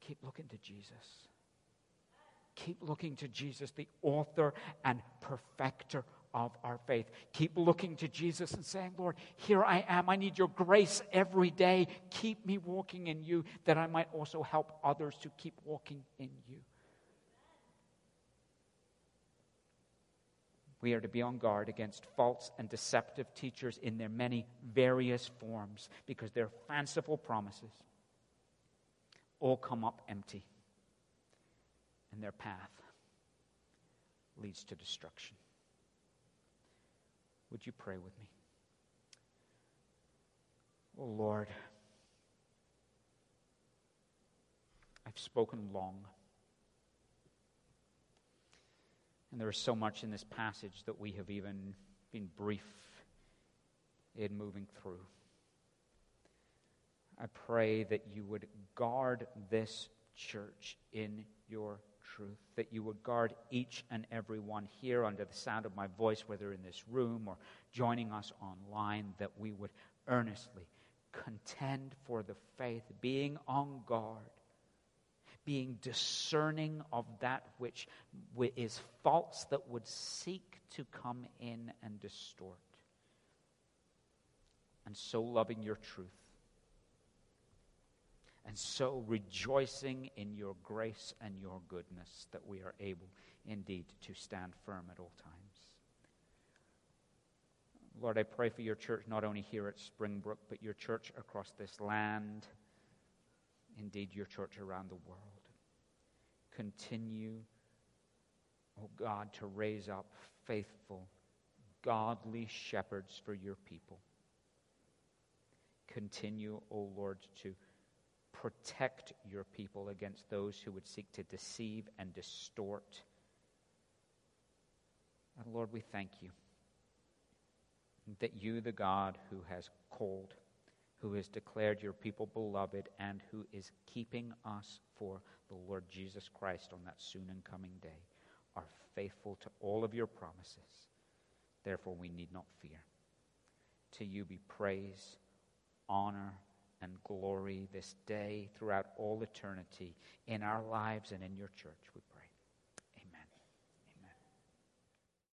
Keep 0.02 0.20
looking 0.24 0.46
to 0.50 0.58
Jesus 0.58 1.31
keep 2.66 2.78
looking 2.82 3.16
to 3.18 3.28
Jesus, 3.28 3.72
the 3.72 3.88
author 4.02 4.54
and 4.84 5.02
perfecter 5.22 6.04
of 6.34 6.52
our 6.64 6.80
faith. 6.88 7.10
Keep 7.34 7.54
looking 7.56 7.96
to 7.98 8.08
Jesus 8.08 8.54
and 8.54 8.66
saying, 8.66 8.94
Lord, 8.98 9.16
here 9.36 9.64
I 9.64 9.84
am. 9.88 10.10
I 10.10 10.16
need 10.16 10.38
your 10.38 10.48
grace 10.48 11.02
every 11.12 11.50
day. 11.50 11.88
Keep 12.10 12.46
me 12.46 12.58
walking 12.58 13.08
in 13.08 13.24
you 13.24 13.44
that 13.66 13.78
I 13.78 13.88
might 13.88 14.08
also 14.14 14.44
help 14.44 14.78
others 14.84 15.16
to 15.22 15.30
keep 15.38 15.56
walking 15.66 16.04
in 16.20 16.30
you. 16.48 16.58
We 20.82 20.94
are 20.94 21.02
to 21.02 21.08
be 21.08 21.22
on 21.22 21.38
guard 21.38 21.70
against 21.70 22.06
false 22.18 22.52
and 22.58 22.68
deceptive 22.68 23.32
teachers 23.36 23.80
in 23.84 24.00
their 24.00 24.10
many 24.10 24.48
various 24.74 25.30
forms 25.40 25.90
because 26.08 26.32
their 26.32 26.50
fanciful 26.68 27.18
promises 27.18 27.70
all 29.40 29.58
come 29.58 29.84
up 29.84 30.02
empty 30.10 30.44
and 32.14 32.24
their 32.24 32.32
path 32.32 32.72
leads 34.42 34.64
to 34.66 34.76
destruction. 34.76 35.36
Would 37.52 37.66
you 37.66 37.72
pray 37.72 37.98
with 37.98 38.18
me? 38.20 38.28
Oh 40.98 41.06
Lord, 41.06 41.48
I've 45.06 45.18
spoken 45.18 45.70
long. 45.74 46.06
And 49.32 49.40
there 49.40 49.50
is 49.50 49.58
so 49.58 49.76
much 49.76 50.04
in 50.04 50.12
this 50.12 50.24
passage 50.24 50.84
that 50.86 51.00
we 51.00 51.12
have 51.14 51.30
even 51.30 51.74
been 52.12 52.30
brief 52.38 52.66
in 54.16 54.38
moving 54.38 54.68
through. 54.82 55.06
I 57.18 57.26
pray 57.46 57.84
that 57.84 58.06
you 58.14 58.24
would 58.26 58.48
guard 58.76 59.28
this 59.50 59.90
church 60.16 60.78
in 60.92 61.24
your 61.48 61.80
truth, 62.16 62.38
that 62.56 62.68
you 62.72 62.84
would 62.84 63.02
guard 63.04 63.34
each 63.50 63.84
and 63.92 64.06
every 64.12 64.40
one 64.40 64.68
here 64.82 65.06
under 65.06 65.26
the 65.26 65.34
sound 65.34 65.66
of 65.66 65.76
my 65.76 65.88
voice, 65.98 66.24
whether 66.28 66.54
in 66.54 66.62
this 66.64 66.84
room 66.90 67.24
or 67.28 67.38
joining 67.72 68.12
us 68.12 68.32
online, 68.42 69.14
that 69.18 69.32
we 69.38 69.52
would 69.54 69.72
earnestly 70.08 70.68
contend 71.12 71.94
for 72.06 72.24
the 72.24 72.36
faith, 72.58 72.84
being 73.02 73.38
on 73.48 73.82
guard, 73.86 74.18
being 75.46 75.78
discerning 75.82 76.82
of 76.94 77.06
that 77.20 77.44
which 77.58 77.88
is 78.56 78.80
false 79.04 79.46
that 79.50 79.68
would 79.70 79.88
seek 79.88 80.60
to 80.72 80.86
come 80.92 81.26
in 81.40 81.72
and 81.84 82.00
distort, 82.00 82.58
and 84.86 84.96
so 84.96 85.22
loving 85.22 85.62
your 85.64 85.76
truth 85.76 86.21
and 88.46 88.58
so 88.58 89.04
rejoicing 89.08 90.10
in 90.16 90.34
your 90.34 90.56
grace 90.64 91.14
and 91.22 91.38
your 91.40 91.62
goodness 91.68 92.28
that 92.32 92.46
we 92.46 92.60
are 92.60 92.74
able 92.80 93.08
indeed 93.46 93.86
to 94.02 94.14
stand 94.14 94.54
firm 94.66 94.86
at 94.92 95.00
all 95.00 95.12
times. 95.22 95.36
Lord, 98.00 98.18
I 98.18 98.24
pray 98.24 98.50
for 98.50 98.62
your 98.62 98.76
church 98.76 99.04
not 99.08 99.24
only 99.24 99.42
here 99.42 99.68
at 99.68 99.80
Springbrook, 99.80 100.40
but 100.50 100.64
your 100.64 100.74
church 100.74 101.12
across 101.18 101.54
this 101.58 101.80
land, 101.80 102.48
indeed 103.78 104.16
your 104.16 104.26
church 104.26 104.58
around 104.60 104.90
the 104.90 104.98
world. 105.08 105.20
Continue, 106.56 107.36
oh 108.82 108.90
God, 108.96 109.32
to 109.34 109.46
raise 109.46 109.88
up 109.88 110.08
faithful, 110.46 111.08
godly 111.84 112.48
shepherds 112.50 113.22
for 113.24 113.34
your 113.34 113.56
people. 113.56 114.00
Continue, 115.88 116.56
O 116.72 116.76
oh 116.76 116.92
Lord, 116.96 117.18
to 117.44 117.54
protect 118.42 119.14
your 119.30 119.44
people 119.44 119.90
against 119.90 120.28
those 120.32 120.60
who 120.60 120.72
would 120.72 120.88
seek 120.88 121.12
to 121.12 121.22
deceive 121.24 121.88
and 122.00 122.12
distort. 122.16 123.00
And 125.38 125.54
Lord, 125.54 125.70
we 125.72 125.82
thank 125.82 126.10
you 126.22 126.30
that 128.20 128.42
you, 128.42 128.60
the 128.60 128.72
God 128.72 129.20
who 129.30 129.38
has 129.48 129.70
called, 129.92 130.34
who 131.02 131.14
has 131.14 131.28
declared 131.28 131.84
your 131.84 131.94
people 131.94 132.26
beloved, 132.26 132.90
and 133.00 133.22
who 133.32 133.46
is 133.54 133.70
keeping 133.86 134.34
us 134.44 134.80
for 134.98 135.22
the 135.48 135.56
Lord 135.56 135.84
Jesus 135.92 136.28
Christ 136.34 136.72
on 136.74 136.80
that 136.86 136.96
soon 136.98 137.28
and 137.30 137.44
coming 137.44 137.74
day, 137.80 138.08
are 138.56 138.66
faithful 138.96 139.38
to 139.42 139.50
all 139.60 139.84
of 139.84 139.94
your 139.94 140.08
promises. 140.08 140.90
Therefore, 141.64 141.96
we 141.96 142.10
need 142.10 142.30
not 142.34 142.46
fear. 142.60 142.82
To 144.00 144.06
you 144.06 144.26
be 144.26 144.40
praise, 144.48 145.18
honor, 145.88 146.34
and 146.82 146.92
glory 147.04 147.68
this 147.72 147.96
day 148.08 148.50
throughout 148.58 148.88
all 148.98 149.22
eternity 149.22 149.96
in 150.28 150.44
our 150.44 150.64
lives 150.64 151.12
and 151.12 151.24
in 151.24 151.36
your 151.36 151.52
church. 151.56 151.90
We 151.96 152.02